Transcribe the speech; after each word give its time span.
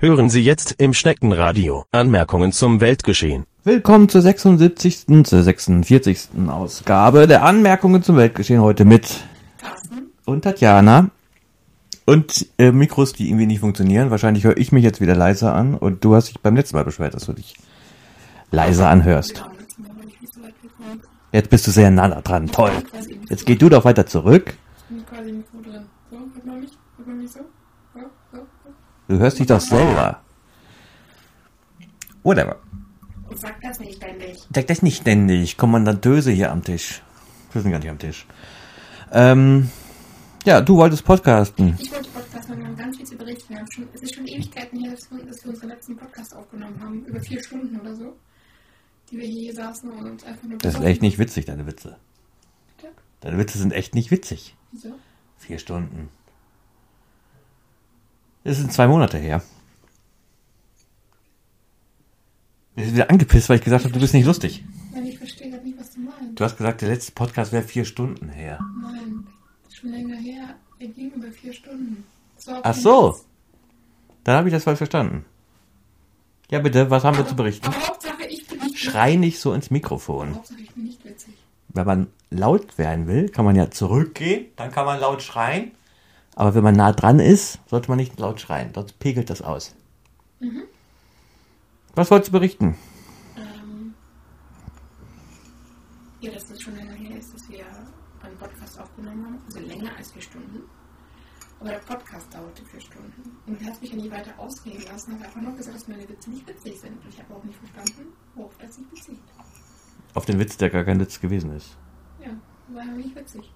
Hören 0.00 0.30
Sie 0.30 0.42
jetzt 0.42 0.76
im 0.78 0.94
Schneckenradio 0.94 1.84
Anmerkungen 1.90 2.52
zum 2.52 2.80
Weltgeschehen. 2.80 3.46
Willkommen 3.64 4.08
zur 4.08 4.22
76. 4.22 5.06
zur 5.24 5.42
46. 5.42 6.28
Ausgabe 6.46 7.26
der 7.26 7.42
Anmerkungen 7.42 8.04
zum 8.04 8.16
Weltgeschehen 8.16 8.60
heute 8.60 8.84
mit 8.84 9.24
und 10.24 10.42
Tatjana 10.42 11.10
und 12.06 12.46
äh, 12.58 12.70
Mikros, 12.70 13.12
die 13.12 13.26
irgendwie 13.26 13.46
nicht 13.46 13.58
funktionieren. 13.58 14.12
Wahrscheinlich 14.12 14.44
höre 14.44 14.56
ich 14.56 14.70
mich 14.70 14.84
jetzt 14.84 15.00
wieder 15.00 15.16
leiser 15.16 15.52
an 15.52 15.74
und 15.74 16.04
du 16.04 16.14
hast 16.14 16.28
dich 16.28 16.38
beim 16.38 16.54
letzten 16.54 16.76
Mal 16.76 16.84
beschwert, 16.84 17.14
dass 17.14 17.26
du 17.26 17.32
dich 17.32 17.56
leiser 18.52 18.88
anhörst. 18.88 19.44
Jetzt 21.32 21.50
bist 21.50 21.66
du 21.66 21.72
sehr 21.72 21.90
nah 21.90 22.20
dran, 22.20 22.46
toll. 22.46 22.70
Jetzt 23.28 23.46
geh 23.46 23.56
du 23.56 23.68
doch 23.68 23.84
weiter 23.84 24.06
zurück. 24.06 24.56
quasi 25.10 25.30
im 25.30 25.38
Mikro 25.38 25.58
drin. 25.60 25.86
So, 26.08 26.18
hört 26.18 26.46
man 26.46 26.60
mich? 26.60 26.70
Hört 26.98 27.08
man 27.08 27.18
mich 27.18 27.32
so. 27.32 27.40
Du 29.08 29.18
hörst 29.18 29.38
dich 29.38 29.46
doch 29.46 29.60
selber. 29.60 30.20
Whatever. 32.22 32.56
Und 33.26 33.40
sag 33.40 33.58
das 33.62 33.80
nicht 33.80 33.96
ständig. 33.96 34.36
Sag 34.54 34.66
das 34.66 34.82
nicht 34.82 35.00
ständig. 35.00 35.56
Kommandantöse 35.56 36.30
hier 36.30 36.52
am 36.52 36.62
Tisch. 36.62 37.02
Wir 37.52 37.62
sind 37.62 37.70
gar 37.70 37.78
nicht 37.78 37.88
am 37.88 37.98
Tisch. 37.98 38.26
Ähm, 39.10 39.70
ja, 40.44 40.60
du 40.60 40.76
wolltest 40.76 41.06
podcasten. 41.06 41.74
Ich 41.80 41.90
wollte 41.90 42.10
Podcast 42.10 42.50
machen, 42.50 42.60
wir 42.60 42.66
haben 42.66 42.76
ganz 42.76 42.96
viel 42.98 43.06
zu 43.06 43.16
berichten. 43.16 43.48
Wir 43.48 43.60
haben 43.60 43.72
schon, 43.72 43.88
es 43.94 44.02
ist 44.02 44.14
schon 44.14 44.26
Ewigkeiten 44.26 44.78
her, 44.78 44.90
dass 44.90 45.10
wir, 45.10 45.24
dass 45.24 45.42
wir 45.42 45.52
unseren 45.52 45.70
letzten 45.70 45.96
Podcast 45.96 46.36
aufgenommen 46.36 46.78
haben. 46.82 47.04
Über 47.06 47.20
vier 47.20 47.42
Stunden 47.42 47.80
oder 47.80 47.96
so. 47.96 48.14
Die 49.10 49.16
wir 49.16 49.26
hier 49.26 49.54
saßen 49.54 49.90
und 49.90 50.04
uns 50.04 50.24
einfach 50.24 50.44
nur... 50.44 50.58
Das 50.58 50.74
ist 50.74 50.82
echt 50.82 51.00
nicht 51.00 51.18
witzig, 51.18 51.46
deine 51.46 51.66
Witze. 51.66 51.96
Bitte? 52.76 52.92
Deine 53.20 53.38
Witze 53.38 53.56
sind 53.56 53.72
echt 53.72 53.94
nicht 53.94 54.10
witzig. 54.10 54.54
Wieso? 54.70 54.90
Vier 55.38 55.58
Stunden. 55.58 56.10
Das 58.48 58.56
sind 58.56 58.72
zwei 58.72 58.88
Monate 58.88 59.18
her. 59.18 59.42
Wir 62.74 62.86
sind 62.86 62.94
wieder 62.94 63.10
angepisst, 63.10 63.50
weil 63.50 63.58
ich 63.58 63.62
gesagt 63.62 63.84
habe, 63.84 63.92
du 63.92 64.00
bist 64.00 64.14
nicht 64.14 64.24
lustig. 64.24 64.64
Nein, 64.94 65.04
ich 65.04 65.18
verstehe 65.18 65.50
gerade 65.50 65.66
nicht, 65.66 65.78
was 65.78 65.90
du 65.90 66.00
meinst. 66.00 66.40
Du 66.40 66.44
hast 66.44 66.56
gesagt, 66.56 66.80
der 66.80 66.88
letzte 66.88 67.12
Podcast 67.12 67.52
wäre 67.52 67.62
vier 67.62 67.84
Stunden 67.84 68.30
her. 68.30 68.58
Nein, 68.80 69.26
schon 69.70 69.90
länger 69.90 70.16
her. 70.16 70.54
Er 70.78 70.88
ging 70.88 71.10
über 71.10 71.30
vier 71.30 71.52
Stunden. 71.52 72.06
Ach 72.62 72.74
so. 72.74 73.20
Dann 74.24 74.38
habe 74.38 74.48
ich 74.48 74.54
das 74.54 74.64
falsch 74.64 74.78
verstanden. 74.78 75.26
Ja, 76.50 76.60
bitte, 76.60 76.88
was 76.88 77.04
haben 77.04 77.18
wir 77.18 77.26
zu 77.26 77.36
berichten? 77.36 77.66
Aber 77.66 77.86
Hauptsache, 77.86 78.24
ich 78.30 78.46
bin 78.46 78.60
nicht 78.60 78.78
Schrei 78.78 79.16
nicht 79.16 79.40
so 79.40 79.52
ins 79.52 79.70
Mikrofon. 79.70 80.36
Hauptsache, 80.36 80.60
ich 80.62 80.72
bin 80.72 80.84
nicht 80.84 81.04
witzig. 81.04 81.34
Wenn 81.68 81.86
man 81.86 82.06
laut 82.30 82.78
werden 82.78 83.08
will, 83.08 83.28
kann 83.28 83.44
man 83.44 83.56
ja 83.56 83.70
zurückgehen, 83.70 84.46
dann 84.56 84.72
kann 84.72 84.86
man 84.86 84.98
laut 85.00 85.22
schreien. 85.22 85.72
Aber 86.38 86.54
wenn 86.54 86.62
man 86.62 86.76
nah 86.76 86.92
dran 86.92 87.18
ist, 87.18 87.58
sollte 87.66 87.88
man 87.88 87.98
nicht 87.98 88.20
laut 88.20 88.40
schreien, 88.40 88.72
sonst 88.72 88.96
pegelt 89.00 89.28
das 89.28 89.42
aus. 89.42 89.74
Was 91.96 92.12
wolltest 92.12 92.28
du 92.28 92.32
berichten? 92.38 92.76
Ähm, 93.36 93.92
ja, 96.20 96.30
dass 96.30 96.46
das 96.46 96.62
schon 96.62 96.76
länger 96.76 96.92
her 96.92 97.18
ist, 97.18 97.34
dass 97.34 97.48
wir 97.48 97.64
einen 98.22 98.36
Podcast 98.38 98.78
aufgenommen 98.78 99.24
haben, 99.24 99.42
also 99.46 99.58
länger 99.58 99.90
als 99.96 100.12
vier 100.12 100.22
Stunden. 100.22 100.62
Aber 101.58 101.70
der 101.70 101.78
Podcast 101.78 102.32
dauerte 102.32 102.64
vier 102.66 102.82
Stunden. 102.82 103.36
Und 103.48 103.60
er 103.60 103.72
hat 103.72 103.82
mich 103.82 103.90
ja 103.90 103.96
nie 103.96 104.10
weiter 104.12 104.30
ausreden 104.38 104.84
lassen, 104.92 105.14
hat 105.14 105.24
einfach 105.24 105.40
nur 105.40 105.56
gesagt, 105.56 105.74
dass 105.74 105.88
meine 105.88 106.08
Witze 106.08 106.30
nicht 106.30 106.46
witzig 106.46 106.78
sind. 106.78 107.04
Und 107.04 107.08
ich 107.12 107.18
habe 107.18 107.34
auch 107.34 107.42
nicht 107.42 107.58
verstanden, 107.58 108.12
worauf 108.36 108.56
das 108.58 108.76
sich 108.76 108.86
bezieht. 108.86 109.18
Auf 110.14 110.24
den 110.24 110.38
Witz, 110.38 110.56
der 110.56 110.70
gar 110.70 110.84
kein 110.84 111.00
Witz 111.00 111.18
gewesen 111.18 111.50
ist. 111.56 111.76
Ja, 112.24 112.30
war 112.72 112.84
ja 112.84 112.92
nicht 112.92 113.16
witzig. 113.16 113.52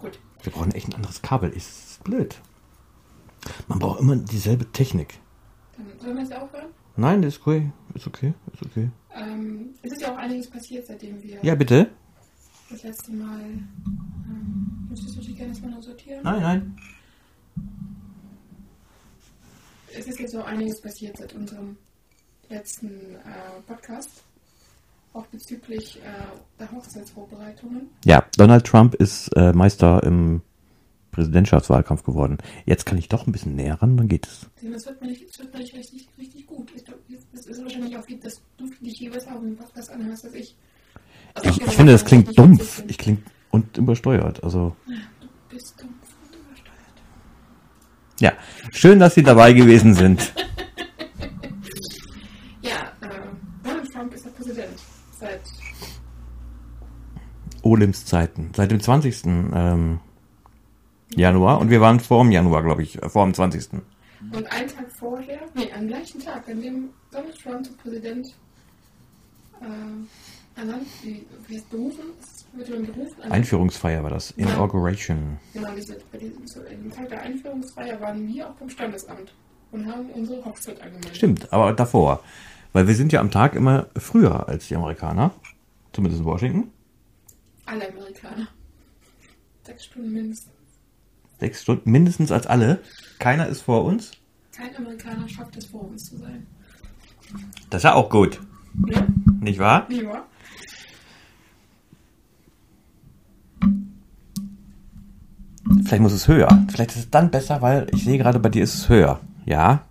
Gut, 0.00 0.18
Wir 0.42 0.52
brauchen 0.52 0.72
echt 0.72 0.88
ein 0.88 0.94
anderes 0.94 1.22
Kabel. 1.22 1.50
Ist 1.50 2.02
blöd. 2.04 2.40
Man 3.68 3.78
braucht 3.78 4.00
immer 4.00 4.16
dieselbe 4.16 4.70
Technik. 4.72 5.18
dann 5.76 5.86
sollen 5.98 6.16
wir 6.16 6.22
jetzt 6.22 6.34
aufhören. 6.34 6.66
Nein, 6.96 7.22
das 7.22 7.34
ist 7.34 7.40
okay. 7.40 7.70
Ist 7.94 8.06
okay. 8.06 8.34
Ist 8.52 8.62
okay. 8.62 8.90
Ähm, 9.14 9.70
es 9.82 9.92
ist 9.92 10.02
ja 10.02 10.12
auch 10.12 10.16
einiges 10.18 10.48
passiert, 10.50 10.86
seitdem 10.86 11.22
wir 11.22 11.38
Ja, 11.42 11.54
bitte? 11.54 11.90
das 12.70 12.82
letzte 12.82 13.12
Mal. 13.12 13.40
Ähm, 13.40 14.86
möchtest 14.88 15.16
du 15.16 15.20
dich 15.20 15.36
gerne 15.36 15.50
erstmal 15.50 15.72
noch 15.72 15.82
sortieren? 15.82 16.20
Nein, 16.22 16.40
nein. 16.42 16.76
Es 19.96 20.06
ist 20.06 20.20
jetzt 20.20 20.36
auch 20.36 20.44
einiges 20.46 20.80
passiert 20.80 21.16
seit 21.16 21.34
unserem 21.34 21.76
letzten 22.48 23.16
äh, 23.16 23.60
Podcast, 23.66 24.22
auch 25.12 25.26
bezüglich 25.26 25.96
äh, 25.98 26.00
der 26.58 26.70
Hochzeitsvorbereitungen. 26.70 27.88
Ja, 28.04 28.24
Donald 28.36 28.64
Trump 28.66 28.94
ist 28.94 29.28
äh, 29.36 29.52
Meister 29.52 30.02
im 30.04 30.42
Präsidentschaftswahlkampf 31.10 32.04
geworden. 32.04 32.38
Jetzt 32.66 32.86
kann 32.86 32.96
ich 32.96 33.08
doch 33.08 33.26
ein 33.26 33.32
bisschen 33.32 33.56
näher 33.56 33.82
ran, 33.82 33.96
dann 33.96 34.06
geht 34.08 34.26
es. 34.26 34.46
Das 34.62 34.86
wird 34.86 35.00
mir 35.02 35.08
nicht, 35.08 35.38
wird 35.38 35.52
mir 35.52 35.58
nicht 35.58 35.74
richtig, 35.74 36.08
richtig 36.18 36.46
gut. 36.46 36.70
Ich 36.76 36.84
glaub, 36.84 36.98
das 37.32 37.46
ist 37.46 37.62
wahrscheinlich 37.62 37.96
auch, 37.96 38.04
dass 38.22 38.40
du 38.56 38.70
dich 38.80 39.10
besser 39.10 39.34
auf 39.34 39.40
dem 39.40 39.56
Podcast 39.56 39.90
anhörst 39.90 40.24
als 40.24 40.34
ich. 40.34 40.54
Also 41.34 41.50
Ich, 41.50 41.60
ich 41.60 41.72
finde, 41.72 41.92
das 41.92 42.02
dass 42.02 42.08
klingt 42.08 42.38
dumpf. 42.38 42.84
Ich 42.86 42.98
klingt 42.98 43.22
und 43.50 43.76
übersteuert. 43.76 44.44
Also 44.44 44.76
Du 44.86 45.26
bist 45.48 45.74
dumpf 45.80 45.92
und 46.22 46.34
übersteuert. 46.36 47.00
ja, 48.20 48.32
schön, 48.70 49.00
dass 49.00 49.14
Sie 49.16 49.24
dabei 49.24 49.52
gewesen 49.52 49.94
sind. 49.94 50.32
Ja, 52.62 52.92
äh, 53.00 53.08
Donald 53.64 53.90
Trump 53.90 54.12
ist 54.14 54.24
der 54.26 54.30
Präsident 54.32 54.78
seit 55.18 55.40
Olims 57.62 58.04
Zeiten. 58.04 58.50
Seit 58.54 58.70
dem 58.70 58.80
20. 58.80 59.24
Ähm, 59.26 60.00
Januar. 61.14 61.60
Und 61.60 61.70
wir 61.70 61.80
waren 61.80 62.00
vor 62.00 62.22
dem 62.22 62.32
Januar, 62.32 62.62
glaube 62.62 62.82
ich. 62.82 62.98
Vor 63.08 63.24
dem 63.24 63.34
20. 63.34 63.72
Und 64.32 64.52
einen 64.52 64.68
Tag 64.68 64.86
vorher, 64.98 65.40
nee, 65.54 65.70
am 65.76 65.88
gleichen 65.88 66.20
Tag, 66.20 66.48
an 66.48 66.60
dem 66.60 66.90
Donald 67.10 67.38
Trump 67.42 67.64
zum 67.64 67.76
Präsident 67.78 68.26
äh, 69.60 70.58
ernannt, 70.60 70.86
wie, 71.02 71.24
wie 71.48 71.56
heißt 71.56 71.70
berufen, 71.70 72.04
wird 72.52 72.68
man 72.70 72.86
berufen. 72.86 73.22
Einführungsfeier 73.30 74.02
war 74.02 74.10
das. 74.10 74.32
Inauguration. 74.32 75.38
Genau, 75.54 75.70
diese, 75.74 75.98
so, 76.44 76.60
am 76.60 76.90
Tag 76.90 77.08
der 77.08 77.22
Einführungsfeier 77.22 78.00
waren 78.00 78.28
wir 78.28 78.48
auch 78.48 78.54
beim 78.54 78.68
Standesamt 78.68 79.32
und 79.72 79.86
haben 79.86 80.10
unsere 80.10 80.44
Hochzeit 80.44 80.80
angemeldet. 80.80 81.16
Stimmt, 81.16 81.52
aber 81.52 81.72
davor. 81.72 82.22
Weil 82.72 82.86
wir 82.86 82.94
sind 82.94 83.12
ja 83.12 83.20
am 83.20 83.30
Tag 83.30 83.54
immer 83.54 83.86
früher 83.96 84.48
als 84.48 84.68
die 84.68 84.76
Amerikaner. 84.76 85.32
Zumindest 85.92 86.20
in 86.20 86.26
Washington. 86.26 86.70
Alle 87.70 87.88
Amerikaner. 87.88 88.48
Sechs 89.62 89.84
Stunden 89.84 90.12
mindestens. 90.12 90.52
Sechs 91.38 91.62
Stunden 91.62 91.88
mindestens 91.88 92.32
als 92.32 92.48
alle. 92.48 92.80
Keiner 93.20 93.46
ist 93.46 93.62
vor 93.62 93.84
uns. 93.84 94.10
Kein 94.52 94.74
Amerikaner 94.76 95.28
schafft 95.28 95.56
es, 95.56 95.66
vor 95.66 95.82
uns 95.88 96.10
zu 96.10 96.16
sein. 96.16 96.48
Das 97.70 97.80
ist 97.80 97.84
ja 97.84 97.94
auch 97.94 98.10
gut. 98.10 98.40
Ja, 98.88 99.06
Nicht 99.40 99.60
wahr? 99.60 99.86
war? 99.88 100.26
Vielleicht 105.84 106.02
muss 106.02 106.12
es 106.12 106.26
höher. 106.26 106.66
Vielleicht 106.72 106.90
ist 106.90 106.98
es 106.98 107.10
dann 107.10 107.30
besser, 107.30 107.62
weil 107.62 107.86
ich 107.92 108.02
sehe 108.02 108.18
gerade 108.18 108.40
bei 108.40 108.48
dir 108.48 108.64
ist 108.64 108.74
es 108.74 108.88
höher. 108.88 109.20
Ja. 109.46 109.84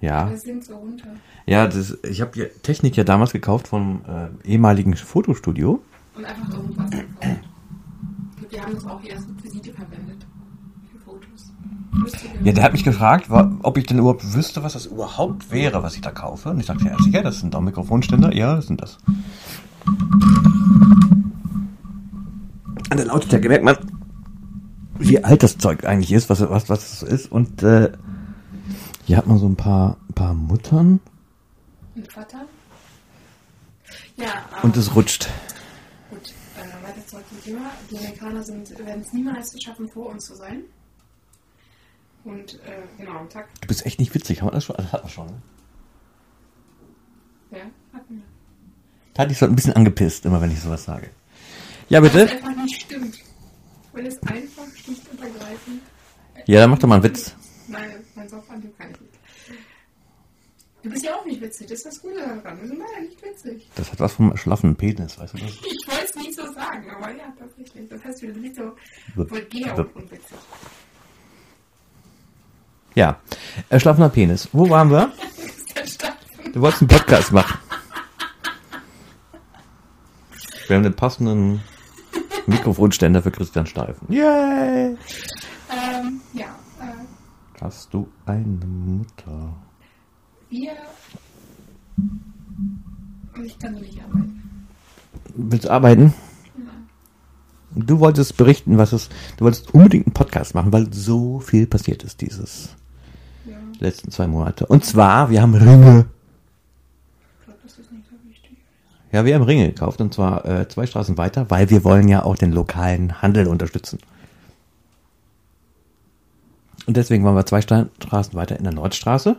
Ja. 0.00 0.30
Wir 0.30 0.38
sind 0.38 0.64
so 0.64 0.76
runter. 0.76 1.08
Ja, 1.44 1.66
das, 1.66 1.98
ich 2.08 2.20
habe 2.20 2.38
ja 2.38 2.44
Technik 2.62 2.96
ja 2.96 3.02
damals 3.02 3.32
gekauft 3.32 3.66
vom 3.66 4.02
äh, 4.06 4.48
ehemaligen 4.48 4.94
Fotostudio. 4.94 5.82
Und 6.16 6.24
einfach 6.24 6.52
irgendwas. 6.52 6.90
Und 6.90 8.52
wir 8.52 8.62
haben 8.62 8.74
das 8.74 8.86
auch 8.86 9.00
hier 9.00 9.14
als 9.14 9.28
Requisite 9.28 9.72
verwendet. 9.72 10.26
Für 10.90 10.98
Fotos. 10.98 11.52
Ja, 12.42 12.52
der 12.52 12.64
hat 12.64 12.72
mich 12.72 12.84
gefragt, 12.84 13.28
ob 13.30 13.76
ich 13.76 13.86
denn 13.86 13.98
überhaupt 13.98 14.34
wüsste, 14.34 14.62
was 14.62 14.74
das 14.74 14.86
überhaupt 14.86 15.50
wäre, 15.50 15.82
was 15.82 15.94
ich 15.94 16.00
da 16.00 16.10
kaufe. 16.10 16.50
Und 16.50 16.60
ich 16.60 16.66
sagte, 16.66 16.86
ja, 16.86 16.96
sicher, 16.98 17.22
das 17.22 17.40
sind 17.40 17.54
doch 17.54 17.60
Mikrofonständer. 17.60 18.34
Ja, 18.34 18.56
das 18.56 18.66
sind 18.66 18.80
das. 18.80 18.98
An 22.90 22.96
der 22.96 23.06
Lautstärke 23.06 23.48
merkt 23.48 23.64
man, 23.64 23.76
wie 24.98 25.22
alt 25.22 25.42
das 25.42 25.58
Zeug 25.58 25.84
eigentlich 25.84 26.12
ist, 26.12 26.30
was, 26.30 26.40
was, 26.40 26.68
was 26.68 26.92
es 26.92 27.02
ist. 27.02 27.32
Und 27.32 27.62
äh, 27.62 27.92
hier 29.04 29.16
hat 29.16 29.26
man 29.26 29.38
so 29.38 29.46
ein 29.46 29.56
paar, 29.56 29.96
paar 30.14 30.34
Muttern 30.34 31.00
Und 31.94 32.10
Vater? 32.10 32.38
Ja, 34.16 34.28
und 34.62 34.76
es 34.76 34.94
rutscht. 34.94 35.28
Zum 37.06 37.20
Thema. 37.44 37.70
Die 37.90 37.98
Amerikaner 37.98 38.46
werden 38.46 39.00
es 39.00 39.12
niemals 39.12 39.62
schaffen, 39.62 39.88
vor 39.88 40.06
uns 40.06 40.26
zu 40.26 40.34
sein. 40.34 40.64
Und 42.24 42.54
äh, 42.64 42.82
genau, 42.98 43.18
am 43.18 43.28
Tag, 43.28 43.48
Du 43.60 43.68
bist 43.68 43.86
echt 43.86 44.00
nicht 44.00 44.12
witzig, 44.14 44.40
haben 44.40 44.48
wir 44.48 44.52
das 44.52 44.64
schon? 44.64 44.76
Das 44.76 44.92
hat 44.92 45.02
man 45.04 45.10
schon. 45.12 45.26
Ne? 45.26 45.42
ja, 47.52 47.64
hatten 47.92 48.16
wir. 48.16 48.22
Da 49.14 49.22
hatte 49.22 49.32
ich 49.32 49.38
so 49.38 49.46
ein 49.46 49.54
bisschen 49.54 49.74
angepisst, 49.74 50.26
immer 50.26 50.40
wenn 50.40 50.50
ich 50.50 50.60
sowas 50.60 50.84
sage. 50.84 51.10
Ja, 51.88 52.00
Weil 52.02 52.08
es 52.08 52.12
bitte? 52.14 52.32
einfach 52.32 52.62
nicht 52.64 52.80
stimmt. 52.82 53.18
Weil 53.92 54.06
es 54.06 54.22
einfach 54.24 54.66
schlicht 54.74 55.08
und 55.10 55.20
ergreifend. 55.20 55.82
Ja, 56.46 56.60
dann 56.60 56.70
mach 56.70 56.78
doch 56.78 56.88
mal 56.88 56.96
einen 56.96 57.04
Witz. 57.04 57.34
Nein, 57.68 58.04
mein 58.14 58.26
nicht. 58.26 58.65
Du 60.86 60.92
bist 60.92 61.04
ja 61.04 61.16
auch 61.16 61.24
nicht 61.24 61.40
witzig, 61.40 61.66
das 61.66 61.78
ist 61.78 61.86
das 61.86 62.00
Gute 62.00 62.20
daran. 62.20 62.60
Wir 62.60 62.68
sind 62.68 62.78
leider 62.78 63.00
nicht 63.00 63.20
witzig. 63.20 63.68
Das 63.74 63.90
hat 63.90 63.98
was 63.98 64.12
vom 64.12 64.36
schlaffen 64.36 64.76
Penis, 64.76 65.18
weißt 65.18 65.34
du 65.34 65.38
das? 65.38 65.50
Ich 65.50 65.88
wollte 65.88 66.04
es 66.04 66.14
nicht 66.14 66.32
so 66.32 66.42
sagen, 66.52 66.88
aber 66.96 67.10
ja, 67.10 67.24
tatsächlich. 67.36 67.88
Das 67.88 68.04
heißt, 68.04 68.22
du 68.22 68.28
bist 68.28 68.54
so 68.54 68.72
Wupp, 69.16 69.28
vulgär 69.28 69.76
wupp. 69.76 69.96
und 69.96 70.04
unwitzig. 70.04 70.36
Ja, 72.94 73.18
erschlaffener 73.68 74.10
Penis. 74.10 74.48
Wo 74.52 74.70
waren 74.70 74.90
wir? 74.90 75.12
Du 76.52 76.60
wolltest 76.62 76.82
einen 76.82 76.88
Podcast 76.88 77.32
machen. 77.32 77.58
Wir 80.68 80.76
haben 80.76 80.84
den 80.84 80.94
passenden 80.94 81.60
Mikrofonständer 82.46 83.22
für 83.22 83.32
Christian 83.32 83.66
Steifen. 83.66 84.10
Yay! 84.10 84.96
Ähm, 85.68 86.20
ja, 86.32 86.56
äh, 86.80 87.60
Hast 87.60 87.92
du 87.92 88.08
eine 88.24 88.64
Mutter? 88.64 89.65
Wir. 90.50 90.72
Ich 93.44 93.58
kann 93.58 93.74
so 93.74 93.80
nicht 93.80 94.00
arbeiten. 94.02 94.42
Willst 95.34 95.64
du 95.66 95.70
arbeiten? 95.70 96.14
Du 97.74 98.00
wolltest 98.00 98.36
berichten, 98.38 98.78
was 98.78 98.92
es. 98.92 99.10
Du 99.36 99.44
wolltest 99.44 99.74
unbedingt 99.74 100.06
einen 100.06 100.14
Podcast 100.14 100.54
machen, 100.54 100.72
weil 100.72 100.92
so 100.92 101.40
viel 101.40 101.66
passiert 101.66 102.02
ist 102.04 102.22
dieses 102.22 102.74
Ja, 103.44 103.56
letzten 103.80 104.10
zwei 104.10 104.26
Monate. 104.26 104.64
Und 104.66 104.84
zwar, 104.84 105.28
wir 105.28 105.42
haben 105.42 105.54
Ringe. 105.54 106.06
ich 107.40 107.44
glaube, 107.44 107.60
das 107.62 107.72
ist 107.78 107.92
nicht 107.92 108.06
so 108.08 108.16
wichtig. 108.28 108.56
Ja, 109.12 109.26
wir 109.26 109.34
haben 109.34 109.42
Ringe 109.44 109.66
gekauft 109.66 110.00
und 110.00 110.14
zwar 110.14 110.46
äh, 110.46 110.66
zwei 110.68 110.86
Straßen 110.86 111.18
weiter, 111.18 111.50
weil 111.50 111.68
wir 111.68 111.84
wollen 111.84 112.08
ja 112.08 112.22
auch 112.22 112.36
den 112.36 112.52
lokalen 112.52 113.20
Handel 113.20 113.46
unterstützen. 113.46 113.98
Und 116.86 116.96
deswegen 116.96 117.24
waren 117.24 117.34
wir 117.34 117.44
zwei 117.44 117.60
Stra 117.60 117.88
Straßen 118.02 118.34
weiter 118.34 118.56
in 118.56 118.64
der 118.64 118.72
Nordstraße. 118.72 119.36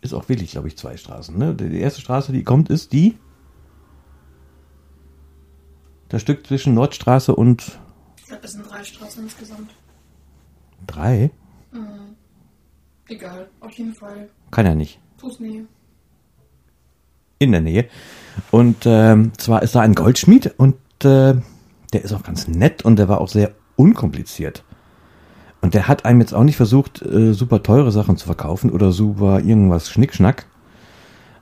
Ist 0.00 0.12
auch 0.14 0.28
wirklich, 0.28 0.52
glaube 0.52 0.68
ich, 0.68 0.76
zwei 0.76 0.96
Straßen. 0.96 1.36
Ne? 1.36 1.54
Die 1.54 1.80
erste 1.80 2.00
Straße, 2.00 2.32
die 2.32 2.44
kommt, 2.44 2.68
ist 2.70 2.92
die. 2.92 3.16
Das 6.08 6.22
Stück 6.22 6.46
zwischen 6.46 6.74
Nordstraße 6.74 7.34
und 7.34 7.78
Ich 8.18 8.26
glaube, 8.26 8.42
das 8.42 8.52
sind 8.52 8.70
drei 8.70 8.84
Straßen 8.84 9.24
insgesamt. 9.24 9.74
drei. 10.86 11.30
Egal, 13.08 13.48
auf 13.60 13.72
jeden 13.72 13.94
Fall. 13.94 14.28
Kann 14.50 14.66
ja 14.66 14.74
nicht. 14.74 15.00
Fußnähe. 15.18 15.66
in 17.38 17.52
der 17.52 17.60
Nähe. 17.60 17.88
Und 18.50 18.84
ähm, 18.86 19.32
zwar 19.38 19.62
ist 19.62 19.74
da 19.74 19.80
ein 19.80 19.94
Goldschmied 19.94 20.54
und 20.58 20.76
äh, 21.04 21.34
der 21.92 22.02
ist 22.02 22.12
auch 22.12 22.22
ganz 22.22 22.48
nett 22.48 22.84
und 22.84 22.98
der 22.98 23.08
war 23.08 23.20
auch 23.20 23.28
sehr 23.28 23.54
unkompliziert. 23.76 24.64
Und 25.66 25.74
der 25.74 25.88
hat 25.88 26.04
einem 26.04 26.20
jetzt 26.20 26.32
auch 26.32 26.44
nicht 26.44 26.56
versucht, 26.56 27.02
äh, 27.02 27.32
super 27.32 27.60
teure 27.60 27.90
Sachen 27.90 28.16
zu 28.16 28.26
verkaufen 28.26 28.70
oder 28.70 28.92
super 28.92 29.40
irgendwas 29.40 29.90
Schnickschnack, 29.90 30.46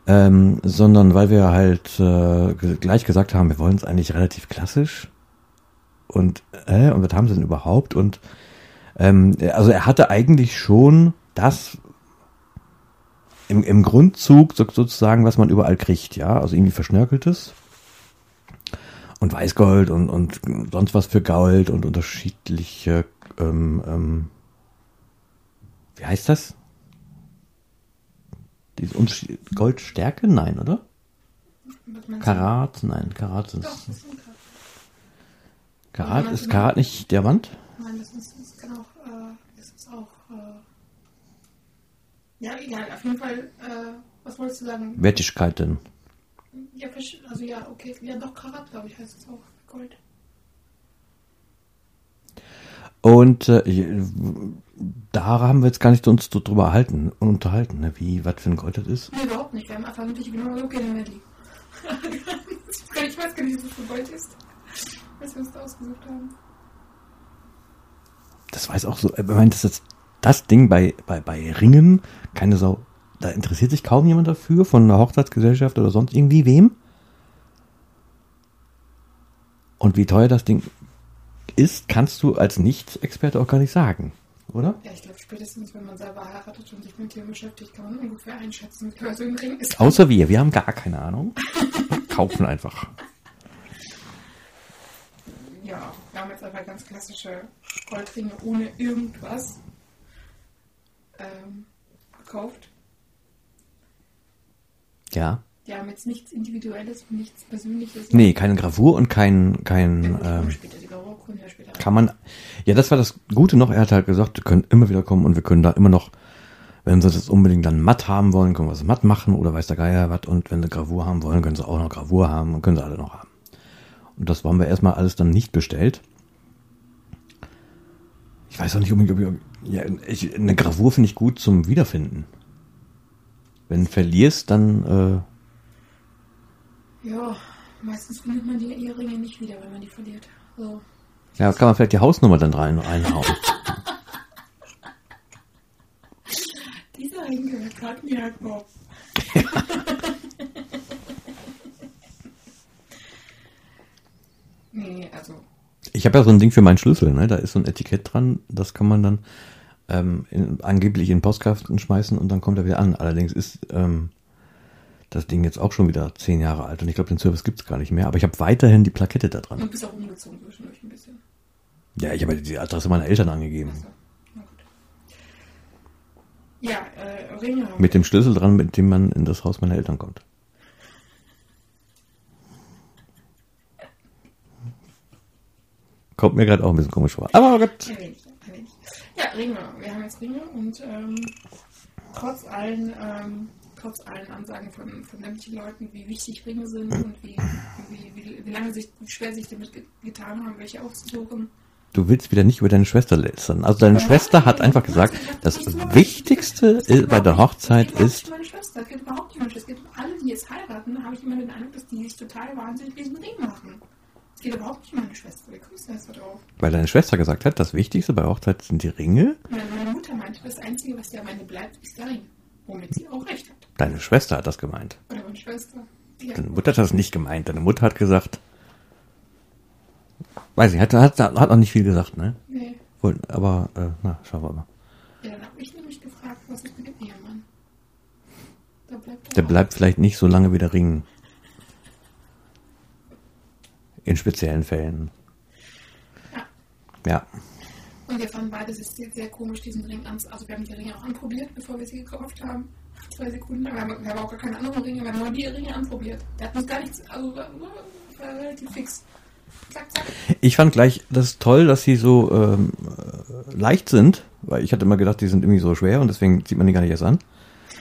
ähm, 0.07 0.61
sondern 0.63 1.13
weil 1.13 1.29
wir 1.29 1.51
halt 1.51 2.01
äh, 2.01 2.55
gleich 2.55 3.05
gesagt 3.05 3.35
haben, 3.35 3.51
wir 3.51 3.59
wollen 3.59 3.77
es 3.77 3.85
eigentlich 3.85 4.15
relativ 4.15 4.49
klassisch. 4.49 5.11
Und, 6.07 6.43
äh, 6.65 6.91
und 6.91 7.05
was 7.05 7.13
haben 7.13 7.29
sie 7.29 7.35
denn 7.35 7.43
überhaupt? 7.43 7.95
Und 7.95 8.19
ähm, 8.99 9.37
also 9.53 9.71
er 9.71 9.85
hatte 9.85 10.09
eigentlich 10.09 10.59
schon 10.59 11.13
das, 11.35 11.77
im, 13.49 13.63
im 13.63 13.83
Grundzug 13.83 14.55
so, 14.55 14.65
sozusagen, 14.73 15.27
was 15.27 15.37
man 15.37 15.51
überall 15.51 15.77
kriegt, 15.77 16.17
ja, 16.17 16.41
also 16.41 16.57
irgendwie 16.57 16.73
verschnörkeltes 16.73 17.53
und 19.21 19.35
Weißgold 19.35 19.91
und, 19.91 20.09
und 20.09 20.41
sonst 20.73 20.95
was 20.95 21.07
für 21.07 21.21
Gold 21.21 21.69
und 21.69 21.85
unterschiedliche, 21.85 23.05
ähm, 23.39 23.83
ähm, 23.87 24.31
wie 25.97 26.07
heißt 26.07 26.29
das? 26.29 26.55
Diese 28.79 28.95
Goldstärke? 29.55 30.27
Nein, 30.27 30.59
oder? 30.59 30.85
Karat? 32.21 32.83
Nein, 32.83 33.15
Karat 33.15 33.51
sind 33.51 33.65
Doch, 33.65 33.77
sind 33.79 34.21
Karat. 35.93 36.33
Ist 36.33 36.51
Karat 36.51 36.77
nicht 36.77 37.11
Diamant? 37.11 37.51
Nein, 37.79 37.99
das 37.99 38.13
ist, 38.13 38.35
das 38.39 38.57
kann 38.57 38.77
auch, 38.77 39.07
äh, 39.07 39.35
das 39.57 39.67
ist 39.71 39.89
auch, 39.89 40.09
äh, 40.35 40.55
ja, 42.45 42.59
egal, 42.59 42.91
auf 42.93 43.05
jeden 43.05 43.19
Fall, 43.19 43.39
äh, 43.61 43.93
was 44.25 44.39
wolltest 44.39 44.63
du 44.63 44.67
sagen? 44.67 45.01
Wertigkeit 45.01 45.59
denn? 45.59 45.79
Ja, 46.75 46.89
also 47.29 47.45
ja, 47.45 47.69
okay, 47.71 47.95
ja 48.01 48.17
doch, 48.17 48.35
Karat, 48.35 48.71
glaube 48.71 48.89
ich, 48.89 48.99
heißt 48.99 49.19
es 49.19 49.29
auch, 49.29 49.41
Gold. 49.67 49.97
Und 53.05 53.51
äh, 53.51 54.03
da 55.13 55.25
haben 55.25 55.61
wir 55.61 55.67
jetzt 55.67 55.79
gar 55.79 55.91
nicht 55.91 56.09
uns 56.09 56.31
so 56.33 56.41
drüber 56.41 56.65
erhalten, 56.65 57.13
unterhalten, 57.19 57.81
ne? 57.81 57.93
wie, 57.97 58.25
was 58.25 58.37
für 58.39 58.49
ein 58.49 58.57
Gold 58.57 58.79
das 58.79 58.87
ist. 58.87 59.13
Nee, 59.13 59.25
überhaupt 59.25 59.53
nicht, 59.53 59.69
wir 59.69 59.77
haben 59.77 59.85
einfach 59.85 60.07
wirklich 60.07 60.33
genau 60.33 60.57
so, 60.57 60.65
okay, 60.65 60.79
dann 60.79 60.95
werden 60.95 61.13
die. 61.13 62.17
ich 63.07 63.19
weiß 63.19 63.35
gar 63.35 63.45
nicht, 63.45 63.57
was 63.57 63.65
das 63.65 63.73
für 63.75 63.83
Gold 63.83 64.09
ist, 64.09 64.37
was 65.21 65.35
wir 65.35 65.43
uns 65.43 65.53
da 65.53 65.61
ausgesucht 65.61 66.07
haben. 66.07 66.31
Das 68.53 68.71
weiß 68.71 68.87
auch 68.87 68.97
so, 68.97 69.13
äh, 69.13 69.21
ich 69.21 69.27
meine, 69.27 69.51
das 69.51 69.65
ist 69.65 69.83
das 70.23 70.47
Ding 70.47 70.71
bei, 70.71 70.95
bei, 71.05 71.21
bei 71.21 71.53
Ringen, 71.53 72.01
keine 72.33 72.57
Sau, 72.57 72.79
da 73.21 73.29
interessiert 73.29 73.71
sich 73.71 73.83
kaum 73.83 74.07
jemand 74.07 74.29
dafür, 74.29 74.65
von 74.65 74.85
einer 74.85 74.99
Hochzeitsgesellschaft 74.99 75.79
oder 75.79 75.91
sonst 75.91 76.15
irgendwie 76.15 76.47
wem. 76.47 76.71
Und 79.77 79.99
wie 79.99 80.07
teuer 80.07 80.29
das 80.29 80.45
Ding 80.45 80.63
ist, 81.57 81.89
kannst 81.89 82.23
du 82.23 82.35
als 82.35 82.59
Nicht-Experte 82.59 83.41
auch 83.41 83.47
gar 83.47 83.59
nicht 83.59 83.73
sagen, 83.73 84.13
oder? 84.53 84.75
Ja, 84.83 84.93
ich 84.93 85.03
glaube, 85.03 85.19
spätestens, 85.19 85.75
wenn 85.75 85.85
man 85.85 85.97
selber 85.97 86.25
heiratet 86.25 86.73
und 86.73 86.83
sich 86.83 86.97
mit 86.99 87.13
Tieren 87.13 87.29
beschäftigt, 87.29 87.75
kann 87.75 87.85
man 87.87 87.99
ungefähr 87.99 88.37
einschätzen, 88.39 88.93
wie 88.93 88.99
teuer 88.99 89.15
so 89.15 89.25
ein 89.25 89.39
Ring 89.39 89.59
ist. 89.59 89.81
Außer 89.81 90.09
wir, 90.09 90.29
wir 90.29 90.39
haben 90.39 90.51
gar 90.51 90.73
keine 90.73 91.01
Ahnung. 91.01 91.35
Kaufen 92.09 92.47
einfach. 92.47 92.87
Ja, 95.65 95.93
wir 96.13 96.21
haben 96.21 96.31
jetzt 96.31 96.45
einfach 96.45 96.65
ganz 96.67 96.85
klassische 96.85 97.43
Goldringe 97.91 98.33
ohne 98.43 98.71
irgendwas 98.79 99.59
ähm, 101.19 101.67
gekauft. 102.19 102.69
Ja. 105.13 105.43
Die 105.67 105.75
haben 105.75 105.89
jetzt 105.89 106.07
nichts 106.07 106.31
Individuelles, 106.33 107.07
nichts 107.09 107.45
Persönliches. 107.45 108.13
Nee, 108.13 108.35
keine 108.35 108.55
Gravur 108.55 108.95
und 108.95 109.09
kein, 109.09 109.65
kein, 109.65 110.19
Ähm, 110.23 110.49
ähm, 110.49 110.49
kann 111.79 111.95
man, 111.95 112.11
ja, 112.67 112.75
das 112.75 112.91
war 112.91 112.99
das 112.99 113.15
Gute 113.35 113.57
noch, 113.57 113.71
er 113.71 113.81
hat 113.81 113.93
halt 113.93 114.05
gesagt, 114.05 114.37
wir 114.37 114.45
können 114.45 114.67
immer 114.69 114.91
wieder 114.91 115.03
kommen 115.03 115.25
und 115.25 115.37
wir 115.37 115.43
können 115.43 115.63
da 115.63 115.71
immer 115.71 115.89
noch, 115.89 116.11
wenn 116.85 117.01
sie 117.01 117.09
das 117.09 117.31
unbedingt 117.31 117.65
dann 117.65 117.81
matt 117.81 118.09
haben 118.09 118.35
wollen, 118.35 118.53
können 118.53 118.69
wir 118.69 118.75
es 118.75 118.85
matt 118.85 119.05
machen 119.05 119.35
oder 119.35 119.55
weiß 119.55 119.67
der 119.67 119.77
Geier 119.77 120.11
was 120.11 120.27
und 120.27 120.51
wenn 120.51 120.63
sie 120.63 120.69
Gravur 120.69 121.07
haben 121.07 121.23
wollen, 121.23 121.41
können 121.41 121.57
sie 121.57 121.67
auch 121.67 121.79
noch 121.79 121.89
Gravur 121.89 122.29
haben 122.29 122.55
und 122.55 122.61
können 122.61 122.77
sie 122.77 122.85
alle 122.85 122.99
noch 122.99 123.15
haben. 123.15 123.29
Und 124.19 124.29
das 124.29 124.45
haben 124.45 124.59
wir 124.59 124.67
erstmal 124.67 124.95
alles 124.95 125.17
dann 125.17 125.31
nicht 125.31 125.51
bestellt. 125.51 126.03
Ich 128.51 128.61
weiß 128.61 128.77
auch 128.77 128.81
nicht 128.81 128.93
unbedingt, 128.93 129.19
ob 129.19 129.41
ich, 129.65 129.73
ja, 129.73 129.83
ich, 130.07 130.35
eine 130.35 130.55
Gravur 130.55 130.93
finde 130.93 131.09
ich 131.09 131.15
gut 131.15 131.39
zum 131.39 131.67
Wiederfinden. 131.67 132.27
Wenn 133.69 133.85
du 133.85 133.91
verlierst, 133.91 134.51
dann, 134.51 135.25
Ja, 137.05 137.37
meistens 137.83 138.21
findet 138.21 138.47
man 138.47 138.59
die 138.59 138.73
Eheringe 138.73 139.19
nicht 139.19 139.39
wieder, 139.39 139.61
wenn 139.61 139.73
man 139.73 139.83
die 139.83 139.89
verliert. 139.89 140.27
So. 140.57 140.81
äh, 141.37 141.43
ja, 141.43 141.53
kann 141.53 141.69
man 141.69 141.75
vielleicht 141.75 141.93
die 141.93 141.99
Hausnummer 141.99 142.39
dann 142.39 142.55
rein, 142.55 142.79
reinhauen. 142.79 143.27
Dieser 146.97 147.29
Ring 147.29 147.51
gehört 147.51 147.77
gerade 147.77 148.07
mir 148.07 148.23
halt 148.23 148.41
Bob. 148.41 148.67
nee, 154.73 155.11
also 155.13 155.35
Ich 155.93 156.07
habe 156.07 156.17
ja 156.17 156.25
so 156.25 156.31
ein 156.31 156.39
Ding 156.39 156.53
für 156.53 156.63
meinen 156.63 156.79
Schlüssel, 156.79 157.13
ne? 157.13 157.27
Da 157.27 157.37
ist 157.37 157.53
so 157.53 157.59
ein 157.59 157.67
Etikett 157.67 158.15
dran, 158.15 158.39
das 158.49 158.73
kann 158.73 158.89
man 158.89 159.03
dann 159.03 159.19
ähm, 159.89 160.25
in, 160.31 160.63
angeblich 160.63 161.11
in 161.11 161.19
den 161.19 161.23
Postkasten 161.23 161.79
schmeißen 161.79 162.17
und 162.17 162.29
dann 162.29 162.41
kommt 162.41 162.57
er 162.57 162.65
wieder 162.65 162.79
an. 162.79 162.95
Allerdings 162.95 163.35
ist 163.35 163.59
ähm, 163.71 164.09
das 165.15 165.27
Ding 165.27 165.45
jetzt 165.45 165.59
auch 165.59 165.73
schon 165.73 165.89
wieder 165.89 166.15
zehn 166.17 166.41
Jahre 166.41 166.65
alt 166.65 166.83
und 166.83 166.89
ich 166.89 166.95
glaube, 166.95 167.09
den 167.09 167.19
Service 167.19 167.45
gibt's 167.45 167.65
gar 167.67 167.79
nicht 167.79 167.93
mehr, 167.93 168.07
aber 168.07 168.17
ich 168.17 168.25
habe 168.25 168.39
weiterhin 168.41 168.85
die 168.85 168.91
Plakette 168.91 169.29
da 169.29 169.41
dran. 169.41 169.61
du 169.61 169.67
bist 169.69 169.85
auch 169.85 169.93
umgezogen 169.93 170.41
zwischendurch 170.43 170.83
ein 170.83 170.89
bisschen. 170.89 171.19
Ja, 171.97 172.13
ich 172.13 172.23
habe 172.23 172.35
die 172.37 172.59
Adresse 172.59 172.89
meiner 172.89 173.07
Eltern 173.07 173.29
angegeben. 173.29 173.73
Ja, 176.61 176.79
äh, 176.97 177.35
Ringe. 177.41 177.69
Mit 177.79 177.95
dem 177.95 178.05
Schlüssel 178.05 178.35
dran, 178.35 178.57
mit 178.57 178.77
dem 178.77 178.89
man 178.89 179.13
in 179.13 179.25
das 179.25 179.45
Haus 179.45 179.61
meiner 179.61 179.77
Eltern 179.77 179.99
kommt. 179.99 180.23
Kommt 186.17 186.37
mir 186.37 186.47
gerade 186.47 186.65
auch 186.65 186.71
ein 186.71 186.77
bisschen 186.77 186.91
komisch 186.91 187.15
vor. 187.15 187.29
Aber 187.33 187.59
gut. 187.59 187.91
Ein 187.91 187.99
wenig, 187.99 188.27
ein 188.27 188.53
wenig. 188.55 188.71
Ja, 189.17 189.25
Ringe. 189.37 189.59
Wir 189.79 189.95
haben 189.95 190.03
jetzt 190.03 190.21
Ringe 190.21 190.41
und 190.55 190.81
ähm, 190.81 191.17
trotz 192.15 192.47
allen, 192.47 192.95
ähm, 193.01 193.49
trotz 193.85 194.01
allen 194.07 194.31
Ansagen 194.31 194.71
von, 194.73 195.05
von 195.05 195.21
sämtlichen 195.21 195.57
Leuten, 195.57 195.89
wie 195.93 196.09
wichtig 196.09 196.45
Ringe 196.47 196.67
sind 196.67 196.91
und 196.93 197.15
wie, 197.23 197.37
wie, 197.91 198.13
wie, 198.15 198.43
wie 198.45 198.51
lange 198.51 198.73
sich, 198.73 198.89
wie 199.01 199.11
schwer 199.11 199.35
sich 199.35 199.47
damit 199.49 199.73
ge- 199.73 199.85
getan 200.03 200.45
haben, 200.45 200.55
welche 200.59 200.81
auszusuchen. 200.83 201.51
Du 201.93 202.09
willst 202.09 202.33
wieder 202.33 202.43
nicht 202.43 202.59
über 202.61 202.69
deine 202.69 202.87
Schwester 202.87 203.17
lästern. 203.17 203.65
Also 203.65 203.79
deine 203.81 204.01
Schwester 204.01 204.45
hat 204.45 204.61
einfach 204.61 204.83
gesagt, 204.83 205.15
das 205.43 205.61
Wichtigste 205.95 206.83
i- 206.89 207.03
bei 207.03 207.21
der 207.21 207.37
Hochzeit 207.37 207.93
Es 207.93 207.97
geht 207.99 208.07
ist, 208.07 208.15
nicht 208.17 208.25
um 208.27 208.31
meine 208.33 208.45
Schwester, 208.45 208.81
es 208.83 208.89
geht 208.89 209.01
überhaupt 209.03 209.27
nicht 209.29 209.35
um 209.37 209.39
meine 209.41 209.51
Schwester. 209.53 209.73
Es 209.73 209.79
um 209.79 209.87
alle, 209.97 210.19
die 210.23 210.29
jetzt 210.31 210.51
heiraten, 210.51 211.05
habe 211.05 211.15
ich 211.15 211.23
immer 211.23 211.37
den 211.37 211.51
Eindruck, 211.51 211.73
dass 211.75 211.87
die 211.87 212.03
sich 212.03 212.17
total 212.17 212.57
wahnsinnig 212.57 212.95
diesen 212.97 213.17
Ring 213.17 213.35
machen. 213.39 213.81
geht 214.43 214.55
überhaupt 214.57 214.83
nicht 214.83 214.93
um 214.95 215.01
meine 215.01 215.15
Schwester. 215.15 215.53
Wie 215.53 215.59
kommst 215.59 215.85
du 215.85 215.89
da 215.89 215.95
jetzt 215.95 216.09
drauf? 216.09 216.41
Weil 216.59 216.73
deine 216.73 216.89
Schwester 216.89 217.17
gesagt 217.17 217.45
hat, 217.45 217.61
das 217.61 217.75
Wichtigste 217.75 218.13
bei 218.13 218.25
Hochzeit 218.25 218.63
sind 218.63 218.83
die 218.83 218.89
Ringe. 218.89 219.37
Meine, 219.51 219.63
meine 219.77 219.91
Mutter 219.93 220.15
meinte, 220.15 220.41
das 220.43 220.59
Einzige, 220.59 220.99
was 220.99 221.11
dir 221.11 221.21
am 221.21 221.29
Ende 221.29 221.45
bleibt, 221.45 221.77
ist 221.83 221.97
der 221.97 222.09
Ring. 222.09 222.23
Womit 222.67 222.95
sie 222.95 223.09
auch 223.09 223.27
recht 223.27 223.49
hat. 223.51 223.57
Deine 223.77 224.01
Schwester 224.01 224.37
hat 224.39 224.47
das 224.47 224.59
gemeint. 224.59 224.99
Oder 225.11 225.23
meine 225.23 225.37
Schwester. 225.37 225.79
Deine 226.19 226.49
Mutter 226.49 226.71
hat 226.71 226.79
das 226.79 226.93
nicht 226.95 227.13
gemeint. 227.13 227.49
Deine 227.49 227.61
Mutter 227.61 227.83
hat 227.83 227.95
gesagt, 227.97 228.41
weiß 230.57 230.73
ich, 230.73 230.81
hat, 230.81 230.95
hat, 230.95 231.19
hat 231.19 231.51
noch 231.51 231.57
nicht 231.57 231.73
viel 231.73 231.85
gesagt, 231.85 232.17
ne? 232.17 232.35
Nee. 232.49 232.75
Wohl, 233.03 233.19
Aber, 233.29 233.69
äh, 233.75 233.89
na, 234.03 234.19
schauen 234.23 234.43
wir 234.43 234.53
mal. 234.53 234.67
Ja, 235.23 235.33
dann 235.33 235.43
habe 235.43 235.61
ich 235.61 235.75
nämlich 235.75 236.01
gefragt, 236.01 236.41
was 236.49 236.63
ist 236.63 236.79
mit 236.79 236.87
dem 236.87 236.95
Ehemann? 237.01 237.45
Da 238.89 238.97
bleibt 238.97 239.37
Der 239.37 239.43
bleibt 239.43 239.75
vielleicht 239.75 239.99
nicht 239.99 240.17
so 240.17 240.27
lange 240.27 240.53
wie 240.53 240.59
der 240.59 240.73
Ring. 240.73 241.03
In 244.05 244.17
speziellen 244.17 244.65
Fällen. 244.65 245.11
Ja. 246.33 246.47
Ja. 247.07 247.27
Und 248.15 248.21
wir 248.21 248.29
fanden 248.29 248.51
beide 248.51 248.71
es 248.71 248.79
sehr, 248.95 249.11
sehr 249.11 249.29
komisch, 249.29 249.61
diesen 249.61 249.85
Ring 249.87 250.07
an. 250.07 250.17
Also 250.31 250.47
wir 250.47 250.55
haben 250.55 250.63
die 250.63 250.73
Ringe 250.73 250.95
auch 250.97 251.03
anprobiert, 251.03 251.53
bevor 251.53 251.77
wir 251.81 251.85
sie 251.85 252.05
gekauft 252.05 252.41
haben. 252.45 252.69
Zwei 253.17 253.29
Sekunden. 253.29 253.65
Wir 253.65 253.73
haben, 253.73 254.05
wir 254.05 254.09
haben 254.09 254.19
auch 254.21 254.31
gar 254.31 254.39
keine 254.39 254.57
anderen 254.57 254.83
Ringe, 254.85 255.03
wir 255.03 255.13
haben 255.13 255.19
nur 255.19 255.31
die 255.33 255.47
Ringe 255.47 255.75
anprobiert. 255.75 256.21
Der 256.39 256.47
hat 256.47 256.55
uns 256.55 256.67
gar 256.69 256.81
nichts, 256.81 257.03
also 257.09 257.35
war, 257.35 257.51
war 258.19 258.41
relativ 258.41 258.71
fix. 258.71 259.03
Zack, 259.73 259.91
zack. 259.93 260.05
Ich 260.41 260.55
fand 260.55 260.71
gleich 260.71 261.03
das 261.11 261.25
ist 261.27 261.41
toll, 261.41 261.67
dass 261.67 261.83
sie 261.83 261.97
so 261.97 262.31
ähm, 262.31 262.71
äh, 262.87 263.57
leicht 263.57 263.89
sind, 263.89 264.23
weil 264.43 264.63
ich 264.63 264.73
hatte 264.73 264.85
immer 264.85 264.97
gedacht, 264.97 265.21
die 265.21 265.27
sind 265.27 265.43
irgendwie 265.43 265.59
so 265.59 265.75
schwer 265.75 266.01
und 266.01 266.07
deswegen 266.07 266.45
zieht 266.45 266.57
man 266.57 266.69
die 266.69 266.73
gar 266.73 266.83
nicht 266.83 266.91
erst 266.91 267.03
an. 267.03 267.19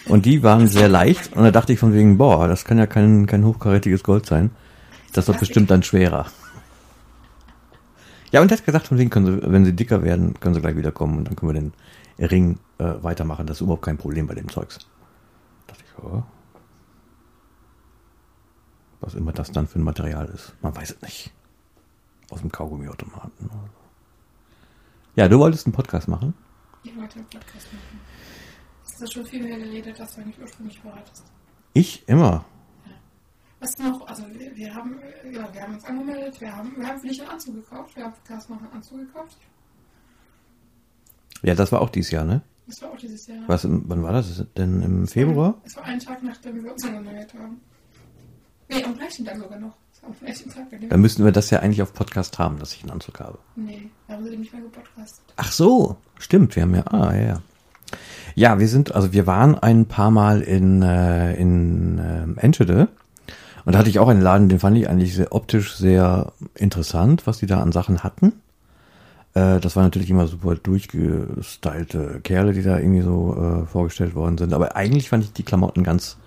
Und 0.07 0.25
die 0.25 0.41
waren 0.41 0.67
sehr 0.67 0.89
leicht 0.89 1.35
und 1.35 1.43
da 1.43 1.51
dachte 1.51 1.73
ich 1.73 1.79
von 1.79 1.93
wegen, 1.93 2.17
boah, 2.17 2.47
das 2.47 2.65
kann 2.65 2.79
ja 2.79 2.87
kein, 2.87 3.27
kein 3.27 3.45
hochkarätiges 3.45 4.01
Gold 4.01 4.25
sein. 4.25 4.49
Das 5.13 5.27
wird 5.27 5.39
bestimmt 5.39 5.69
dann 5.69 5.83
schwerer. 5.83 6.25
Ja, 8.33 8.41
und 8.41 8.51
er 8.51 8.57
hat 8.57 8.65
gesagt, 8.65 8.87
von 8.87 8.97
wegen 8.97 9.11
können 9.11 9.27
sie, 9.27 9.51
wenn 9.51 9.63
sie 9.63 9.73
dicker 9.73 10.01
werden, 10.01 10.39
können 10.39 10.55
sie 10.55 10.61
gleich 10.61 10.75
wiederkommen 10.75 11.19
und 11.19 11.25
dann 11.25 11.35
können 11.35 11.53
wir 11.53 11.61
den 11.61 11.73
Ring 12.29 12.57
äh, 12.79 12.95
weitermachen. 13.03 13.45
Das 13.45 13.57
ist 13.57 13.61
überhaupt 13.61 13.83
kein 13.83 13.97
Problem 13.97 14.25
bei 14.25 14.33
dem 14.33 14.49
Zeugs. 14.49 14.79
Da 15.67 15.73
dachte 15.73 15.83
ich, 15.85 16.03
ja. 16.03 16.25
Was 19.01 19.13
immer 19.13 19.33
das 19.33 19.51
dann 19.51 19.67
für 19.67 19.77
ein 19.77 19.83
Material 19.83 20.25
ist. 20.29 20.55
Man 20.63 20.75
weiß 20.75 20.95
es 20.95 21.01
nicht. 21.03 21.31
Aus 22.31 22.41
dem 22.41 22.51
Kaugummiautomaten. 22.51 23.51
Ja, 25.15 25.27
du 25.27 25.37
wolltest 25.37 25.67
einen 25.67 25.73
Podcast 25.73 26.07
machen? 26.07 26.33
Ich 26.83 26.97
wollte 26.97 27.17
einen 27.17 27.25
Podcast 27.25 27.71
machen. 27.71 27.99
Hast 28.83 28.99
du 28.99 29.05
schon 29.11 29.25
viel 29.27 29.43
mehr 29.43 29.59
geredet, 29.59 30.01
als 30.01 30.15
du 30.15 30.21
eigentlich 30.21 30.41
ursprünglich 30.41 30.79
vorhattest? 30.79 31.23
Ich 31.73 32.07
immer. 32.09 32.45
Was 33.63 33.77
noch? 33.77 34.05
Also 34.08 34.24
wir, 34.38 34.53
wir 34.58 34.75
haben, 34.75 35.00
äh, 35.00 35.36
ja, 35.36 35.48
wir 35.53 35.62
haben 35.62 35.74
uns 35.75 35.86
angemeldet, 35.86 36.41
wir 36.41 36.53
haben, 36.53 36.74
wir 36.75 36.86
haben 36.86 37.00
für 37.00 37.08
dich 37.08 37.22
einen 37.22 37.29
Anzug 37.29 37.55
gekauft, 37.55 37.96
wir 37.96 38.03
haben 38.03 38.13
für 38.13 38.27
Carsten 38.27 38.53
noch 38.53 38.62
einen 38.62 38.74
Anzug 38.74 39.00
gekauft. 39.00 39.38
Ja, 41.43 41.55
das 41.55 41.72
war 41.72 41.82
auch 41.82 41.89
dieses 41.89 42.12
Jahr, 42.12 42.25
ne? 42.25 42.41
Das 42.67 42.82
war 42.82 42.91
auch 42.91 42.98
dieses 42.98 43.25
Jahr. 43.25 43.39
Was, 43.48 43.65
wann 43.65 44.03
war 44.03 44.12
das 44.12 44.46
denn? 44.58 44.82
Im 44.82 45.08
Februar? 45.08 45.62
Es 45.63 45.77
war 45.77 45.86
ein 45.86 46.00
Tag, 46.00 46.22
nachdem 46.24 46.62
wir 46.62 46.74
uns 46.74 46.84
angemeldet 46.84 47.34
haben. 47.36 47.62
Nee, 48.67 48.84
am 48.84 48.98
gleichen 48.98 49.25
Tag 49.25 49.38
sogar 49.38 49.60
noch. 49.60 49.77
Das 49.91 50.03
am 50.03 50.20
gleichen 50.20 50.51
Tag. 50.51 50.89
Dann 50.89 51.01
müssten 51.01 51.24
wir 51.24 51.32
das 51.32 51.50
ja 51.50 51.60
eigentlich 51.60 51.82
auf 51.82 51.93
Podcast 51.93 52.39
haben, 52.39 52.60
dass 52.60 52.74
ich 52.74 52.82
einen 52.82 52.91
Anzug 52.91 53.22
habe. 53.22 53.39
Nee, 53.55 53.89
da 54.10 54.15
haben 54.15 54.25
sie 54.25 54.36
nicht 54.36 54.51
mehr 54.51 54.62
gepodcastet. 54.62 55.24
Ach 55.38 55.51
so, 55.53 55.96
stimmt, 56.20 56.58
wir 56.58 56.63
haben 56.63 56.75
ja, 56.75 56.86
ah, 56.88 57.15
ja, 57.15 57.22
ja. 57.22 57.41
Ja, 58.36 58.60
wir 58.60 58.67
sind, 58.67 58.93
also 58.93 59.13
wir 59.13 59.25
waren 59.25 59.58
ein 59.58 59.86
paar 59.86 60.12
Mal 60.12 60.41
in, 60.41 60.82
äh, 60.82 61.36
in 61.36 62.00
ähm, 62.00 62.38
Enschede 62.38 62.89
und 63.65 63.74
da 63.74 63.79
hatte 63.79 63.89
ich 63.89 64.00
auch 64.00 64.10
einen 64.10 64.22
Laden, 64.22 64.50
den 64.50 64.60
fand 64.60 64.77
ich 64.77 64.89
eigentlich 64.89 65.15
sehr 65.15 65.34
optisch 65.34 65.75
sehr 65.75 66.34
interessant, 66.55 67.25
was 67.25 67.39
die 67.39 67.46
da 67.46 67.62
an 67.62 67.72
Sachen 67.72 68.03
hatten. 68.03 68.34
Äh, 69.34 69.60
das 69.60 69.75
waren 69.75 69.86
natürlich 69.86 70.10
immer 70.10 70.27
super 70.27 70.55
durchgestylte 70.55 72.20
Kerle, 72.24 72.53
die 72.53 72.63
da 72.63 72.77
irgendwie 72.77 73.01
so 73.01 73.36
äh, 73.36 73.65
vorgestellt 73.65 74.15
worden 74.15 74.38
sind. 74.38 74.53
Aber 74.53 74.75
eigentlich 74.75 75.10
fand 75.10 75.24
ich 75.24 75.34
die 75.34 75.43
Klamotten 75.43 75.84
ganz, 75.84 76.17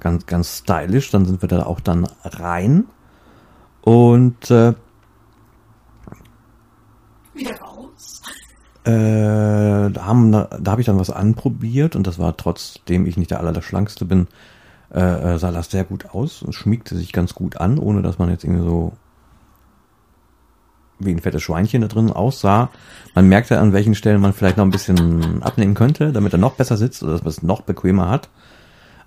ganz, 0.00 0.26
ganz 0.26 0.58
stylisch. 0.58 1.10
Dann 1.10 1.24
sind 1.24 1.42
wir 1.42 1.48
da 1.48 1.64
auch 1.64 1.80
dann 1.80 2.06
rein 2.24 2.84
und 3.82 4.50
äh, 4.50 4.74
Wieder 7.34 7.56
raus. 7.56 8.22
Äh, 8.84 9.90
da 9.90 10.04
haben, 10.04 10.30
da 10.30 10.48
habe 10.66 10.80
ich 10.80 10.86
dann 10.86 10.98
was 10.98 11.10
anprobiert 11.10 11.96
und 11.96 12.06
das 12.06 12.18
war 12.18 12.36
trotzdem 12.36 13.06
ich 13.06 13.16
nicht 13.16 13.30
der 13.30 13.40
allerschlankste 13.40 14.04
bin, 14.04 14.28
äh, 14.94 15.34
äh, 15.34 15.38
sah 15.38 15.50
das 15.50 15.70
sehr 15.70 15.84
gut 15.84 16.14
aus 16.14 16.42
und 16.42 16.54
schmiegte 16.54 16.96
sich 16.96 17.12
ganz 17.12 17.34
gut 17.34 17.56
an, 17.56 17.78
ohne 17.78 18.00
dass 18.00 18.18
man 18.18 18.30
jetzt 18.30 18.44
irgendwie 18.44 18.64
so 18.64 18.92
wie 21.00 21.10
ein 21.10 21.20
fettes 21.20 21.42
Schweinchen 21.42 21.82
da 21.82 21.88
drin 21.88 22.10
aussah. 22.10 22.70
Man 23.14 23.28
merkte, 23.28 23.58
an 23.58 23.72
welchen 23.72 23.96
Stellen 23.96 24.20
man 24.20 24.32
vielleicht 24.32 24.56
noch 24.56 24.64
ein 24.64 24.70
bisschen 24.70 25.42
abnehmen 25.42 25.74
könnte, 25.74 26.12
damit 26.12 26.32
er 26.32 26.38
noch 26.38 26.54
besser 26.54 26.76
sitzt 26.76 27.02
oder 27.02 27.12
dass 27.12 27.22
man 27.22 27.30
es 27.30 27.42
noch 27.42 27.62
bequemer 27.62 28.08
hat. 28.08 28.28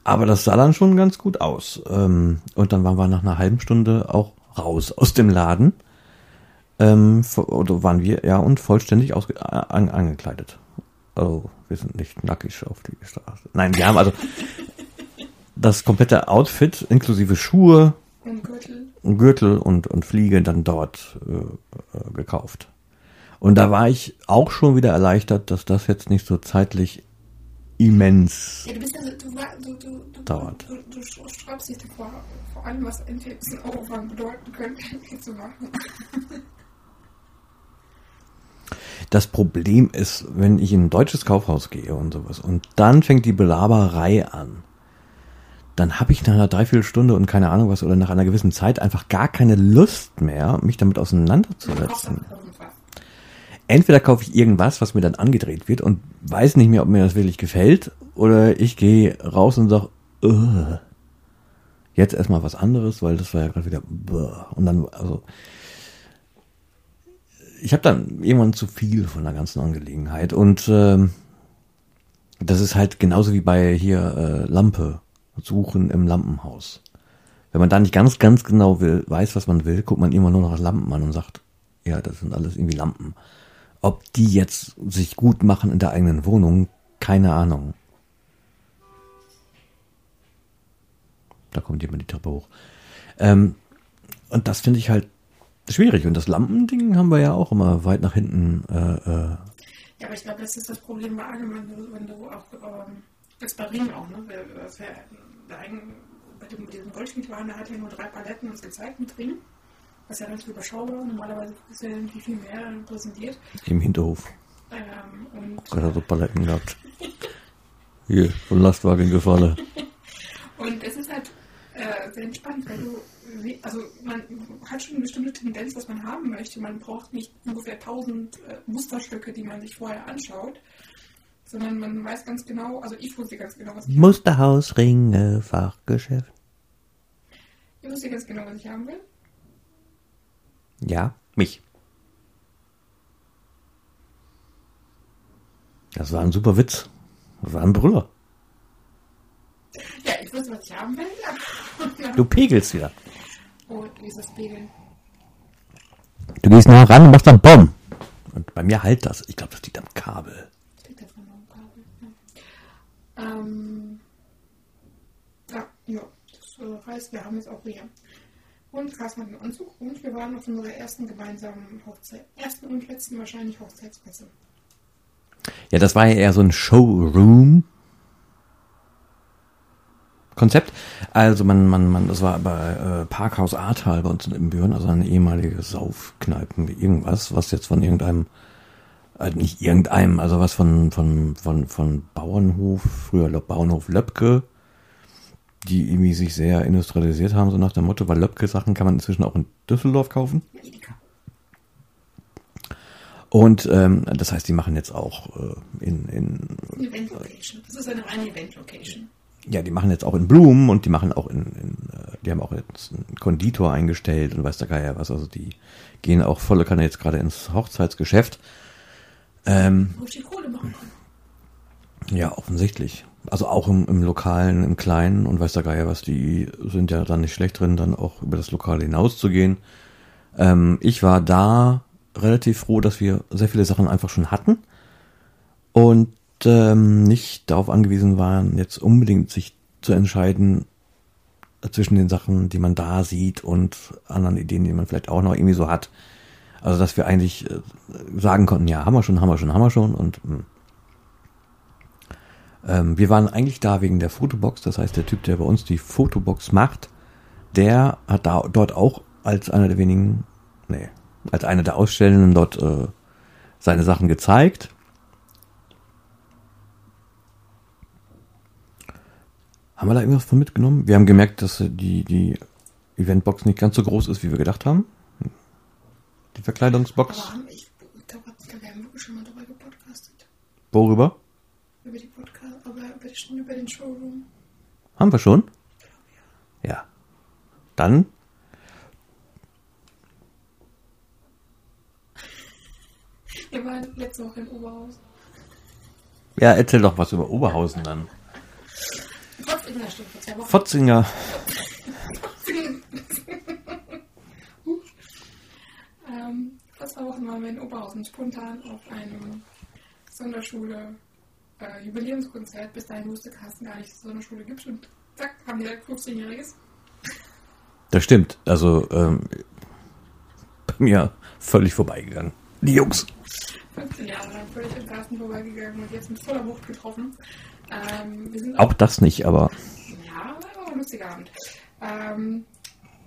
Aber 0.03 0.25
das 0.25 0.43
sah 0.43 0.57
dann 0.57 0.73
schon 0.73 0.97
ganz 0.97 1.17
gut 1.17 1.39
aus. 1.39 1.81
Ähm, 1.89 2.41
und 2.55 2.73
dann 2.73 2.83
waren 2.83 2.97
wir 2.97 3.07
nach 3.07 3.23
einer 3.23 3.37
halben 3.37 3.59
Stunde 3.59 4.13
auch 4.13 4.33
raus 4.57 4.91
aus 4.91 5.13
dem 5.13 5.29
Laden. 5.29 5.73
Ähm, 6.79 7.23
oder 7.37 7.83
waren 7.83 8.01
wir, 8.01 8.23
ja, 8.25 8.37
und 8.37 8.59
vollständig 8.59 9.15
an, 9.15 9.89
angekleidet. 9.89 10.59
Also, 11.15 11.49
wir 11.67 11.77
sind 11.77 11.95
nicht 11.95 12.23
nackig 12.23 12.65
auf 12.67 12.81
die 12.83 12.97
Straße. 13.05 13.49
Nein, 13.53 13.75
wir 13.75 13.87
haben 13.87 13.97
also 13.97 14.11
das 15.59 15.83
komplette 15.83 16.27
Outfit 16.27 16.85
inklusive 16.89 17.35
Schuhe, 17.35 17.93
Und 18.23 18.43
Gürtel. 18.43 18.87
Gürtel 19.03 19.57
und, 19.57 19.87
und 19.87 20.05
Fliege 20.05 20.41
dann 20.41 20.63
dort 20.63 21.17
äh, 21.27 21.33
äh, 21.33 22.11
gekauft. 22.13 22.67
Und 23.39 23.55
da 23.55 23.69
war 23.69 23.87
ich 23.87 24.15
auch 24.25 24.51
schon 24.51 24.75
wieder 24.75 24.91
erleichtert, 24.91 25.51
dass 25.51 25.65
das 25.65 25.87
jetzt 25.87 26.09
nicht 26.09 26.25
so 26.25 26.37
zeitlich 26.37 27.03
immens. 27.77 28.65
Ja, 28.67 28.73
du 28.73 28.79
du, 28.79 29.73
du, 29.73 30.01
du, 30.11 30.21
Dauert. 30.23 30.67
du, 30.67 30.77
du 30.91 31.01
sträubst 31.03 31.69
dich 31.69 31.77
davor, 31.77 32.11
vor 32.53 32.65
allem 32.65 32.83
was 32.83 33.01
ein 33.07 33.21
Aufwand 33.63 34.09
bedeuten 34.09 34.51
könnte, 34.51 34.81
zu 35.21 35.31
machen. 35.33 35.69
Das 39.09 39.27
Problem 39.27 39.89
ist, 39.93 40.25
wenn 40.35 40.59
ich 40.59 40.73
in 40.73 40.85
ein 40.85 40.89
deutsches 40.89 41.23
Kaufhaus 41.23 41.69
gehe 41.69 41.93
und 41.95 42.13
sowas 42.13 42.39
und 42.39 42.67
dann 42.75 43.03
fängt 43.03 43.25
die 43.25 43.31
Belaberei 43.31 44.27
an, 44.27 44.63
dann 45.77 45.99
habe 45.99 46.11
ich 46.11 46.25
nach 46.25 46.33
einer 46.33 46.47
Dreiviertelstunde 46.47 47.13
und 47.13 47.27
keine 47.27 47.49
Ahnung 47.49 47.69
was 47.69 47.83
oder 47.83 47.95
nach 47.95 48.09
einer 48.09 48.25
gewissen 48.25 48.51
Zeit 48.51 48.79
einfach 48.79 49.09
gar 49.09 49.27
keine 49.27 49.55
Lust 49.55 50.21
mehr, 50.21 50.59
mich 50.63 50.75
damit 50.75 50.97
auseinanderzusetzen. 50.97 52.25
Entweder 53.67 53.99
kaufe 53.99 54.23
ich 54.23 54.35
irgendwas, 54.35 54.81
was 54.81 54.95
mir 54.95 55.01
dann 55.01 55.15
angedreht 55.15 55.67
wird 55.67 55.81
und 55.81 55.99
weiß 56.23 56.57
nicht 56.57 56.69
mehr, 56.69 56.81
ob 56.81 56.89
mir 56.89 57.03
das 57.03 57.15
wirklich 57.15 57.37
gefällt, 57.37 57.91
oder 58.15 58.59
ich 58.59 58.75
gehe 58.75 59.21
raus 59.21 59.59
und 59.59 59.69
sage, 59.69 59.89
"Ugh, 60.23 60.79
jetzt 61.93 62.15
erstmal 62.15 62.41
was 62.41 62.55
anderes, 62.55 63.03
weil 63.03 63.17
das 63.17 63.33
war 63.35 63.41
ja 63.41 63.47
gerade 63.49 63.65
wieder 63.67 63.81
"Buh." 63.87 64.31
und 64.55 64.65
dann 64.65 64.87
also 64.91 65.21
ich 67.61 67.73
habe 67.73 67.83
dann 67.83 68.23
irgendwann 68.23 68.53
zu 68.53 68.65
viel 68.65 69.07
von 69.07 69.23
der 69.23 69.33
ganzen 69.33 69.59
Angelegenheit 69.59 70.33
und 70.33 70.67
ähm, 70.69 71.11
das 72.39 72.61
ist 72.61 72.75
halt 72.75 72.99
genauso 72.99 73.33
wie 73.33 73.41
bei 73.41 73.73
hier 73.73 74.15
äh, 74.17 74.51
Lampe 74.51 75.01
suchen 75.41 75.89
im 75.89 76.07
Lampenhaus. 76.07 76.81
Wenn 77.51 77.59
man 77.59 77.69
da 77.69 77.79
nicht 77.79 77.93
ganz, 77.93 78.19
ganz 78.19 78.43
genau 78.43 78.81
will, 78.81 79.03
weiß, 79.07 79.35
was 79.35 79.47
man 79.47 79.65
will, 79.65 79.81
guckt 79.81 80.01
man 80.01 80.11
immer 80.11 80.29
nur 80.29 80.49
nach 80.49 80.59
Lampen 80.59 80.91
an 80.93 81.03
und 81.03 81.13
sagt, 81.13 81.41
ja, 81.83 82.01
das 82.01 82.19
sind 82.19 82.33
alles 82.33 82.55
irgendwie 82.55 82.75
Lampen. 82.75 83.15
Ob 83.81 84.03
die 84.13 84.27
jetzt 84.27 84.75
sich 84.87 85.15
gut 85.15 85.43
machen 85.43 85.71
in 85.71 85.79
der 85.79 85.91
eigenen 85.91 86.25
Wohnung, 86.25 86.67
keine 86.99 87.33
Ahnung. 87.33 87.73
Da 91.51 91.61
kommt 91.61 91.81
jemand 91.81 92.01
die 92.01 92.07
Treppe 92.07 92.29
hoch. 92.29 92.47
Ähm, 93.19 93.55
und 94.29 94.47
das 94.47 94.61
finde 94.61 94.79
ich 94.79 94.89
halt 94.89 95.07
schwierig. 95.69 96.05
Und 96.05 96.13
das 96.15 96.27
Lampending 96.27 96.95
haben 96.97 97.09
wir 97.09 97.19
ja 97.19 97.33
auch 97.33 97.51
immer 97.51 97.85
weit 97.85 98.01
nach 98.01 98.13
hinten. 98.13 98.63
Äh, 98.69 98.75
äh, 98.75 99.37
Ja, 99.99 100.07
aber 100.07 100.13
ich 100.13 100.23
glaube, 100.23 100.41
das 100.41 100.57
ist 100.57 100.69
das 100.69 100.79
Problem 100.79 101.17
bei 101.17 101.25
allem, 101.25 101.51
wenn 101.93 102.07
du, 102.07 102.13
auch, 102.27 102.45
ähm, 102.53 103.03
jetzt 103.39 103.57
bei 103.57 103.65
Ringen 103.65 103.93
auch, 103.93 104.07
ne? 104.09 104.17
Wer, 104.27 104.45
wer, 104.53 104.69
bei 105.47 106.47
dem, 106.47 106.69
diesem 106.69 106.91
Goldschmied 106.91 107.29
waren, 107.29 107.47
der 107.47 107.57
hat 107.57 107.69
ja 107.69 107.77
nur 107.77 107.89
drei 107.89 108.07
Paletten 108.07 108.49
uns 108.49 108.61
gezeigt 108.61 108.99
mit 108.99 109.17
Ringen. 109.17 109.39
Was 110.07 110.19
ja 110.19 110.27
relativ 110.27 110.47
überschaubar, 110.47 111.03
normalerweise 111.03 111.53
ist 111.69 111.81
ja 111.81 111.89
irgendwie 111.89 112.21
viel 112.21 112.37
mehr 112.37 112.73
präsentiert. 112.85 113.37
Im 113.65 113.81
Hinterhof. 113.81 114.23
Ähm, 114.71 115.27
und, 115.33 115.69
Gott 115.69 115.83
hat 115.83 115.93
so 115.93 116.01
Paletten 116.01 116.45
gehabt. 116.45 116.77
Hier, 118.07 118.31
vom 118.47 118.61
Lastwagen 118.61 119.09
gefallen. 119.09 119.57
und 120.57 120.83
es 120.83 120.95
ist 120.95 121.11
halt 121.11 121.29
äh, 121.73 122.11
sehr 122.11 122.23
entspannt, 122.23 122.69
weil 122.69 122.77
du, 122.77 123.01
also 123.61 123.81
man 124.03 124.23
hat 124.65 124.81
schon 124.81 124.95
eine 124.95 125.03
bestimmte 125.03 125.33
Tendenz, 125.33 125.75
was 125.75 125.87
man 125.87 126.01
haben 126.03 126.29
möchte. 126.29 126.61
Man 126.61 126.79
braucht 126.79 127.13
nicht 127.13 127.31
ungefähr 127.45 127.73
1000 127.73 128.37
äh, 128.37 128.57
Musterstücke, 128.65 129.33
die 129.33 129.43
man 129.43 129.59
sich 129.59 129.75
vorher 129.75 130.07
anschaut, 130.07 130.59
sondern 131.47 131.79
man 131.79 132.03
weiß 132.03 132.25
ganz 132.25 132.45
genau, 132.45 132.79
also 132.81 132.95
ich 132.99 133.17
wusste 133.17 133.37
ganz 133.37 133.57
genau, 133.57 133.75
was 133.75 133.87
ich 133.87 133.95
Musterhaus, 133.95 134.77
Ringe, 134.77 135.41
Fachgeschäft. 135.41 136.31
Ich 137.81 137.89
wusste 137.89 138.09
ganz 138.09 138.25
genau, 138.25 138.45
was 138.45 138.55
ich 138.55 138.67
haben 138.67 138.85
will. 138.87 138.99
Ja, 140.81 141.15
mich. 141.35 141.61
Das 145.95 146.11
war 146.11 146.21
ein 146.21 146.31
super 146.31 146.55
Witz. 146.57 146.89
Das 147.41 147.53
war 147.53 147.63
ein 147.63 147.73
Brüller. 147.73 148.07
Ja, 150.03 150.13
ich 150.21 150.31
wusste, 150.33 150.51
was 150.51 150.65
ich 150.65 150.75
haben 150.75 150.97
will. 150.97 151.05
Du 152.15 152.25
pegelst 152.25 152.73
wieder. 152.73 152.91
Oh, 153.69 153.85
wie 153.99 154.07
ist 154.07 154.17
das 154.17 154.33
Pegeln? 154.33 154.69
Du 156.41 156.49
gehst 156.49 156.67
nah 156.67 156.83
ran 156.83 157.05
und 157.05 157.11
machst 157.11 157.27
dann 157.27 157.39
Bomb. 157.39 157.71
Und 158.33 158.53
bei 158.53 158.63
mir 158.63 158.81
halt 158.81 159.05
das. 159.05 159.23
Ich 159.27 159.35
glaube, 159.35 159.51
das 159.51 159.61
liegt 159.63 159.77
am 159.77 159.85
Kabel. 159.93 160.49
Liegt 160.87 161.01
das 161.01 161.09
noch 161.15 161.23
am 161.23 161.47
Kabel? 161.49 161.83
Ja. 162.01 162.07
Ähm, 163.17 163.99
ja, 165.51 165.65
ja, 165.87 166.01
das 166.31 166.57
äh, 166.59 166.85
heißt, 166.85 167.13
wir 167.13 167.23
haben 167.23 167.35
jetzt 167.35 167.49
auch 167.49 167.61
hier. 167.63 167.83
Und 168.71 168.97
Carsten 168.97 169.21
hat 169.21 169.29
einen 169.29 169.41
Anzug 169.41 169.69
und 169.79 170.03
wir 170.03 170.13
waren 170.13 170.35
auf 170.35 170.47
unserer 170.47 170.73
ersten 170.73 171.07
gemeinsamen 171.07 171.81
Hochzeit. 171.85 172.25
Ersten 172.35 172.67
und 172.67 172.87
letzten 172.87 173.17
wahrscheinlich 173.17 173.59
Hochzeitsmesse. 173.59 174.27
Ja, 175.71 175.79
das 175.79 175.95
war 175.95 176.07
ja 176.07 176.15
eher 176.15 176.33
so 176.33 176.41
ein 176.41 176.51
Showroom. 176.51 177.63
Konzept. 180.35 180.71
Also 181.11 181.43
man, 181.43 181.67
man, 181.67 181.89
man, 181.89 182.07
das 182.07 182.21
war 182.21 182.39
bei 182.39 182.73
äh, 182.73 183.05
Parkhaus 183.05 183.53
Ahrtal 183.53 184.03
bei 184.03 184.09
uns 184.09 184.27
in 184.27 184.49
Büren, 184.49 184.71
also 184.71 184.87
eine 184.87 185.05
ehemalige 185.05 185.61
Saufkneipen 185.61 186.67
irgendwas, 186.67 187.35
was 187.35 187.51
jetzt 187.51 187.65
von 187.65 187.81
irgendeinem, 187.81 188.27
äh, 189.19 189.31
nicht 189.31 189.61
irgendeinem, 189.61 190.19
also 190.19 190.39
was 190.39 190.53
von, 190.53 190.91
von, 190.91 191.35
von, 191.35 191.67
von 191.67 192.03
Bauernhof, 192.13 192.81
früher 192.81 193.29
Bauernhof 193.29 193.89
Löbke, 193.89 194.43
die 195.67 195.89
irgendwie 195.89 196.13
sich 196.13 196.35
sehr 196.35 196.65
industrialisiert 196.65 197.33
haben, 197.33 197.51
so 197.51 197.57
nach 197.57 197.71
dem 197.71 197.85
Motto, 197.85 198.07
weil 198.07 198.19
Löbke-Sachen 198.19 198.73
kann 198.73 198.85
man 198.85 198.95
inzwischen 198.95 199.23
auch 199.23 199.35
in 199.35 199.45
Düsseldorf 199.69 200.09
kaufen. 200.09 200.41
Und 203.29 203.67
ähm, 203.71 204.05
das 204.05 204.31
heißt, 204.31 204.47
die 204.47 204.53
machen 204.53 204.75
jetzt 204.75 204.91
auch 204.91 205.35
äh, 205.35 205.85
in, 205.85 206.05
in 206.07 206.57
Event 206.79 207.11
Location. 207.11 207.61
Das 207.67 207.75
ist 207.75 207.89
eine 207.89 208.05
reine 208.07 208.29
Event 208.29 208.55
Location. 208.55 209.09
ja, 209.49 209.61
die 209.61 209.71
machen 209.71 209.91
jetzt 209.91 210.05
auch 210.05 210.13
in 210.13 210.27
Blumen 210.27 210.69
und 210.69 210.85
die 210.85 210.89
machen 210.89 211.11
auch 211.11 211.27
in, 211.27 211.39
in 211.41 211.77
äh, 211.91 212.17
die 212.23 212.31
haben 212.31 212.41
auch 212.41 212.53
jetzt 212.53 212.93
einen 212.93 213.17
Konditor 213.19 213.73
eingestellt 213.73 214.33
und 214.33 214.43
weiß 214.43 214.57
der 214.59 214.67
Geier 214.67 214.95
was. 214.95 215.11
Also 215.11 215.27
die 215.27 215.49
gehen 216.01 216.21
auch 216.21 216.39
volle 216.39 216.63
Kanne 216.63 216.83
jetzt 216.83 216.99
gerade 216.99 217.17
ins 217.17 217.53
Hochzeitsgeschäft. 217.53 218.39
Ähm, 219.47 219.95
die 220.13 220.21
Kohle 220.21 220.49
machen 220.49 220.73
ja, 222.11 222.37
offensichtlich. 222.37 223.05
Also 223.29 223.47
auch 223.47 223.67
im, 223.67 223.85
im 223.87 224.03
Lokalen, 224.03 224.63
im 224.63 224.77
Kleinen 224.77 225.25
und 225.25 225.39
weiß 225.39 225.53
der 225.53 225.63
Geier 225.63 225.87
was, 225.87 226.01
die 226.01 226.47
sind 226.63 226.91
ja 226.91 227.03
dann 227.03 227.21
nicht 227.21 227.33
schlecht 227.33 227.59
drin, 227.59 227.75
dann 227.75 227.95
auch 227.95 228.21
über 228.21 228.37
das 228.37 228.51
Lokale 228.51 228.83
hinauszugehen. 228.83 229.57
Ähm, 230.37 230.77
ich 230.81 231.03
war 231.03 231.19
da 231.19 231.83
relativ 232.15 232.59
froh, 232.59 232.79
dass 232.79 232.99
wir 232.99 233.23
sehr 233.29 233.49
viele 233.49 233.65
Sachen 233.65 233.87
einfach 233.87 234.09
schon 234.09 234.31
hatten 234.31 234.59
und 235.73 236.13
ähm, 236.45 237.03
nicht 237.03 237.49
darauf 237.49 237.69
angewiesen 237.69 238.17
waren, 238.17 238.57
jetzt 238.57 238.77
unbedingt 238.77 239.29
sich 239.29 239.55
zu 239.81 239.93
entscheiden 239.93 240.65
zwischen 241.71 241.95
den 241.95 242.09
Sachen, 242.09 242.49
die 242.49 242.59
man 242.59 242.75
da 242.75 243.03
sieht 243.03 243.43
und 243.43 243.77
anderen 244.07 244.37
Ideen, 244.37 244.63
die 244.63 244.73
man 244.73 244.87
vielleicht 244.87 245.09
auch 245.09 245.21
noch 245.21 245.33
irgendwie 245.33 245.53
so 245.53 245.69
hat. 245.69 245.89
Also 246.61 246.79
dass 246.79 246.97
wir 246.97 247.05
eigentlich 247.05 247.49
äh, 247.49 247.59
sagen 248.17 248.45
konnten, 248.45 248.67
ja, 248.67 248.85
haben 248.85 248.93
wir 248.93 249.03
schon, 249.03 249.21
haben 249.21 249.29
wir 249.29 249.37
schon, 249.37 249.53
haben 249.53 249.61
wir 249.61 249.69
schon 249.69 249.93
und 249.95 250.23
mh. 250.23 250.39
ähm, 252.67 252.97
wir 252.97 253.09
waren 253.09 253.27
eigentlich 253.27 253.59
da 253.59 253.81
wegen 253.81 253.99
der 253.99 254.09
Fotobox, 254.09 254.61
das 254.61 254.77
heißt 254.77 254.97
der 254.97 255.05
Typ, 255.05 255.23
der 255.23 255.37
bei 255.37 255.45
uns 255.45 255.63
die 255.63 255.77
Fotobox 255.77 256.51
macht, 256.51 256.89
der 257.55 257.97
hat 258.07 258.25
da 258.25 258.43
dort 258.51 258.75
auch 258.75 259.01
als 259.23 259.49
einer 259.49 259.67
der 259.67 259.77
wenigen, 259.77 260.23
nee, 260.67 260.89
als 261.31 261.43
einer 261.43 261.63
der 261.63 261.75
Ausstellenden 261.75 262.33
dort 262.33 262.61
äh, 262.61 262.87
seine 263.59 263.83
Sachen 263.83 264.07
gezeigt. 264.07 264.69
Haben 269.75 269.89
wir 269.89 269.93
da 269.93 269.99
irgendwas 269.99 270.25
von 270.25 270.39
mitgenommen? 270.39 270.87
Wir 270.87 270.95
haben 270.95 271.05
gemerkt, 271.05 271.41
dass 271.43 271.57
die, 271.59 272.03
die 272.03 272.39
Eventbox 272.97 273.45
nicht 273.45 273.59
ganz 273.59 273.75
so 273.75 273.83
groß 273.83 274.07
ist, 274.07 274.23
wie 274.23 274.31
wir 274.31 274.37
gedacht 274.37 274.65
haben. 274.65 274.85
Die 276.37 276.43
Verkleidungsbox. 276.43 277.19
Aber 277.19 277.33
haben, 277.33 277.47
ich, 277.49 277.67
glaube, 278.07 278.25
wir 278.61 278.69
haben 278.69 278.83
wirklich 278.83 279.01
schon 279.01 279.15
mal 279.15 279.23
darüber 279.23 279.41
gepodcastet. 279.41 280.27
Worüber? 280.71 281.15
Über 281.83 281.97
die 281.97 282.05
Podcast, 282.07 282.65
aber 282.65 282.77
über, 282.77 283.07
die, 283.07 283.33
über 283.33 283.53
den 283.53 283.67
Showroom. 283.67 284.25
Haben 284.97 285.11
wir 285.11 285.19
schon? 285.19 285.43
Ja. 286.63 286.85
Dann 287.75 288.05
Wir 293.51 293.65
waren 293.65 293.95
letzte 293.95 294.25
Woche 294.25 294.41
in 294.41 294.47
Oberhausen. 294.49 295.01
Ja, 296.39 296.53
erzähl 296.53 296.81
doch 296.81 296.97
was 296.97 297.11
über 297.11 297.29
Oberhausen 297.29 297.83
dann. 297.83 298.07
Trotz 299.45 299.67
in 299.67 299.79
der 299.79 299.89
Stunde 299.89 300.11
vor 300.11 300.21
zwei 300.21 300.37
Wochen. 300.37 300.47
Fotzinger. 300.47 301.05
Wochen 306.95 307.27
waren 307.27 307.41
wir 307.41 307.49
in 307.49 307.59
Oberhausen 307.59 308.05
spontan 308.05 308.61
auf 308.63 308.81
einem 308.91 309.41
Sonderschule 310.11 310.95
äh, 311.59 311.85
Jubiläumskonzert. 311.85 312.73
Bis 312.73 312.85
dahin 312.85 313.09
wusste 313.09 313.29
Carsten 313.31 313.65
gar 313.65 313.75
nicht, 313.77 313.89
dass 313.89 313.97
es 313.97 314.01
so 314.03 314.09
eine 314.09 314.21
Schule 314.21 314.43
gibt. 314.43 314.65
Und 314.65 314.87
zack, 315.15 315.35
haben 315.45 315.59
direkt 315.59 315.87
15-Jähriges. 315.87 316.55
Das 317.91 318.03
stimmt. 318.03 318.37
Also, 318.45 318.89
ähm, 318.91 319.21
bei 320.67 320.73
mir 320.79 321.11
völlig 321.39 321.73
vorbeigegangen. 321.73 322.33
Die 322.61 322.73
Jungs. 322.73 323.05
15 323.75 324.07
Jahre 324.07 324.33
lang 324.33 324.47
völlig 324.47 324.75
an 324.75 324.85
Carsten 324.87 325.17
vorbeigegangen 325.17 325.83
und 325.83 325.91
jetzt 325.91 326.09
mit 326.09 326.23
voller 326.23 326.45
Wucht 326.45 326.65
getroffen. 326.67 327.15
Ähm, 327.71 328.33
wir 328.33 328.39
sind 328.39 328.57
Auch 328.59 328.73
das 328.73 329.01
nicht, 329.01 329.25
aber 329.25 329.51
Ja, 330.05 330.35
war 330.41 330.61
aber 330.61 330.71
ein 330.71 330.77
lustiger 330.79 331.11
Abend. 331.11 331.31
Ähm, 331.81 332.45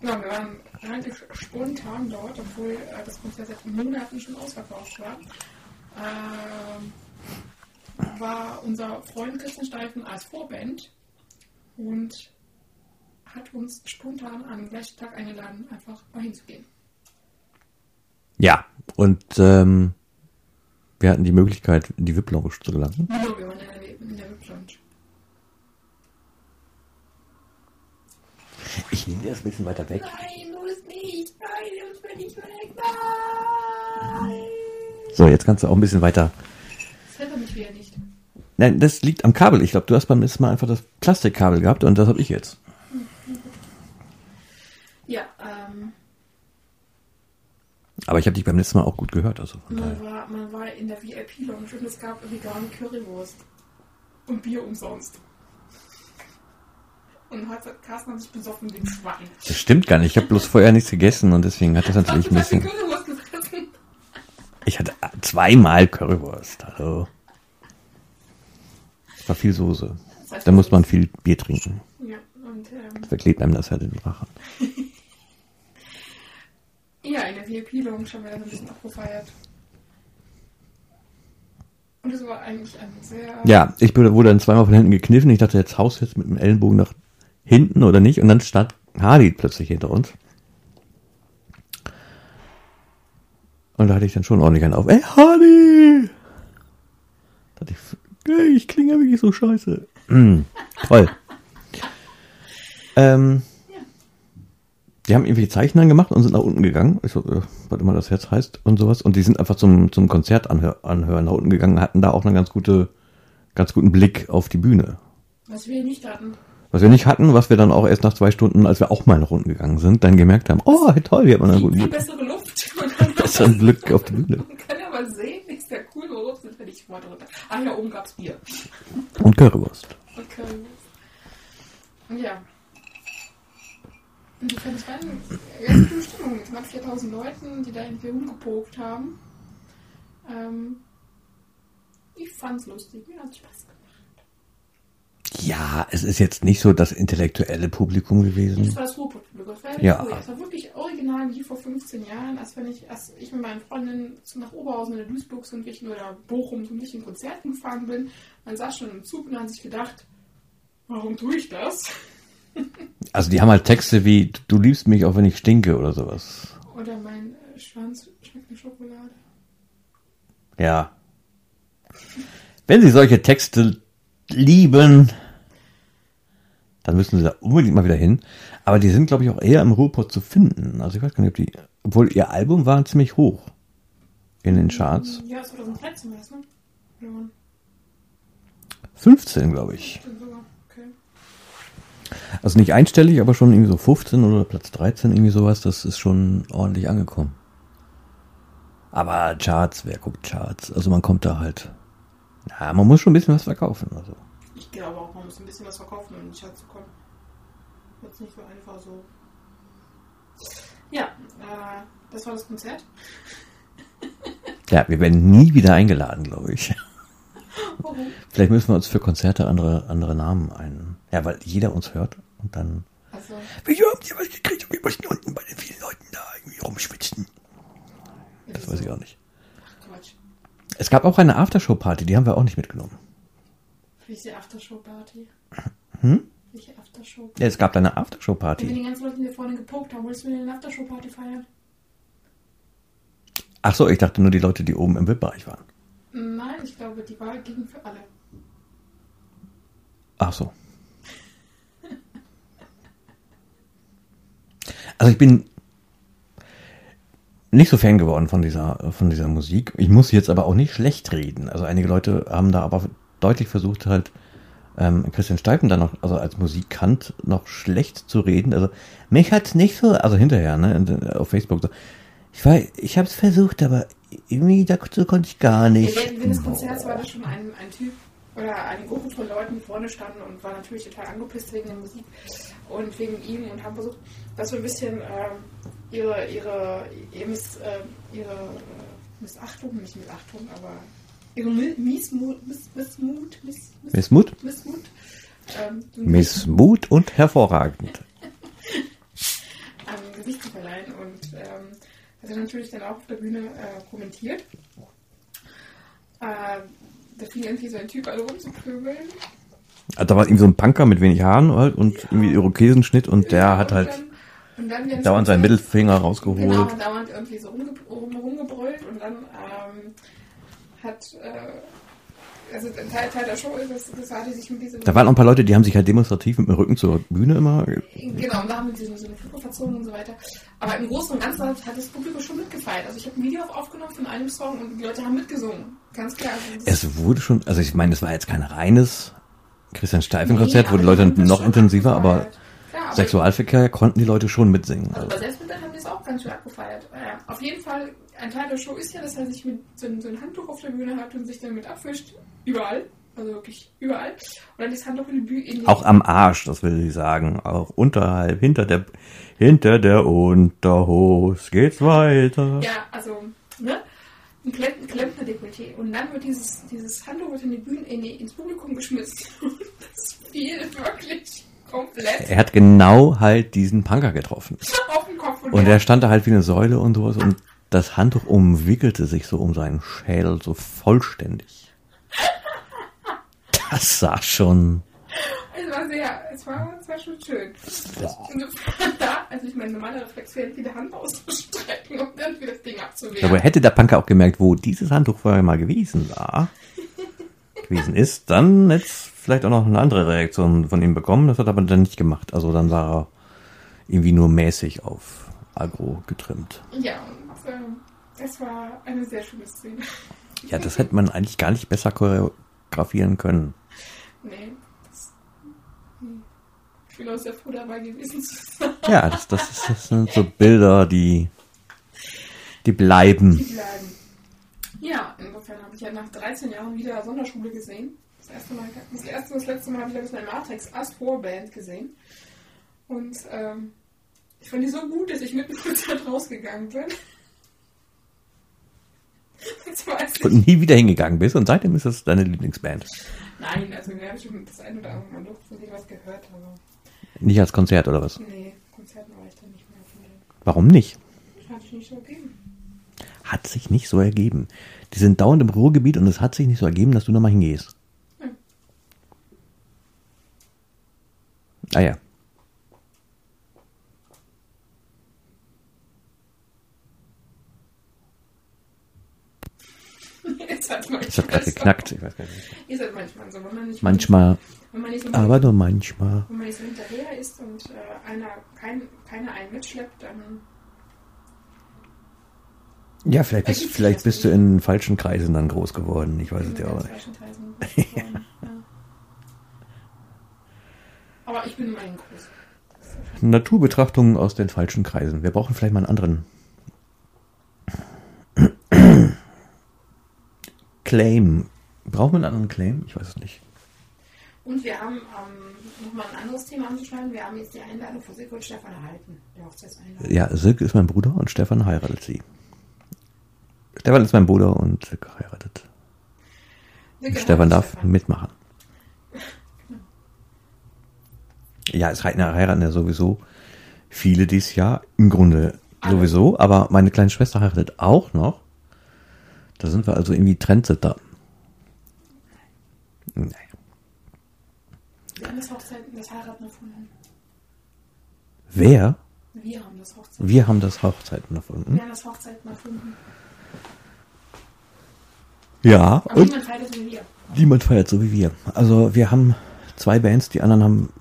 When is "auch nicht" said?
228.91-229.17, 232.37-232.57, 260.47-260.73, 486.69-486.89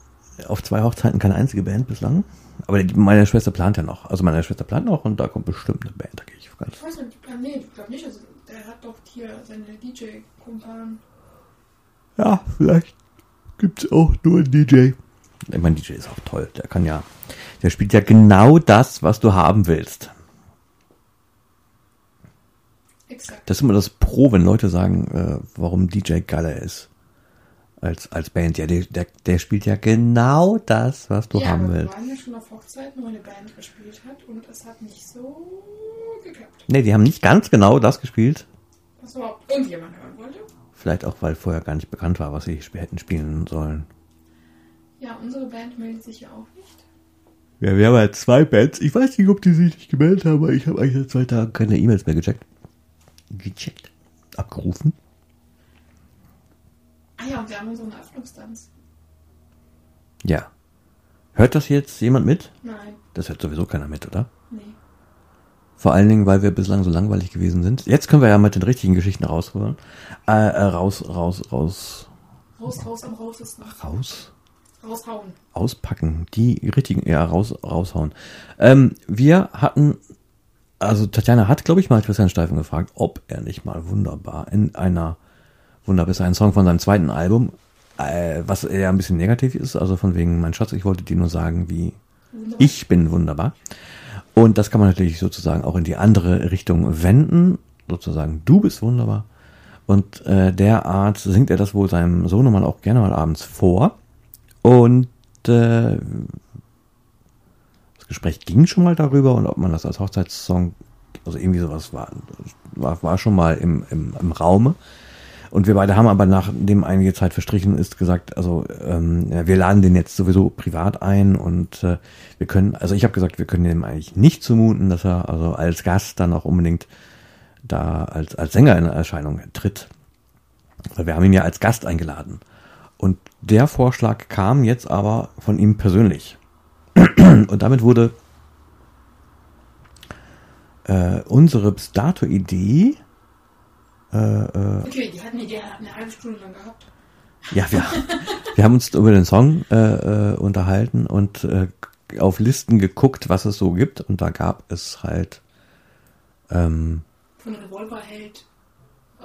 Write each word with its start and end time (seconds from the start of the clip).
auf 0.48 0.64
zwei 0.64 0.84
Hochzeiten 0.84 1.20
keine 1.20 1.36
einzige 1.36 1.64
Band 1.64 1.88
bislang. 1.88 2.24
Aber 2.68 2.84
die, 2.84 2.94
meine 2.94 3.26
Schwester 3.26 3.52
plant 3.52 3.78
ja 3.78 3.84
noch. 3.84 4.10
Also 4.10 4.24
meine 4.24 4.44
Schwester 4.44 4.64
plant 4.64 4.86
noch 4.86 5.06
und 5.06 5.20
da 5.20 5.28
kommt 5.28 5.46
bestimmt 5.46 5.84
eine 5.84 5.94
Band, 5.94 6.20
da 6.20 6.24
gehe 6.26 6.36
ich 6.38 6.50
ganz. 6.60 6.76
Ich 6.76 6.84
weiß 6.84 6.98
nicht, 7.06 7.18
ah, 7.28 7.36
nee, 7.42 7.58
ich 7.60 7.74
glaube 7.74 7.92
nicht. 7.92 8.06
Also, 8.06 8.20
der 8.48 8.60
hat 8.60 8.84
doch 8.84 8.96
hier 9.04 9.30
seine 9.44 9.64
DJ-Kumpan. 9.64 11.00
Ja, 12.18 12.42
vielleicht 12.58 12.96
gibt's 13.58 13.92
auch 13.92 14.14
nur 14.24 14.38
einen 14.38 14.52
DJ. 14.52 14.92
Ich 15.48 15.58
meine, 15.58 15.76
DJ 15.76 15.94
ist 15.94 16.10
auch 16.10 16.20
toll. 16.26 16.50
Der 16.58 16.68
kann 16.68 16.86
ja, 16.86 17.04
der 17.64 17.70
spielt 17.70 17.94
ja 17.94 18.02
genau 18.02 18.60
das, 18.60 19.02
was 19.02 19.20
du 19.20 19.34
haben 19.34 19.68
willst. 19.68 20.12
Exakt. 23.08 23.50
Das 23.50 23.58
ist 23.58 23.62
immer 23.62 23.74
das 23.74 23.90
Pro, 23.90 24.32
wenn 24.32 24.44
Leute 24.44 24.70
sagen, 24.70 25.08
äh, 25.12 25.40
warum 25.56 25.90
DJ 25.90 26.20
geiler 26.20 26.58
ist 26.58 26.89
als, 27.82 28.12
als 28.12 28.30
Band. 28.30 28.58
Ja, 28.58 28.68
der, 28.68 28.84
der, 28.86 29.08
der 29.26 29.38
spielt 29.38 29.66
ja 29.66 29.76
genau 29.76 30.58
das, 30.58 31.10
was 31.10 31.30
du 31.30 31.40
ja, 31.40 31.48
haben 31.48 31.66
aber 31.66 31.74
wir 31.74 31.80
willst. 31.82 31.96
waren 31.96 32.10
ja 32.10 32.16
schon 32.16 32.36
auf 32.36 32.52
Hochzeiten, 32.52 33.04
wo 33.04 33.08
eine 33.08 33.20
Band 33.20 33.56
gespielt 33.56 34.02
hat 34.08 34.24
und 34.28 34.48
es 34.50 34.66
hat 34.66 34.82
nicht 34.82 35.08
so 35.08 35.64
geklappt. 36.24 36.66
Nee, 36.68 36.82
die 36.82 36.94
haben 36.94 37.04
nicht 37.04 37.22
ganz 37.22 37.50
genau 37.50 37.80
das 37.80 38.02
gespielt. 38.02 38.46
Was 39.02 39.16
überhaupt 39.16 39.50
irgendjemand 39.52 39.96
hören 39.98 40.18
wollte. 40.18 40.40
Vielleicht 40.74 41.06
auch, 41.06 41.16
weil 41.22 41.36
vorher 41.36 41.62
gar 41.62 41.76
nicht 41.76 41.92
bekannt 41.92 42.20
war, 42.20 42.32
was 42.32 42.46
sie 42.46 42.60
hätten 42.74 42.98
spielen 42.98 43.48
sollen. 43.48 43.86
Ja, 45.00 45.18
unsere 45.22 45.46
Band 45.46 45.80
meldet 45.80 46.04
sich 46.04 46.22
ja 46.22 46.30
auch 46.30 46.48
nicht. 46.56 46.86
Ja, 47.62 47.76
wir 47.76 47.88
haben 47.88 47.96
halt 47.96 48.16
zwei 48.16 48.46
Bands. 48.46 48.80
Ich 48.80 48.96
weiß 48.96 49.18
nicht, 49.18 49.28
ob 49.28 49.42
die 49.42 49.54
sich 49.54 49.76
nicht 49.76 49.90
gemeldet 49.90 50.26
haben, 50.26 50.36
aber 50.36 50.52
ich 50.54 50.68
habe 50.68 50.80
eigentlich 50.80 50.96
seit 50.96 51.10
zwei 51.12 51.26
Tagen 51.26 51.52
keine 51.54 51.78
E-Mails 51.78 52.06
mehr 52.06 52.16
gecheckt. 52.16 52.46
Gecheckt. 53.32 53.92
Abgerufen. 54.38 54.94
Ah 57.22 57.26
ja, 57.30 57.40
und 57.40 57.50
wir 57.50 57.60
haben 57.60 57.68
unseren 57.70 57.92
Eröffnungstanz. 57.92 58.70
Ja. 60.24 60.48
Hört 61.34 61.56
das 61.56 61.70
jetzt 61.70 62.00
jemand 62.02 62.26
mit? 62.26 62.52
Nein, 62.64 62.96
Das 63.14 63.30
hört 63.30 63.42
sowieso 63.42 63.66
keiner 63.66 63.88
mit, 63.88 64.08
oder? 64.08 64.26
nee. 64.52 64.62
Vor 65.76 65.94
allen 65.94 66.10
Dingen, 66.10 66.26
weil 66.26 66.42
wir 66.42 66.52
bislang 66.52 66.84
so 66.84 66.90
langweilig 66.90 67.32
gewesen 67.32 67.64
sind. 67.64 67.86
Jetzt 67.86 68.10
können 68.10 68.22
wir 68.22 68.28
ja 68.28 68.38
mit 68.38 68.54
den 68.56 68.64
richtigen 68.64 68.96
Geschichten 68.96 69.24
rausholen. 69.24 69.78
Äh, 70.28 70.32
äh 70.32 70.62
raus, 70.64 71.08
raus, 71.08 71.42
raus, 71.54 72.10
Raus, 72.60 72.86
raus 72.86 73.04
am 73.06 73.14
rausesten. 73.14 73.64
raus, 73.82 74.34
Raushauen. 74.86 75.32
auspacken. 75.54 76.26
Die 76.34 76.70
richtigen, 76.76 77.08
ja, 77.10 77.24
raus, 77.24 77.54
raushauen. 77.64 78.12
Ähm, 78.58 78.96
wir 79.08 79.50
hatten, 79.54 79.98
also 80.80 81.08
Tatjana 81.08 81.48
hat, 81.48 81.64
glaube 81.64 81.80
ich, 81.80 81.90
mal 81.90 82.02
Christian 82.02 82.28
Steifen 82.30 82.58
gefragt, 82.58 82.92
ob 82.96 83.22
er 83.30 83.40
nicht 83.40 83.64
mal 83.64 83.88
wunderbar 83.88 84.52
in 84.52 84.76
einer, 84.76 85.16
wunderbar 85.90 86.12
ist 86.12 86.22
ein 86.22 86.34
Song 86.34 86.54
von 86.54 86.66
seinem 86.66 86.80
zweiten 86.80 87.10
Album, 87.10 87.52
äh, 87.98 88.44
was 88.46 88.64
eher 88.64 88.90
ein 88.90 88.98
bisschen 88.98 89.18
negativ 89.18 89.56
ist, 89.56 89.76
also 89.76 89.98
von 89.98 90.16
wegen, 90.16 90.40
mein 90.40 90.54
Schatz, 90.54 90.72
ich 90.72 90.86
wollte 90.86 91.04
dir 91.04 91.18
nur 91.18 91.30
sagen, 91.30 91.70
wie 91.70 91.92
Wunderbar. 92.32 92.56
ich 92.60 92.88
bin 92.88 93.12
wunderbar. 93.12 93.54
Und 94.34 94.58
das 94.58 94.72
kann 94.72 94.80
man 94.80 94.90
natürlich 94.90 95.20
sozusagen 95.20 95.64
auch 95.64 95.76
in 95.76 95.84
die 95.84 95.98
andere 95.98 96.52
Richtung 96.52 97.04
wenden. 97.04 97.58
Sozusagen, 97.90 98.42
du 98.46 98.62
bist 98.62 98.82
wunderbar. 98.82 99.26
Und 99.86 100.26
äh, 100.26 100.54
derart 100.54 101.18
singt 101.18 101.50
er 101.50 101.58
das 101.58 101.74
wohl 101.74 101.90
seinem 101.90 102.28
Sohnemann 102.28 102.64
auch 102.64 102.82
gerne 102.82 103.00
mal 103.02 103.12
abends 103.12 103.42
vor. 103.42 103.98
Und 104.62 105.08
äh, 105.48 105.98
das 107.98 108.08
Gespräch 108.08 108.40
ging 108.42 108.68
schon 108.68 108.84
mal 108.84 108.96
darüber 108.96 109.36
und 109.36 109.48
ob 109.48 109.58
man 109.58 109.72
das 109.72 109.86
als 109.86 110.00
Hochzeitssong, 110.00 110.76
also 111.26 111.38
irgendwie 111.38 111.60
sowas 111.60 111.92
war, 111.92 112.10
war, 112.76 113.02
war 113.02 113.18
schon 113.18 113.36
mal 113.36 113.58
im, 113.58 113.84
im, 113.90 114.14
im 114.20 114.32
Raume. 114.32 114.76
Und 115.52 115.66
wir 115.66 115.74
beide 115.74 115.96
haben 115.96 116.08
aber 116.08 116.26
nachdem 116.26 116.84
einige 116.84 117.14
Zeit 117.14 117.34
verstrichen 117.34 117.78
ist 117.78 117.98
gesagt, 117.98 118.38
also 118.38 118.66
ähm, 118.86 119.32
ja, 119.32 119.48
wir 119.48 119.56
laden 119.56 119.82
den 119.82 119.96
jetzt 119.96 120.16
sowieso 120.16 120.50
privat 120.50 121.02
ein 121.02 121.36
und 121.36 121.84
äh, 121.84 121.98
wir 122.38 122.48
können, 122.48 122.76
also 122.76 122.94
ich 122.94 123.04
habe 123.04 123.14
gesagt, 123.14 123.40
wir 123.40 123.46
können 123.46 123.64
dem 123.64 123.84
eigentlich 123.84 124.16
nicht 124.16 124.44
zumuten, 124.44 124.90
dass 124.90 125.06
er 125.06 125.28
also 125.28 125.54
als 125.54 125.84
Gast 125.84 126.20
dann 126.20 126.34
auch 126.34 126.46
unbedingt 126.46 126.88
da 127.64 128.06
als, 128.06 128.36
als 128.36 128.54
Sänger 128.54 128.78
in 128.78 128.86
Erscheinung 128.86 129.42
tritt. 129.54 129.90
Weil 130.96 131.08
wir 131.08 131.16
haben 131.16 131.26
ihn 131.26 131.34
ja 131.34 131.42
als 131.42 131.60
Gast 131.60 131.86
eingeladen. 131.86 132.40
Und 132.98 133.18
der 133.42 133.68
Vorschlag 133.68 134.28
kam 134.30 134.64
jetzt 134.64 134.90
aber 134.90 135.30
von 135.40 135.58
ihm 135.58 135.78
persönlich. 135.78 136.38
Und 137.18 137.62
damit 137.62 137.82
wurde 137.82 138.12
äh, 140.84 141.22
unsere 141.28 141.72
bis 141.72 141.92
dato 141.92 142.26
Idee 142.26 142.96
äh, 144.14 144.18
äh, 144.18 144.82
Okay, 144.86 145.12
die 145.14 145.22
hatten 145.22 145.38
die 145.40 145.58
eine 145.58 145.96
halbe 145.96 146.12
Stunde 146.12 146.40
lang 146.40 146.54
gehabt. 146.54 146.86
ja, 147.52 147.66
wir, 147.72 147.84
wir 148.56 148.64
haben 148.64 148.74
uns 148.74 148.90
über 148.94 149.12
den 149.12 149.26
Song 149.26 149.66
äh, 149.72 149.76
äh, 149.76 150.36
unterhalten 150.36 151.06
und 151.06 151.44
äh, 151.44 151.68
auf 152.20 152.40
Listen 152.40 152.80
geguckt, 152.80 153.30
was 153.30 153.46
es 153.46 153.58
so 153.58 153.72
gibt 153.72 154.02
und 154.02 154.20
da 154.22 154.30
gab 154.32 154.72
es 154.72 155.04
halt 155.04 155.42
ähm, 156.50 157.02
Von 157.38 157.56
Revolverheld. 157.56 158.46
Äh, 159.22 159.24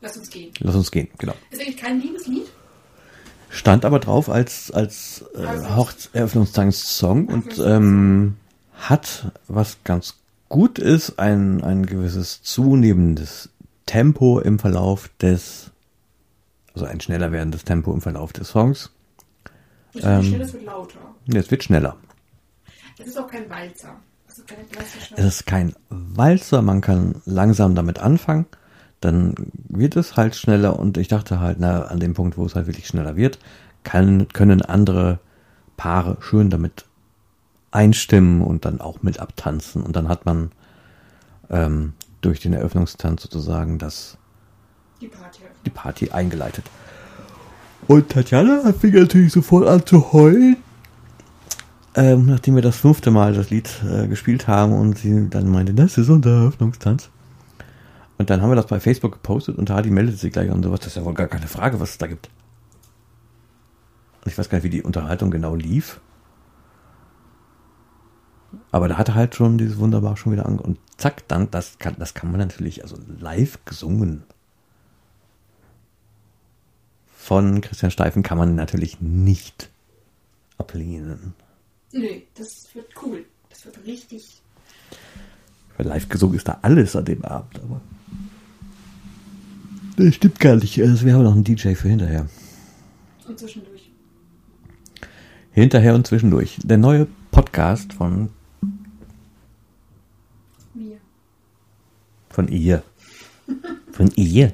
lass 0.00 0.16
uns 0.16 0.30
gehen. 0.30 0.52
Lass 0.60 0.74
uns 0.76 0.90
gehen, 0.90 1.08
genau. 1.18 1.34
Ist 1.50 1.60
eigentlich 1.60 1.76
kein 1.76 2.00
Liebeslied? 2.00 2.46
Stand 3.50 3.84
aber 3.84 3.98
drauf 3.98 4.30
als, 4.30 4.70
als 4.70 5.24
äh, 5.34 5.44
Also- 5.44 5.76
Hochzeitseröffnungstagssong 5.76 7.26
und 7.26 7.58
ähm, 7.58 8.36
hat, 8.74 9.32
was 9.48 9.76
ganz 9.84 10.16
gut 10.52 10.78
ist, 10.78 11.18
ein, 11.18 11.64
ein 11.64 11.86
gewisses 11.86 12.42
zunehmendes 12.42 13.48
Tempo 13.86 14.38
im 14.38 14.58
Verlauf 14.58 15.10
des, 15.20 15.72
also 16.74 16.84
ein 16.84 17.00
schneller 17.00 17.32
werdendes 17.32 17.64
Tempo 17.64 17.92
im 17.92 18.02
Verlauf 18.02 18.34
des 18.34 18.48
Songs. 18.50 18.92
Ähm. 19.96 20.02
wird 20.02 20.24
schnell, 20.24 20.38
das 20.38 20.52
wird 20.52 20.64
lauter. 20.64 20.98
Es 21.34 21.50
wird 21.50 21.64
schneller. 21.64 21.96
Es 22.98 23.06
ist 23.06 23.18
auch 23.18 23.26
kein 23.26 23.48
Walzer. 23.48 23.96
Keine 24.46 24.64
klassische. 24.64 25.14
Es 25.16 25.24
ist 25.24 25.46
kein 25.46 25.74
Walzer, 25.88 26.62
man 26.62 26.80
kann 26.80 27.22
langsam 27.24 27.74
damit 27.74 27.98
anfangen, 27.98 28.46
dann 29.00 29.34
wird 29.68 29.96
es 29.96 30.16
halt 30.16 30.36
schneller 30.36 30.78
und 30.78 30.98
ich 30.98 31.08
dachte 31.08 31.40
halt, 31.40 31.60
na, 31.60 31.82
an 31.82 31.98
dem 31.98 32.12
Punkt, 32.12 32.36
wo 32.36 32.44
es 32.44 32.54
halt 32.54 32.66
wirklich 32.66 32.86
schneller 32.86 33.16
wird, 33.16 33.38
kann, 33.84 34.28
können 34.28 34.60
andere 34.60 35.18
Paare 35.76 36.18
schön 36.20 36.50
damit 36.50 36.84
einstimmen 37.72 38.42
und 38.42 38.64
dann 38.64 38.80
auch 38.80 39.02
mit 39.02 39.18
abtanzen 39.18 39.82
und 39.82 39.96
dann 39.96 40.08
hat 40.08 40.26
man 40.26 40.52
ähm, 41.50 41.94
durch 42.20 42.40
den 42.40 42.52
Eröffnungstanz 42.52 43.22
sozusagen 43.22 43.78
das, 43.78 44.16
die 45.00 45.08
Party. 45.08 45.40
die 45.66 45.70
Party 45.70 46.10
eingeleitet. 46.10 46.64
Und 47.88 48.10
Tatjana 48.10 48.72
fing 48.72 48.94
natürlich 48.94 49.32
sofort 49.32 49.66
an 49.66 49.84
zu 49.84 50.12
heulen. 50.12 50.56
Ähm, 51.94 52.24
nachdem 52.26 52.54
wir 52.54 52.62
das 52.62 52.76
fünfte 52.76 53.10
Mal 53.10 53.34
das 53.34 53.50
Lied 53.50 53.68
äh, 53.84 54.06
gespielt 54.06 54.48
haben 54.48 54.72
und 54.72 54.96
sie 54.96 55.28
dann 55.28 55.48
meinte, 55.48 55.74
das 55.74 55.98
ist 55.98 56.08
unser 56.08 56.30
Eröffnungstanz. 56.30 57.10
Und 58.16 58.30
dann 58.30 58.40
haben 58.40 58.50
wir 58.50 58.56
das 58.56 58.66
bei 58.66 58.80
Facebook 58.80 59.12
gepostet 59.12 59.58
und 59.58 59.68
Hardy 59.68 59.90
meldete 59.90 60.16
sich 60.16 60.32
gleich 60.32 60.50
und 60.50 60.62
sowas. 60.62 60.80
Das 60.80 60.88
ist 60.88 60.96
ja 60.96 61.04
wohl 61.04 61.12
gar 61.12 61.26
keine 61.26 61.48
Frage, 61.48 61.80
was 61.80 61.90
es 61.90 61.98
da 61.98 62.06
gibt. 62.06 62.30
Und 64.24 64.30
ich 64.30 64.38
weiß 64.38 64.48
gar 64.48 64.58
nicht, 64.58 64.64
wie 64.64 64.70
die 64.70 64.82
Unterhaltung 64.82 65.30
genau 65.30 65.54
lief. 65.54 66.00
Aber 68.70 68.88
da 68.88 68.98
hatte 68.98 69.14
halt 69.14 69.34
schon 69.34 69.58
dieses 69.58 69.78
wunderbar 69.78 70.16
schon 70.16 70.32
wieder 70.32 70.46
an 70.46 70.58
und 70.58 70.78
zack, 70.96 71.26
dann, 71.28 71.50
das 71.50 71.78
kann, 71.78 71.94
das 71.98 72.14
kann 72.14 72.30
man 72.30 72.40
natürlich, 72.40 72.82
also 72.82 72.96
live 73.18 73.58
gesungen 73.64 74.24
von 77.16 77.60
Christian 77.60 77.90
Steifen 77.90 78.22
kann 78.22 78.38
man 78.38 78.54
natürlich 78.54 79.00
nicht 79.00 79.70
ablehnen. 80.58 81.34
Nee, 81.92 82.26
das 82.34 82.68
wird 82.74 82.88
cool. 83.02 83.24
Das 83.48 83.64
wird 83.64 83.84
richtig. 83.86 84.42
Weil 85.76 85.86
live 85.86 86.08
gesungen 86.08 86.36
ist 86.36 86.48
da 86.48 86.58
alles 86.62 86.96
an 86.96 87.04
dem 87.04 87.24
Abend, 87.24 87.60
aber. 87.62 87.80
Das 89.96 90.14
stimmt 90.14 90.40
gar 90.40 90.56
nicht. 90.56 90.80
Also 90.80 91.04
wir 91.04 91.14
haben 91.14 91.22
noch 91.22 91.34
einen 91.34 91.44
DJ 91.44 91.74
für 91.74 91.88
hinterher. 91.88 92.26
Und 93.28 93.38
zwischendurch. 93.38 93.90
Hinterher 95.52 95.94
und 95.94 96.06
zwischendurch. 96.06 96.58
Der 96.64 96.78
neue 96.78 97.06
Podcast 97.30 97.92
von, 97.92 98.30
Mir. 100.74 100.98
Von 102.32 102.48
ihr. 102.48 102.82
Von 103.92 104.10
ihr. 104.16 104.52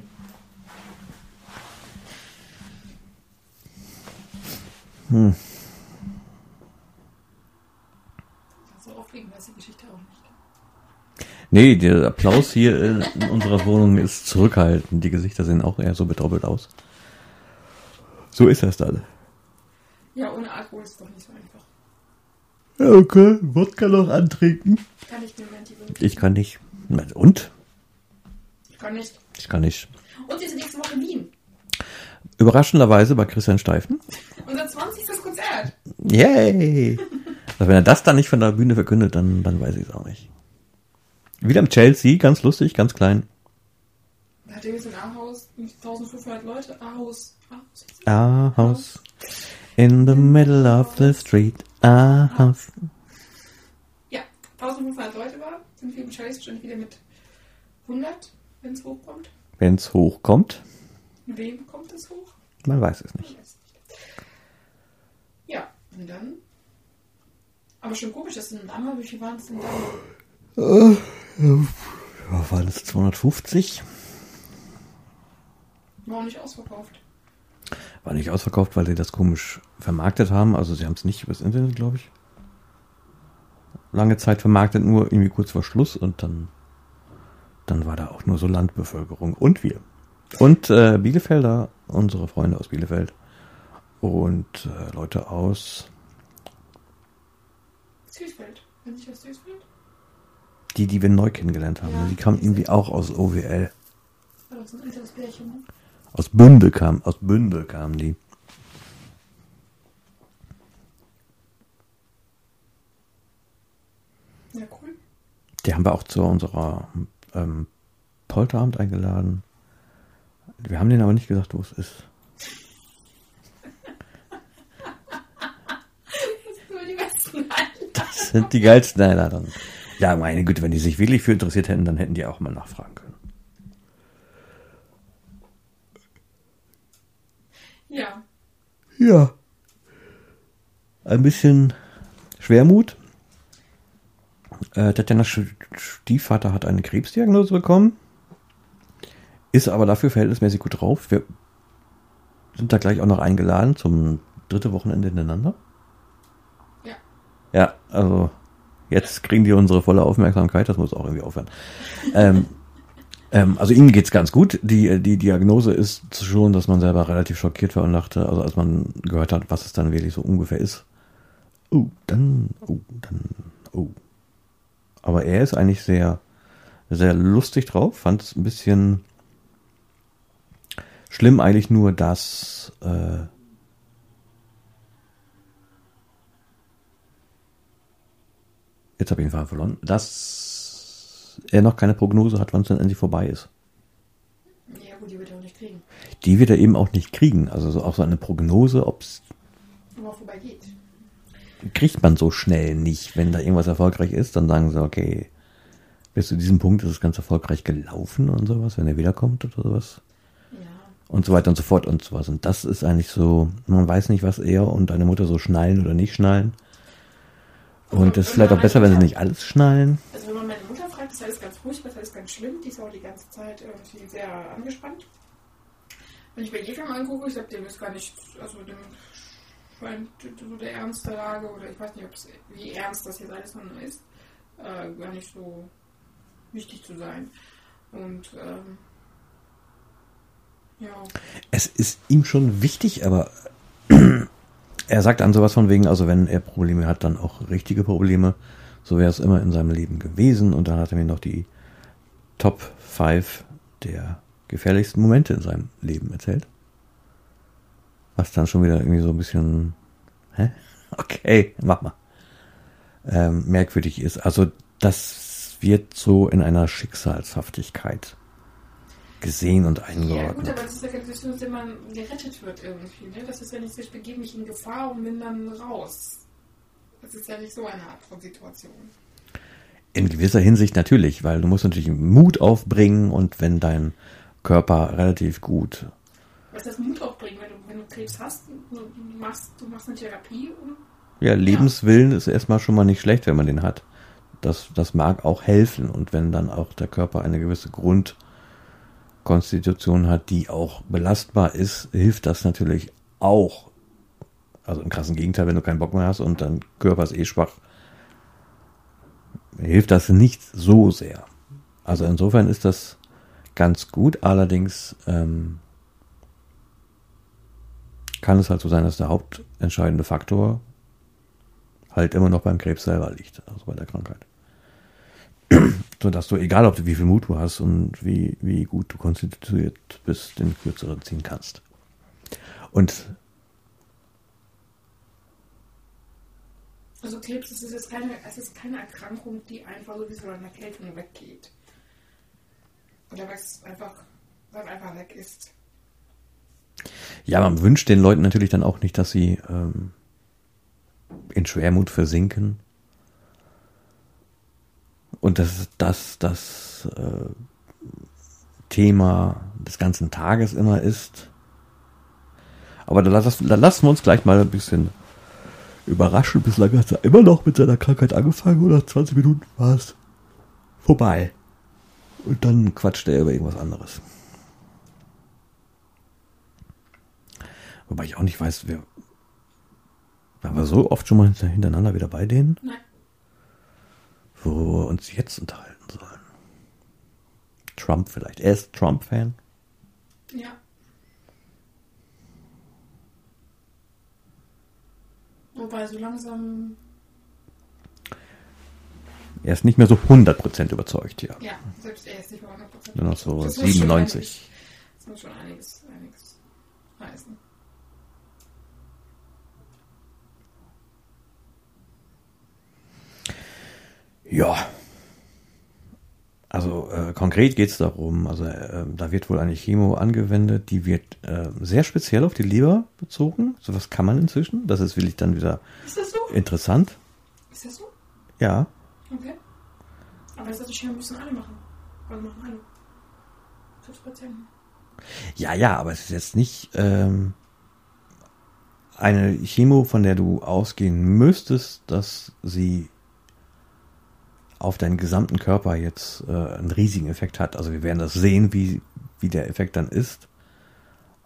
So 5.09 5.33
aufregend 8.95 9.35
weiß 9.35 9.45
die 9.47 9.53
Geschichte 9.53 9.85
auch 9.87 9.97
nicht. 9.97 11.29
Nee, 11.51 11.75
der 11.77 12.05
Applaus 12.05 12.53
hier 12.53 12.79
in 12.79 13.03
unserer 13.31 13.65
Wohnung 13.65 13.97
ist 13.97 14.27
zurückhaltend. 14.27 15.03
Die 15.03 15.09
Gesichter 15.09 15.43
sehen 15.45 15.63
auch 15.63 15.79
eher 15.79 15.95
so 15.95 16.05
bedoppelt 16.05 16.45
aus. 16.45 16.69
So 18.29 18.47
ist 18.47 18.61
das 18.61 18.77
dann. 18.77 19.01
Ja, 20.13 20.31
ohne 20.31 20.51
Alkohol 20.51 20.83
ist 20.83 20.91
es 20.91 20.97
doch 20.97 21.09
nicht 21.09 21.25
so 21.25 21.33
einfach. 21.33 21.65
Ja, 22.77 22.91
okay. 22.91 23.39
Wodka 23.41 23.87
noch 23.87 24.09
antrinken. 24.09 24.77
Kann 25.09 25.23
ich 25.23 25.35
wirklich? 25.37 26.01
Ich 26.01 26.15
kann 26.15 26.33
nicht. 26.33 26.59
Und? 27.15 27.51
Ich 28.79 28.83
kann 28.83 28.93
nicht. 28.93 29.19
Ich 29.37 29.49
kann 29.49 29.59
nicht. 29.59 29.89
Und 30.29 30.39
wir 30.39 30.47
sind 30.47 30.57
nächste 30.57 30.77
Woche 30.77 30.93
in 30.93 31.01
Wien. 31.01 31.31
Überraschenderweise 32.37 33.13
bei 33.13 33.25
Christian 33.25 33.59
Steifen. 33.59 33.99
Unser 34.47 34.67
20. 34.67 35.05
Konzert. 35.21 35.73
Yay! 36.09 36.97
Also 37.59 37.67
wenn 37.67 37.75
er 37.75 37.81
das 37.81 38.03
dann 38.03 38.15
nicht 38.15 38.29
von 38.29 38.39
der 38.39 38.53
Bühne 38.53 38.73
verkündet, 38.73 39.15
dann, 39.15 39.43
dann 39.43 39.59
weiß 39.59 39.75
ich 39.75 39.89
es 39.89 39.93
auch 39.93 40.05
nicht. 40.05 40.29
Wieder 41.41 41.59
im 41.59 41.67
Chelsea, 41.67 42.15
ganz 42.17 42.41
lustig, 42.41 42.73
ganz 42.73 42.93
klein. 42.93 43.27
Da 44.47 44.55
hat 44.55 44.63
irgendwie 44.63 44.83
so 44.83 44.87
ein 44.87 44.95
A-Haus, 44.95 45.49
1500 45.57 46.45
Leute. 46.45 46.81
A-Haus. 46.81 47.35
A-Haus. 48.05 49.03
In 49.75 50.07
the 50.07 50.15
middle 50.15 50.65
of 50.65 50.95
the 50.97 51.13
street. 51.13 51.65
A 51.81 52.29
house. 52.37 52.71
Ja, 54.09 54.21
1500 54.57 55.15
Leute 55.15 55.37
war. 55.41 55.59
Sind 55.75 55.97
wir 55.97 56.05
im 56.05 56.09
Chase 56.09 56.37
wahrscheinlich 56.37 56.63
wieder 56.63 56.77
mit 56.77 56.97
100, 57.89 58.31
wenn 58.61 58.73
es 58.73 58.83
hochkommt. 58.83 59.29
Wenn 59.57 59.75
es 59.75 59.93
hochkommt, 59.93 60.61
wem 61.25 61.67
kommt 61.67 61.91
es 61.91 62.09
hoch? 62.09 62.33
man 62.65 62.81
weiß 62.81 63.01
es 63.01 63.15
nicht. 63.15 63.31
Ich 63.31 63.37
weiß 63.37 63.57
nicht. 63.63 63.95
Ja, 65.47 65.67
und 65.97 66.09
dann. 66.09 66.33
Aber 67.81 67.95
schon 67.95 68.11
komisch, 68.13 68.35
dass 68.35 68.51
ein 68.51 68.65
Name, 68.65 68.97
wie 68.97 69.07
viel 69.07 69.21
waren 69.21 69.35
es 69.37 69.47
denn 69.47 69.59
da? 69.59 70.97
Ja, 72.31 72.51
waren 72.51 72.67
es 72.67 72.83
250? 72.83 73.81
War 76.05 76.23
nicht 76.23 76.39
ausverkauft. 76.39 76.99
War 78.03 78.13
nicht 78.13 78.29
ausverkauft, 78.29 78.75
weil 78.75 78.85
sie 78.85 78.95
das 78.95 79.11
komisch 79.11 79.61
vermarktet 79.79 80.31
haben. 80.31 80.55
Also 80.55 80.75
sie 80.75 80.85
haben 80.85 80.93
es 80.93 81.05
nicht 81.05 81.23
übers 81.23 81.41
Internet, 81.41 81.75
glaube 81.75 81.97
ich. 81.97 82.09
Lange 83.91 84.17
Zeit 84.17 84.41
vermarktet, 84.41 84.83
nur 84.83 85.11
irgendwie 85.11 85.29
kurz 85.29 85.51
vor 85.51 85.63
Schluss 85.63 85.95
und 85.95 86.21
dann, 86.21 86.47
dann 87.69 87.85
war 87.85 87.95
da 87.95 88.09
auch 88.09 88.25
nur 88.25 88.37
so 88.37 88.47
Landbevölkerung 88.47 89.33
und 89.33 89.63
wir. 89.63 89.79
Und 90.39 90.69
äh, 90.69 90.97
Bielefelder, 90.97 91.69
unsere 91.87 92.27
Freunde 92.27 92.59
aus 92.59 92.67
Bielefeld 92.67 93.13
und 94.01 94.65
äh, 94.65 94.93
Leute 94.93 95.29
aus, 95.29 95.89
Süßfeld. 98.07 98.61
Wenn 98.83 98.95
nicht 98.95 99.09
aus 99.09 99.21
Süßfeld? 99.21 99.61
die, 100.77 100.87
die 100.87 101.01
wir 101.01 101.09
neu 101.09 101.29
kennengelernt 101.29 101.81
haben. 101.81 101.93
Ja. 101.93 102.05
Die 102.09 102.15
kamen 102.15 102.39
irgendwie 102.41 102.69
auch 102.69 102.89
aus 102.89 103.11
OWL. 103.11 103.71
Doch 104.49 104.65
so 104.65 104.77
ein 104.77 104.83
älteres 104.83 105.11
Pärchen, 105.11 105.47
ne? 105.47 105.53
Aus 106.13 106.29
Bünde 106.29 106.71
kam, 106.71 107.03
aus 107.03 107.17
Bünde 107.21 107.65
kamen 107.65 107.97
die. 107.97 108.15
Ja, 114.53 114.65
cool. 114.81 114.95
Die 115.65 115.73
haben 115.73 115.85
wir 115.85 115.93
auch 115.93 116.03
zu 116.03 116.23
unserer 116.23 116.87
ähm, 117.33 117.67
Polterabend 118.27 118.79
eingeladen. 118.79 119.43
Wir 120.57 120.79
haben 120.79 120.89
denen 120.89 121.01
aber 121.01 121.13
nicht 121.13 121.27
gesagt, 121.27 121.53
wo 121.53 121.61
es 121.61 121.71
ist. 121.71 122.03
Das 127.93 128.29
sind 128.29 128.53
die 128.53 128.59
geilsten 128.61 129.01
Einladungen. 129.01 129.51
Ja, 129.99 130.15
meine 130.15 130.43
Güte, 130.43 130.61
wenn 130.61 130.71
die 130.71 130.79
sich 130.79 130.99
wirklich 130.99 131.21
für 131.21 131.33
interessiert 131.33 131.67
hätten, 131.67 131.85
dann 131.85 131.97
hätten 131.97 132.13
die 132.13 132.25
auch 132.25 132.39
mal 132.39 132.53
nachfragen 132.53 132.95
können. 132.95 133.15
Ja. 137.89 138.23
Ja. 138.99 139.33
Ein 141.03 141.23
bisschen 141.23 141.73
Schwermut. 142.39 142.95
Äh, 144.75 144.93
Tatjana 144.93 145.23
Sch- 145.23 145.47
Stiefvater 145.77 146.53
hat 146.53 146.65
eine 146.65 146.81
Krebsdiagnose 146.81 147.53
bekommen. 147.53 147.93
Ist 149.51 149.67
aber 149.69 149.85
dafür 149.85 150.11
verhältnismäßig 150.11 150.59
gut 150.59 150.79
drauf. 150.81 151.09
Wir 151.11 151.23
sind 152.55 152.71
da 152.71 152.77
gleich 152.77 153.01
auch 153.01 153.05
noch 153.05 153.19
eingeladen 153.19 153.75
zum 153.75 154.19
dritte 154.49 154.71
Wochenende 154.71 155.07
hintereinander. 155.07 155.53
Ja. 156.83 156.93
Ja, 157.53 157.73
also 157.89 158.29
jetzt 158.89 159.23
kriegen 159.23 159.43
die 159.43 159.53
unsere 159.53 159.81
volle 159.81 160.03
Aufmerksamkeit, 160.03 160.69
das 160.69 160.77
muss 160.77 160.93
auch 160.93 161.05
irgendwie 161.05 161.23
aufhören. 161.23 161.47
ähm, 162.13 162.45
ähm, 163.31 163.57
also 163.59 163.73
ihnen 163.73 163.91
geht's 163.91 164.11
ganz 164.11 164.31
gut. 164.31 164.59
Die, 164.61 164.99
die 164.99 165.17
Diagnose 165.17 165.71
ist 165.73 166.23
schon, 166.23 166.53
dass 166.53 166.67
man 166.67 166.79
selber 166.79 167.07
relativ 167.07 167.39
schockiert 167.39 167.75
war 167.75 167.83
und 167.83 167.93
dachte, 167.93 168.27
also 168.27 168.41
als 168.41 168.55
man 168.55 168.85
gehört 169.03 169.31
hat, 169.31 169.49
was 169.49 169.65
es 169.65 169.73
dann 169.73 169.91
wirklich 169.91 170.13
so 170.13 170.21
ungefähr 170.21 170.59
ist. 170.59 170.85
Oh, 171.71 171.87
dann, 172.07 172.49
oh, 172.67 172.79
dann, 173.01 173.19
oh. 173.71 173.87
Aber 175.09 175.25
er 175.25 175.41
ist 175.41 175.55
eigentlich 175.55 175.81
sehr, 175.81 176.19
sehr 176.91 177.15
lustig 177.15 177.65
drauf, 177.65 177.97
fand 177.97 178.21
es 178.21 178.35
ein 178.35 178.43
bisschen 178.43 179.03
schlimm 181.09 181.39
eigentlich 181.39 181.71
nur, 181.71 181.91
dass 181.91 182.71
äh, 182.81 183.21
jetzt 188.99 189.09
habe 189.09 189.23
ich 189.23 189.31
Faden 189.31 189.47
verloren, 189.47 189.77
dass 189.81 191.41
er 191.49 191.63
noch 191.63 191.75
keine 191.75 191.95
Prognose 191.95 192.37
hat, 192.37 192.53
wann 192.53 192.61
es 192.61 192.67
dann 192.67 192.77
endlich 192.77 192.99
vorbei 192.99 193.25
ist. 193.25 193.49
Ja, 194.87 194.95
gut, 194.99 195.09
die 195.09 195.17
wird 195.17 195.31
er 195.31 195.37
auch 195.37 195.41
nicht 195.41 195.57
kriegen. 195.57 195.81
Die 196.23 196.37
wird 196.37 196.51
er 196.51 196.57
eben 196.59 196.75
auch 196.75 196.91
nicht 196.91 197.13
kriegen. 197.13 197.49
Also 197.49 197.71
so, 197.71 197.83
auch 197.83 197.95
so 197.95 198.03
eine 198.03 198.17
Prognose, 198.17 198.85
ob 198.85 199.01
es 199.01 199.23
vorbei 199.95 200.37
geht. 200.37 200.68
Kriegt 201.73 202.01
man 202.01 202.15
so 202.15 202.31
schnell 202.31 202.75
nicht. 202.75 203.17
Wenn 203.17 203.31
da 203.31 203.39
irgendwas 203.39 203.67
erfolgreich 203.67 204.11
ist, 204.11 204.35
dann 204.35 204.47
sagen 204.47 204.71
sie, 204.71 204.81
okay, 204.81 205.29
bis 206.13 206.27
zu 206.27 206.35
diesem 206.35 206.59
Punkt 206.59 206.83
ist 206.83 206.89
es 206.89 207.01
ganz 207.01 207.17
erfolgreich 207.17 207.63
gelaufen 207.63 208.29
und 208.29 208.47
sowas, 208.47 208.77
wenn 208.77 208.87
er 208.87 208.97
wiederkommt 208.97 209.45
oder 209.45 209.63
sowas. 209.63 210.01
Ja. 210.51 210.59
Und 211.07 211.25
so 211.25 211.33
weiter 211.33 211.49
und 211.49 211.55
so 211.55 211.63
fort 211.63 211.85
und 211.85 212.03
sowas. 212.03 212.29
Und 212.29 212.45
das 212.45 212.65
ist 212.65 212.83
eigentlich 212.83 213.09
so, 213.09 213.49
man 213.67 213.87
weiß 213.87 214.09
nicht, 214.09 214.23
was 214.23 214.39
er 214.39 214.67
und 214.67 214.89
deine 214.89 215.05
Mutter 215.05 215.25
so 215.25 215.37
schnallen 215.37 215.81
oder 215.81 215.93
nicht 215.93 216.13
schnallen. 216.13 216.53
Und 217.91 218.17
es 218.17 218.27
ist 218.27 218.33
vielleicht 218.33 218.51
auch 218.51 218.61
besser, 218.61 218.81
wenn 218.81 218.91
sie 218.91 218.97
nicht 218.97 219.17
alles 219.17 219.43
schnallen. 219.43 219.97
Also 220.13 220.27
wenn 220.27 220.35
man 220.35 220.47
meine 220.47 220.63
Mutter 220.67 220.87
fragt, 220.89 221.11
ist 221.11 221.23
alles 221.23 221.39
ganz 221.39 221.57
furchtbar, 221.57 221.89
ist 221.89 221.97
alles 221.97 222.13
ganz 222.13 222.31
schlimm. 222.31 222.55
Die 222.63 222.69
ist 222.69 222.79
auch 222.79 222.91
die 222.91 222.99
ganze 222.99 223.29
Zeit 223.29 223.61
irgendwie 223.61 224.07
sehr 224.07 224.27
angespannt. 224.55 225.05
Wenn 226.35 226.43
ich 226.43 226.51
bei 226.51 226.61
jedem 226.61 226.85
angucke, 226.85 227.27
ich 227.27 227.33
sage, 227.33 227.47
dem 227.47 227.65
ist 227.65 227.79
gar 227.79 227.91
nicht, 227.91 228.13
also 228.39 228.59
dem 228.59 228.77
scheint 229.79 230.09
so 230.39 230.55
der 230.57 230.73
Ernst 230.73 231.05
der 231.07 231.15
Lage, 231.15 231.49
oder 231.51 231.69
ich 231.69 231.79
weiß 231.79 231.95
nicht, 231.95 232.07
wie 232.53 232.71
ernst 232.73 233.05
das 233.05 233.19
jetzt 233.19 233.31
alles 233.31 233.55
noch 233.55 233.81
ist, 233.81 234.01
äh, 234.57 234.91
gar 234.99 235.11
nicht 235.11 235.33
so 235.33 235.69
wichtig 236.51 236.83
zu 236.83 236.97
sein. 236.97 237.29
Und 237.91 238.29
ähm, 238.33 238.77
ja, 240.79 241.03
Es 241.51 241.65
ist 241.65 241.99
ihm 242.07 242.23
schon 242.23 242.61
wichtig, 242.61 243.05
aber 243.05 243.29
er 244.87 245.01
sagt 245.01 245.19
dann 245.21 245.33
sowas 245.33 245.53
von 245.53 245.69
wegen, 245.69 245.87
also 245.87 246.07
wenn 246.07 246.27
er 246.27 246.39
Probleme 246.39 246.87
hat, 246.87 247.03
dann 247.03 247.17
auch 247.17 247.49
richtige 247.49 247.83
Probleme. 247.83 248.35
So 248.83 248.97
wäre 248.97 249.09
es 249.09 249.19
immer 249.19 249.41
in 249.41 249.51
seinem 249.51 249.71
Leben 249.71 249.99
gewesen. 249.99 250.53
Und 250.53 250.67
dann 250.67 250.79
hat 250.79 250.91
er 250.91 250.97
mir 250.97 251.05
noch 251.05 251.19
die 251.19 251.45
Top 252.37 252.61
5 252.79 253.43
der 253.83 254.21
gefährlichsten 254.47 255.01
Momente 255.01 255.33
in 255.33 255.41
seinem 255.41 255.69
Leben 255.81 256.11
erzählt. 256.11 256.47
Was 258.19 258.33
dann 258.33 258.47
schon 258.47 258.63
wieder 258.63 258.75
irgendwie 258.77 258.99
so 258.99 259.11
ein 259.11 259.17
bisschen, 259.17 259.73
hä? 260.35 260.51
Okay, 260.97 261.55
mach 261.63 261.81
mal. 261.81 261.93
Ähm, 263.07 263.45
merkwürdig 263.47 264.01
ist. 264.01 264.17
Also 264.17 264.51
das 264.79 265.55
wird 265.61 265.93
so 265.93 266.27
in 266.27 266.41
einer 266.41 266.67
Schicksalshaftigkeit 266.67 268.17
gesehen 269.21 269.65
und 269.65 269.77
ja 269.77 269.85
gut, 269.85 269.95
eingeordnet. 269.95 270.49
aber 270.49 270.63
das 270.63 270.73
ist 270.73 270.83
ja 270.83 270.89
Situation, 270.89 271.31
in 271.31 271.39
der 271.39 271.49
man 271.49 271.77
gerettet 271.93 272.43
wird 272.43 272.61
irgendwie. 272.61 273.05
Ne? 273.05 273.25
Das 273.25 273.41
ist 273.41 273.53
ja 273.53 273.59
nicht 273.61 273.73
so, 273.73 273.81
ich 273.81 273.91
begebe 273.91 274.19
mich 274.19 274.35
in 274.35 274.45
Gefahr 274.45 274.91
und 274.91 275.05
bin 275.05 275.21
dann 275.21 275.47
raus. 275.53 276.25
Das 277.01 277.15
ist 277.15 277.29
ja 277.29 277.37
nicht 277.37 277.53
so 277.53 277.65
eine 277.65 277.81
Art 277.83 278.01
von 278.01 278.19
Situation. 278.19 278.73
In 279.93 280.09
gewisser 280.09 280.41
Hinsicht 280.41 280.75
natürlich, 280.75 281.23
weil 281.23 281.39
du 281.39 281.47
musst 281.47 281.63
natürlich 281.63 281.87
Mut 281.87 282.41
aufbringen 282.41 283.11
und 283.11 283.39
wenn 283.39 283.61
dein 283.61 283.93
Körper 284.43 284.97
relativ 284.97 285.39
gut, 285.39 285.85
Was 286.51 286.63
das 286.63 286.77
Mut 286.79 287.01
aufbringen, 287.01 287.37
wenn 287.39 287.49
du, 287.49 287.58
wenn 287.69 287.77
du 287.77 287.85
Krebs 287.85 288.19
hast, 288.19 288.49
du 288.71 288.81
machst, 289.17 289.53
du 289.59 289.67
machst 289.67 289.87
eine 289.87 289.95
Therapie 289.95 290.49
und 290.61 290.75
ja, 291.21 291.35
Lebenswillen 291.35 292.11
ist 292.13 292.27
erstmal 292.27 292.59
schon 292.59 292.75
mal 292.75 292.85
nicht 292.85 293.01
schlecht, 293.01 293.27
wenn 293.27 293.35
man 293.35 293.45
den 293.45 293.61
hat. 293.61 293.83
Das, 294.41 294.69
das 294.73 294.93
mag 294.93 295.25
auch 295.25 295.43
helfen 295.43 295.89
und 295.89 296.13
wenn 296.13 296.31
dann 296.31 296.49
auch 296.49 296.71
der 296.73 296.87
Körper 296.87 297.21
eine 297.21 297.41
gewisse 297.41 297.69
Grundkonstitution 297.69 300.07
hat, 300.07 300.29
die 300.29 300.47
auch 300.49 300.81
belastbar 300.83 301.55
ist, 301.55 301.89
hilft 301.91 302.25
das 302.25 302.45
natürlich 302.45 302.93
auch. 303.19 303.69
Also 304.63 304.81
im 304.81 304.87
krassen 304.89 305.17
Gegenteil, 305.17 305.45
wenn 305.45 305.55
du 305.55 305.61
keinen 305.61 305.79
Bock 305.79 305.93
mehr 305.93 306.07
hast 306.07 306.21
und 306.21 306.39
dein 306.41 306.61
Körper 306.79 307.03
ist 307.03 307.15
eh 307.15 307.25
schwach, 307.25 307.51
hilft 309.59 309.91
das 309.91 310.09
nicht 310.09 310.41
so 310.41 310.89
sehr. 310.89 311.25
Also 311.83 312.05
insofern 312.05 312.47
ist 312.47 312.63
das 312.63 312.97
ganz 313.55 313.91
gut. 313.91 314.23
Allerdings 314.23 314.95
ähm, 315.05 315.59
kann 318.21 318.39
es 318.39 318.49
halt 318.49 318.61
so 318.61 318.69
sein, 318.69 318.83
dass 318.83 318.97
der 318.97 319.09
hauptentscheidende 319.09 320.03
Faktor 320.03 320.61
halt 321.91 322.13
immer 322.15 322.29
noch 322.29 322.41
beim 322.41 322.57
Krebs 322.57 322.83
selber 322.83 323.11
liegt, 323.11 323.41
also 323.47 323.65
bei 323.65 323.73
der 323.73 323.85
Krankheit. 323.85 324.25
so 326.01 326.09
dass 326.09 326.27
du, 326.27 326.35
egal 326.37 326.65
ob 326.65 326.75
du 326.75 326.85
wie 326.85 326.95
viel 326.95 327.05
Mut 327.05 327.27
du 327.27 327.37
hast 327.37 327.59
und 327.59 328.03
wie, 328.05 328.37
wie 328.41 328.63
gut 328.63 328.93
du 328.93 328.97
konstituiert 328.97 329.77
bist, 330.05 330.39
den 330.39 330.55
kürzeren 330.63 331.01
ziehen 331.01 331.23
kannst. 331.23 331.61
Und 332.71 333.07
Also 337.01 337.19
Krebs 337.21 337.51
ist 337.51 337.71
jetzt 337.71 337.89
keine, 337.89 338.13
es 338.25 338.37
ist 338.37 338.53
keine 338.53 338.79
Erkrankung, 338.79 339.45
die 339.45 339.63
einfach 339.63 339.97
so 339.97 340.09
wie 340.09 340.13
so 340.13 340.27
eine 340.27 340.43
Erkältung 340.43 340.93
weggeht. 340.95 341.49
Oder 343.11 343.27
was 343.29 343.63
einfach, 343.63 344.03
was 344.51 344.67
einfach 344.67 344.95
weg 344.95 345.15
ist. 345.15 345.53
Ja, 347.25 347.41
man 347.41 347.61
wünscht 347.61 347.89
den 347.89 347.99
Leuten 348.01 348.21
natürlich 348.21 348.49
dann 348.49 348.63
auch 348.63 348.81
nicht, 348.81 348.97
dass 348.97 349.11
sie 349.11 349.39
ähm, 349.49 349.91
in 351.33 351.45
Schwermut 351.45 351.89
versinken. 351.89 352.59
Und 355.21 355.39
das 355.39 355.59
ist 355.59 355.71
das, 355.77 356.17
das 356.19 356.87
äh, 356.95 357.29
Thema 358.69 359.41
des 359.55 359.77
ganzen 359.77 360.11
Tages 360.11 360.53
immer 360.53 360.81
ist. 360.81 361.29
Aber 362.85 363.03
da, 363.03 363.11
lass, 363.11 363.37
da 363.39 363.55
lassen 363.55 363.85
wir 363.85 363.89
uns 363.89 364.01
gleich 364.01 364.25
mal 364.25 364.39
ein 364.39 364.49
bisschen 364.49 364.89
überraschen. 365.85 366.41
Bislang 366.41 366.77
hat 366.77 366.91
er 366.91 367.03
immer 367.03 367.21
noch 367.21 367.45
mit 367.45 367.57
seiner 367.57 367.77
Krankheit 367.77 368.13
angefangen 368.13 368.63
und 368.63 368.71
nach 368.71 368.85
20 368.85 369.17
Minuten 369.17 369.41
war 369.57 369.75
es 369.75 369.95
vorbei. 370.79 371.31
Und 372.25 372.43
dann 372.45 372.73
quatscht 372.75 373.07
er 373.07 373.21
über 373.21 373.31
irgendwas 373.31 373.57
anderes. 373.57 374.01
Wobei 377.89 378.05
ich 378.05 378.15
auch 378.17 378.21
nicht 378.23 378.39
weiß, 378.39 378.67
wer. 378.67 378.83
Waren 380.41 380.55
wir 380.55 380.65
so 380.65 380.89
oft 380.89 381.07
schon 381.07 381.17
mal 381.17 381.25
hinter- 381.25 381.47
hintereinander 381.47 381.93
wieder 381.93 382.07
bei 382.07 382.25
denen, 382.25 382.57
Nein. 382.61 382.77
wo 384.43 384.79
wir 384.83 384.87
uns 384.87 385.11
jetzt 385.11 385.37
unterhalten 385.39 385.83
sollen? 385.91 386.19
Trump 387.75 388.07
vielleicht. 388.09 388.39
Er 388.39 388.53
ist 388.53 388.71
Trump-Fan. 388.73 389.33
Ja. 390.33 390.51
Wobei 395.55 395.85
so 395.87 395.97
langsam, 395.99 396.75
Er 399.43 399.53
ist 399.53 399.63
nicht 399.65 399.77
mehr 399.77 399.87
so 399.87 399.95
100% 399.95 400.71
überzeugt, 400.73 401.21
ja. 401.21 401.33
ja, 401.39 401.53
selbst 401.81 402.05
er 402.07 402.19
ist 402.19 402.31
nicht 402.31 402.41
mehr 402.43 402.51
100%. 402.51 402.95
Nur 402.95 403.05
noch 403.11 403.17
so 403.17 403.43
Das 403.43 403.55
muss 403.55 403.55
schon 403.55 403.65
97. 403.71 404.15
einiges- 404.15 404.39
Das 404.97 405.07
muss 405.07 405.21
schon 405.21 405.31
einiges, 405.31 405.85
einiges 405.97 406.35
heißen. 406.99 407.37
Ja. 414.29 414.67
Also 416.51 416.89
äh, 416.91 417.13
konkret 417.13 417.55
geht 417.55 417.69
es 417.69 417.77
darum, 417.77 418.25
also 418.25 418.45
äh, 418.45 418.85
da 418.95 419.11
wird 419.11 419.29
wohl 419.29 419.37
eine 419.37 419.53
Chemo 419.53 419.93
angewendet, 419.93 420.71
die 420.71 420.83
wird 420.83 421.17
äh, 421.21 421.49
sehr 421.61 421.83
speziell 421.83 422.23
auf 422.23 422.33
die 422.33 422.41
Leber 422.43 422.85
bezogen. 422.97 423.55
Sowas 423.59 423.91
kann 423.91 424.05
man 424.05 424.17
inzwischen. 424.17 424.65
Das 424.65 424.79
ist 424.79 424.97
wirklich 424.97 425.15
dann 425.15 425.35
wieder 425.35 425.59
Ist 425.85 425.97
das 425.97 426.11
so? 426.11 426.17
interessant. 426.33 426.97
Ist 427.51 427.65
das 427.65 427.75
so? 427.75 427.83
Ja. 428.39 428.65
Okay. 429.13 429.35
Aber 430.37 430.49
das 430.49 430.73
Schirm 430.73 430.95
müssen 430.95 431.17
alle 431.17 431.31
machen. 431.31 431.55
Also 432.09 432.21
machen 432.23 432.41
alle. 432.43 432.59
Krebspatienten. 433.85 434.47
Ja, 435.35 435.53
ja, 435.53 435.77
aber 435.77 435.91
es 435.91 436.01
ist 436.01 436.09
jetzt 436.09 436.35
nicht 436.35 436.69
ähm, 436.73 437.33
eine 438.97 439.37
Chemo, 439.43 439.83
von 439.83 440.03
der 440.03 440.15
du 440.15 440.41
ausgehen 440.41 441.03
müsstest, 441.03 441.83
dass 441.87 442.31
sie 442.43 442.89
auf 444.59 444.77
deinen 444.77 444.97
gesamten 444.97 445.39
Körper 445.39 445.75
jetzt 445.75 446.23
äh, 446.27 446.31
einen 446.31 446.71
riesigen 446.71 447.07
Effekt 447.07 447.39
hat. 447.39 447.55
Also 447.55 447.71
wir 447.71 447.81
werden 447.81 447.99
das 447.99 448.13
sehen, 448.13 448.53
wie, 448.53 448.81
wie 449.19 449.29
der 449.29 449.49
Effekt 449.49 449.75
dann 449.75 449.87
ist. 449.87 450.27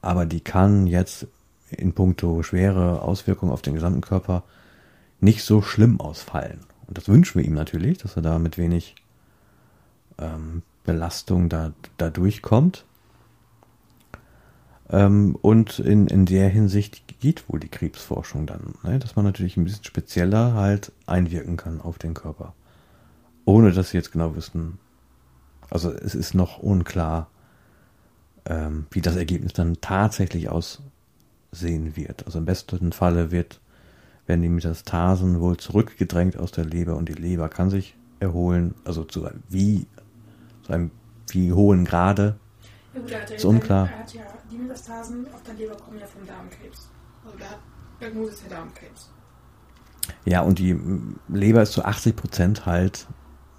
Aber 0.02 0.26
die 0.26 0.42
kann 0.42 0.86
jetzt 0.86 1.28
in 1.72 1.94
puncto 1.94 2.44
schwere 2.44 3.02
Auswirkungen 3.02 3.52
auf 3.52 3.64
den 3.64 3.74
gesamten 3.74 4.02
Körper 4.02 4.44
nicht 5.20 5.44
so 5.44 5.62
schlimm 5.62 6.00
ausfallen. 6.00 6.60
Und 6.88 6.98
das 6.98 7.08
wünschen 7.08 7.40
wir 7.40 7.46
ihm 7.46 7.54
natürlich, 7.54 7.98
dass 7.98 8.16
er 8.16 8.22
da 8.22 8.38
mit 8.38 8.58
wenig 8.58 8.96
ähm, 10.20 10.62
Belastung 10.84 11.50
da, 11.50 11.74
da 11.98 12.10
durchkommt. 12.10 12.86
Ähm, 14.90 15.36
und 15.42 15.80
in, 15.80 16.08
in 16.08 16.26
der 16.26 16.50
Hinsicht 16.50 17.20
geht 17.20 17.50
wohl 17.50 17.60
die 17.60 17.70
Krebsforschung 17.70 18.46
dann, 18.46 18.76
ne? 18.84 19.00
dass 19.00 19.16
man 19.16 19.26
natürlich 19.26 19.58
ein 19.58 19.64
bisschen 19.64 19.86
spezieller 19.86 20.54
halt 20.54 20.92
einwirken 21.08 21.58
kann 21.58 21.82
auf 21.82 21.98
den 21.98 22.14
Körper. 22.14 22.54
Ohne 23.46 23.72
dass 23.72 23.90
sie 23.90 23.98
jetzt 23.98 24.12
genau 24.12 24.36
wissen, 24.36 24.80
also 25.70 25.92
es 25.92 26.16
ist 26.16 26.34
noch 26.34 26.60
unklar, 26.60 27.30
ähm, 28.46 28.86
wie 28.92 29.02
das 29.02 29.16
Ergebnis 29.16 29.54
dann 29.54 29.78
tatsächlich 29.82 30.50
aussehen 30.50 31.96
wird. 31.96 32.26
Also 32.26 32.40
im 32.40 32.46
besten 32.46 32.92
Falle 32.92 33.32
wird, 33.32 33.60
werden 34.26 34.42
die 34.42 34.50
Metastasen 34.50 35.40
wohl 35.40 35.58
zurückgedrängt 35.58 36.38
aus 36.38 36.52
der 36.52 36.66
Leber 36.66 36.96
und 36.96 37.10
die 37.10 37.14
Leber 37.14 37.50
kann 37.50 37.70
sich 37.70 37.96
erholen, 38.20 38.76
also 38.86 39.04
zu 39.04 39.28
wie, 39.50 39.88
zu 40.64 40.74
einem 40.74 40.92
wie 41.30 41.52
hohen 41.52 41.86
Grade. 41.86 42.38
Ja, 42.94 43.20
gut, 43.20 43.32
Ist 43.32 43.46
unklar. 43.46 43.90
Er 43.90 44.00
hat 44.00 44.14
ja, 44.14 44.22
die 44.52 44.58
Metastasen 44.58 45.26
auf 45.34 45.42
der 45.44 45.56
Leber 45.56 45.76
kommen 45.76 46.00
ja 46.00 46.06
vom 46.06 46.26
Darmkrebs. 46.26 46.90
Also 47.26 47.38
der 47.38 47.50
hat 47.50 47.60
Diagnose 48.00 48.34
ist 48.34 48.44
ja 48.44 48.58
Darmkrebs. 48.58 49.10
Ja, 50.26 50.42
und 50.42 50.60
die 50.60 50.80
Leber 51.30 51.62
ist 51.62 51.72
zu 51.72 51.84
80 51.84 52.16
Prozent 52.16 52.66
halt 52.66 53.08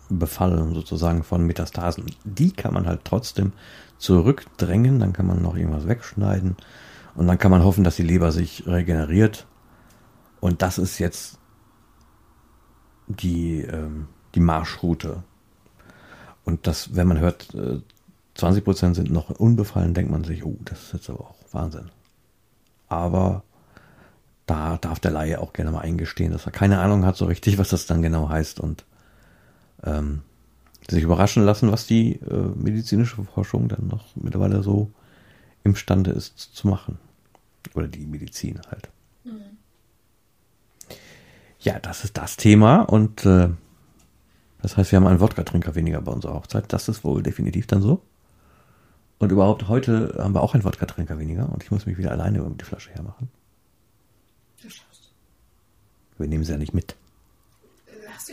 befallen 0.08 0.74
sozusagen 0.74 1.22
von 1.22 1.46
Metastasen. 1.46 2.04
Die 2.24 2.52
kann 2.52 2.74
man 2.74 2.86
halt 2.86 3.00
trotzdem 3.04 3.52
zurückdrängen, 3.98 4.98
dann 4.98 5.12
kann 5.12 5.26
man 5.26 5.42
noch 5.42 5.56
irgendwas 5.56 5.88
wegschneiden 5.88 6.56
und 7.14 7.26
dann 7.26 7.38
kann 7.38 7.50
man 7.50 7.64
hoffen, 7.64 7.84
dass 7.84 7.96
die 7.96 8.02
Leber 8.02 8.32
sich 8.32 8.66
regeneriert. 8.66 9.46
Und 10.40 10.62
das 10.62 10.78
ist 10.78 10.98
jetzt 10.98 11.38
die, 13.06 13.60
ähm, 13.60 14.08
die 14.34 14.40
Marschroute. 14.40 15.22
Und 16.44 16.66
das, 16.66 16.94
wenn 16.94 17.08
man 17.08 17.18
hört, 17.18 17.54
äh, 17.54 17.80
20 18.34 18.64
Prozent 18.64 18.96
sind 18.96 19.10
noch 19.10 19.30
unbefallen, 19.30 19.94
denkt 19.94 20.10
man 20.10 20.24
sich, 20.24 20.44
oh, 20.44 20.56
das 20.64 20.82
ist 20.82 20.92
jetzt 20.92 21.10
aber 21.10 21.20
auch 21.20 21.36
Wahnsinn. 21.52 21.90
Aber 22.88 23.44
da 24.46 24.76
darf 24.76 25.00
der 25.00 25.12
Laie 25.12 25.40
auch 25.40 25.52
gerne 25.52 25.70
mal 25.70 25.80
eingestehen, 25.80 26.32
dass 26.32 26.46
er 26.46 26.52
keine 26.52 26.80
Ahnung 26.80 27.06
hat 27.06 27.16
so 27.16 27.24
richtig, 27.26 27.58
was 27.58 27.70
das 27.70 27.86
dann 27.86 28.02
genau 28.02 28.28
heißt 28.28 28.60
und 28.60 28.84
ähm, 29.84 30.22
sich 30.88 31.02
überraschen 31.02 31.44
lassen, 31.44 31.72
was 31.72 31.86
die 31.86 32.16
äh, 32.16 32.52
medizinische 32.54 33.22
Forschung 33.24 33.68
dann 33.68 33.88
noch 33.88 34.04
mittlerweile 34.16 34.62
so 34.62 34.90
imstande 35.62 36.10
ist 36.10 36.38
zu 36.38 36.68
machen. 36.68 36.98
Oder 37.74 37.88
die 37.88 38.06
Medizin 38.06 38.60
halt. 38.70 38.90
Ja, 41.60 41.78
das 41.78 42.04
ist 42.04 42.18
das 42.18 42.36
Thema 42.36 42.82
und 42.82 43.24
äh, 43.24 43.48
das 44.60 44.76
heißt, 44.76 44.92
wir 44.92 44.96
haben 44.96 45.06
einen 45.06 45.20
Wodka-Trinker 45.20 45.74
weniger 45.74 46.00
bei 46.02 46.12
unserer 46.12 46.34
Hochzeit. 46.34 46.70
Das 46.72 46.88
ist 46.88 47.04
wohl 47.04 47.22
definitiv 47.22 47.66
dann 47.66 47.80
so. 47.80 48.02
Und 49.18 49.32
überhaupt 49.32 49.68
heute 49.68 50.14
haben 50.18 50.34
wir 50.34 50.42
auch 50.42 50.54
einen 50.54 50.64
Wodka-Trinker 50.64 51.18
weniger 51.18 51.50
und 51.50 51.62
ich 51.62 51.70
muss 51.70 51.86
mich 51.86 51.96
wieder 51.96 52.10
alleine 52.10 52.38
über 52.38 52.50
die 52.50 52.64
Flasche 52.64 52.90
hermachen. 52.90 53.30
Wir 56.18 56.28
nehmen 56.28 56.44
sie 56.44 56.52
ja 56.52 56.58
nicht 56.58 56.74
mit. 56.74 56.96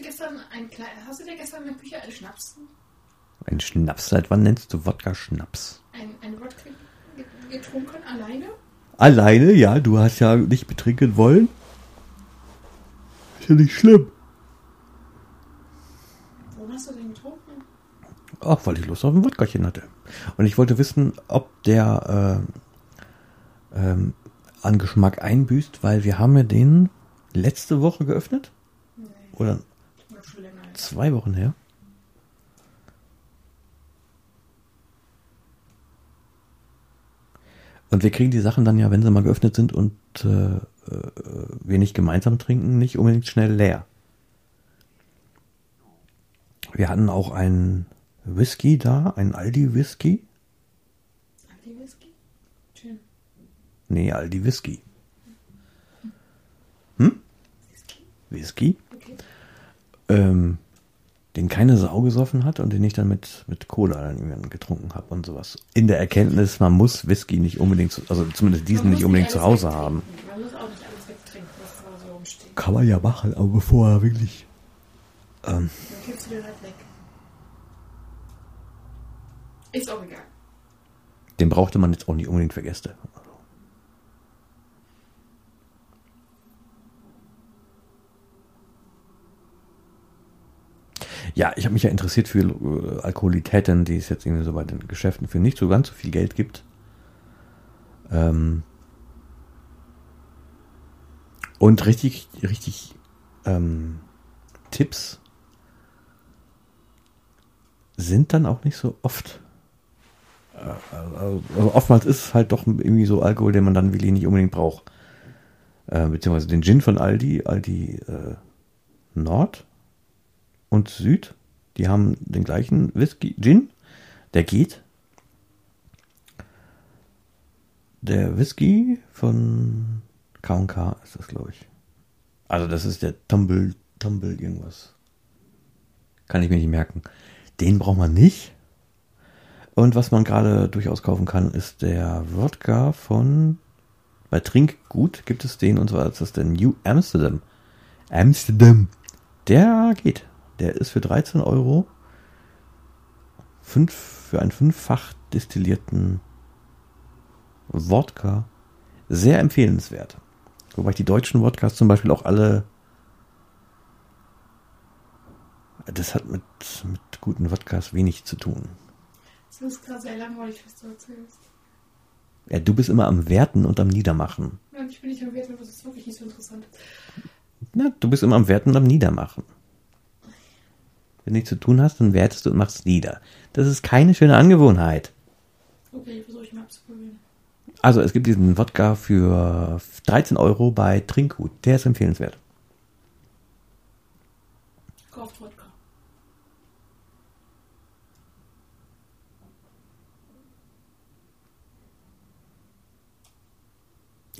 Hast 0.03 0.19
du 0.19 0.25
gestern 0.25 0.39
ein 0.51 0.69
Kle 0.69 0.85
hast 1.07 1.19
du 1.19 1.25
dir 1.25 1.35
gestern 1.35 1.61
in 1.63 1.67
der 1.69 1.77
Küche 1.77 2.01
einen 2.01 2.11
Schnaps, 2.11 2.55
Ein 3.45 3.59
Schnaps, 3.59 4.09
seit 4.09 4.29
wann 4.31 4.41
nennst 4.43 4.73
du 4.73 4.85
Wodka-Schnaps? 4.85 5.81
ein, 5.93 6.15
ein 6.21 6.39
Wodka 6.39 6.69
ge- 7.15 7.25
getrunken 7.51 7.97
alleine? 8.03 8.45
Alleine, 8.97 9.51
ja, 9.53 9.79
du 9.79 9.99
hast 9.99 10.19
ja 10.19 10.35
nicht 10.35 10.65
betrinken 10.67 11.17
wollen. 11.17 11.49
Ist 13.39 13.49
ja 13.49 13.55
nicht 13.55 13.73
schlimm. 13.73 14.07
Warum 16.57 16.73
hast 16.73 16.89
du 16.89 16.93
den 16.93 17.13
getrunken? 17.13 17.63
Ach, 18.39 18.59
weil 18.65 18.79
ich 18.79 18.85
Lust 18.87 19.05
auf 19.05 19.13
ein 19.13 19.23
Wodkachen 19.23 19.65
hatte. 19.67 19.83
Und 20.37 20.45
ich 20.45 20.57
wollte 20.57 20.77
wissen, 20.79 21.13
ob 21.27 21.49
der 21.63 22.41
äh, 23.75 23.79
ähm, 23.79 24.13
an 24.63 24.77
Geschmack 24.79 25.21
einbüßt, 25.23 25.83
weil 25.83 26.03
wir 26.03 26.17
haben 26.17 26.35
ja 26.37 26.43
den 26.43 26.89
letzte 27.33 27.81
Woche 27.81 28.05
geöffnet. 28.05 28.51
Nee, 28.97 29.05
Oder 29.33 29.59
noch 30.09 30.23
schon 30.23 30.43
länger. 30.43 30.61
her. 30.61 30.70
Zwei 30.83 31.13
Wochen 31.13 31.33
her. 31.33 31.53
Und 37.91 38.03
wir 38.03 38.11
kriegen 38.11 38.31
die 38.31 38.39
Sachen 38.39 38.63
dann 38.63 38.79
ja, 38.79 38.89
wenn 38.89 39.03
sie 39.03 39.11
mal 39.11 39.21
geöffnet 39.21 39.53
sind 39.53 39.73
und 39.73 39.93
äh, 40.23 40.55
äh, 40.55 40.61
wir 41.59 41.77
nicht 41.77 41.93
gemeinsam 41.93 42.39
trinken, 42.39 42.77
nicht 42.77 42.97
unbedingt 42.97 43.27
schnell 43.27 43.51
leer. 43.51 43.85
Wir 46.73 46.87
hatten 46.87 47.09
auch 47.09 47.31
einen 47.31 47.85
Whisky 48.23 48.77
da, 48.77 49.13
einen 49.17 49.35
Aldi 49.35 49.73
Whisky. 49.73 50.23
Anti-Whisky? 51.51 52.13
Schön. 52.75 52.99
Nee, 53.89 54.13
Aldi 54.13 54.45
Whisky. 54.45 54.81
Hm? 56.97 57.19
Whisky? 57.71 58.05
Whisky. 58.29 58.77
Okay. 58.95 59.17
ähm, 60.07 60.57
den 61.35 61.47
keine 61.47 61.77
Sau 61.77 62.01
gesoffen 62.01 62.43
hat 62.43 62.59
und 62.59 62.73
den 62.73 62.83
ich 62.83 62.93
dann 62.93 63.07
mit, 63.07 63.45
mit 63.47 63.67
Cola 63.67 64.01
dann 64.01 64.17
irgendwann 64.17 64.49
getrunken 64.49 64.93
habe 64.93 65.05
und 65.09 65.25
sowas. 65.25 65.57
In 65.73 65.87
der 65.87 65.97
Erkenntnis, 65.99 66.59
man 66.59 66.73
muss 66.73 67.07
Whisky 67.07 67.39
nicht 67.39 67.59
unbedingt, 67.59 67.91
zu, 67.93 68.01
also 68.09 68.25
zumindest 68.25 68.67
diesen 68.67 68.89
nicht 68.89 69.05
unbedingt 69.05 69.29
zu 69.31 69.39
alles 69.41 69.63
Hause 69.63 69.73
haben. 69.73 70.01
Man 70.29 70.41
muss 70.41 70.53
auch 70.53 70.67
nicht 70.69 70.83
alles 70.83 71.07
wegtrinken, 71.07 71.49
was 71.61 71.77
da 71.77 72.05
so 72.05 72.13
rumsteht. 72.13 72.55
Kann 72.55 72.73
man 72.73 72.87
ja 72.87 72.99
machen, 72.99 73.33
aber 73.33 73.47
bevor 73.47 73.89
er 73.89 74.01
wirklich. 74.01 74.45
Ähm, 75.45 75.51
Dann 75.53 75.69
kippst 76.05 76.25
du 76.25 76.29
den 76.35 76.43
halt 76.43 76.63
weg. 76.63 76.73
Ist 79.73 79.89
auch 79.89 80.03
egal. 80.03 80.19
den 81.39 81.47
brauchte 81.49 81.79
man 81.79 81.93
jetzt 81.93 82.09
auch 82.09 82.13
nicht 82.13 82.27
unbedingt 82.27 82.53
für 82.53 82.61
Gäste. 82.61 82.95
Ja, 91.33 91.53
ich 91.55 91.65
habe 91.65 91.73
mich 91.73 91.83
ja 91.83 91.89
interessiert 91.89 92.27
für 92.27 92.39
äh, 92.39 93.01
Alkoholitäten, 93.01 93.85
die 93.85 93.97
es 93.97 94.09
jetzt 94.09 94.25
irgendwie 94.25 94.43
so 94.43 94.53
bei 94.53 94.63
den 94.63 94.87
Geschäften 94.87 95.27
für 95.27 95.39
nicht 95.39 95.57
so 95.57 95.67
ganz 95.67 95.87
so 95.87 95.93
viel 95.93 96.11
Geld 96.11 96.35
gibt. 96.35 96.63
Ähm 98.11 98.63
und 101.59 101.85
richtig, 101.85 102.27
richtig 102.43 102.95
ähm, 103.45 103.99
Tipps 104.71 105.19
sind 107.97 108.33
dann 108.33 108.45
auch 108.45 108.63
nicht 108.63 108.77
so 108.77 108.97
oft. 109.01 109.39
Äh, 110.55 110.95
Also 111.17 111.43
oftmals 111.73 112.05
ist 112.05 112.25
es 112.25 112.33
halt 112.33 112.51
doch 112.51 112.65
irgendwie 112.67 113.05
so 113.05 113.21
Alkohol, 113.21 113.51
den 113.51 113.63
man 113.63 113.73
dann 113.73 113.93
wirklich 113.93 114.11
nicht 114.11 114.25
unbedingt 114.25 114.51
braucht. 114.51 114.91
Äh, 115.87 116.07
beziehungsweise 116.07 116.47
den 116.47 116.63
Gin 116.63 116.81
von 116.81 116.97
Aldi, 116.97 117.43
Aldi 117.45 117.99
äh, 118.07 118.35
Nord 119.13 119.65
und 120.71 120.89
Süd, 120.89 121.35
die 121.77 121.87
haben 121.87 122.15
den 122.21 122.43
gleichen 122.43 122.95
Whisky, 122.95 123.35
Gin, 123.39 123.69
der 124.33 124.43
geht. 124.43 124.81
Der 128.01 128.37
Whisky 128.39 128.99
von 129.11 130.01
K&K 130.41 130.95
ist 131.03 131.19
das, 131.19 131.27
glaube 131.27 131.51
ich. 131.51 131.67
Also 132.47 132.67
das 132.67 132.85
ist 132.85 133.03
der 133.03 133.13
Tumble, 133.27 133.75
Tumble 133.99 134.33
irgendwas. 134.33 134.95
Kann 136.27 136.41
ich 136.41 136.49
mir 136.49 136.55
nicht 136.55 136.67
merken. 136.67 137.03
Den 137.59 137.77
braucht 137.77 137.97
man 137.97 138.13
nicht. 138.13 138.53
Und 139.75 139.93
was 139.95 140.11
man 140.11 140.23
gerade 140.23 140.67
durchaus 140.67 141.03
kaufen 141.03 141.25
kann, 141.25 141.51
ist 141.51 141.81
der 141.81 142.23
Wodka 142.33 142.93
von 142.93 143.59
bei 144.29 144.39
Trinkgut 144.39 145.25
gibt 145.25 145.43
es 145.43 145.57
den 145.57 145.77
und 145.77 145.89
zwar 145.89 146.07
ist 146.09 146.21
das 146.21 146.31
der 146.31 146.45
New 146.45 146.75
Amsterdam. 146.85 147.41
Amsterdam. 148.09 148.87
Der 149.47 149.93
geht. 150.01 150.25
Der 150.61 150.75
ist 150.75 150.91
für 150.91 151.01
13 151.01 151.41
Euro 151.41 151.87
fünf, 153.63 153.91
für 153.91 154.39
einen 154.39 154.51
fünffach 154.51 155.13
destillierten 155.33 156.21
Wodka 157.69 158.45
sehr 159.09 159.39
empfehlenswert. 159.39 160.17
Wobei 160.75 160.91
ich 160.91 160.97
die 160.97 161.03
deutschen 161.03 161.41
Wodkas 161.41 161.73
zum 161.73 161.87
Beispiel 161.87 162.11
auch 162.11 162.25
alle 162.25 162.63
das 165.87 166.13
hat 166.13 166.29
mit, 166.29 166.43
mit 166.85 167.01
guten 167.21 167.49
Wodkas 167.49 167.95
wenig 167.95 168.25
zu 168.25 168.35
tun. 168.35 168.69
Das 169.49 169.61
ist 169.63 169.83
gerade 169.83 170.01
sehr 170.01 170.17
langweilig, 170.17 170.61
was 170.63 170.75
du 170.75 170.89
erzählst. 170.89 171.39
Ja, 172.49 172.59
du 172.59 172.75
bist 172.75 172.89
immer 172.89 173.07
am 173.07 173.27
Werten 173.27 173.65
und 173.65 173.79
am 173.79 173.87
Niedermachen. 173.87 174.59
Nein, 174.71 174.89
ich 174.91 175.01
bin 175.01 175.09
nicht 175.09 175.23
am 175.23 175.33
Wert, 175.33 175.49
aber 175.49 175.57
das 175.57 175.69
ist 175.69 175.85
wirklich 175.85 176.05
nicht 176.05 176.19
so 176.19 176.25
interessant. 176.25 176.67
Na, 177.73 177.91
du 177.99 178.09
bist 178.11 178.21
immer 178.21 178.35
am 178.35 178.47
Werten 178.47 178.69
und 178.69 178.75
am 178.75 178.83
Niedermachen. 178.83 179.43
Wenn 181.23 181.33
du 181.33 181.37
nichts 181.37 181.49
zu 181.49 181.55
tun 181.55 181.81
hast, 181.81 181.99
dann 181.99 182.13
wertest 182.13 182.45
du 182.45 182.51
und 182.51 182.57
machst 182.57 182.85
nieder. 182.85 183.21
Das 183.53 183.67
ist 183.67 183.83
keine 183.83 184.13
schöne 184.13 184.35
Angewohnheit. 184.35 185.11
Okay, 185.93 186.23
versuche 186.23 186.45
ich 186.45 186.53
mal 186.53 186.61
abzuprobieren. 186.61 187.19
Also, 187.81 188.01
es 188.01 188.13
gibt 188.13 188.27
diesen 188.27 188.57
Wodka 188.57 188.95
für 188.95 189.81
13 190.05 190.37
Euro 190.37 190.71
bei 190.71 190.99
Trinkgut. 191.01 191.51
Der 191.65 191.75
ist 191.75 191.85
empfehlenswert. 191.85 192.37
Kauft 195.11 195.39
Wodka. 195.41 195.65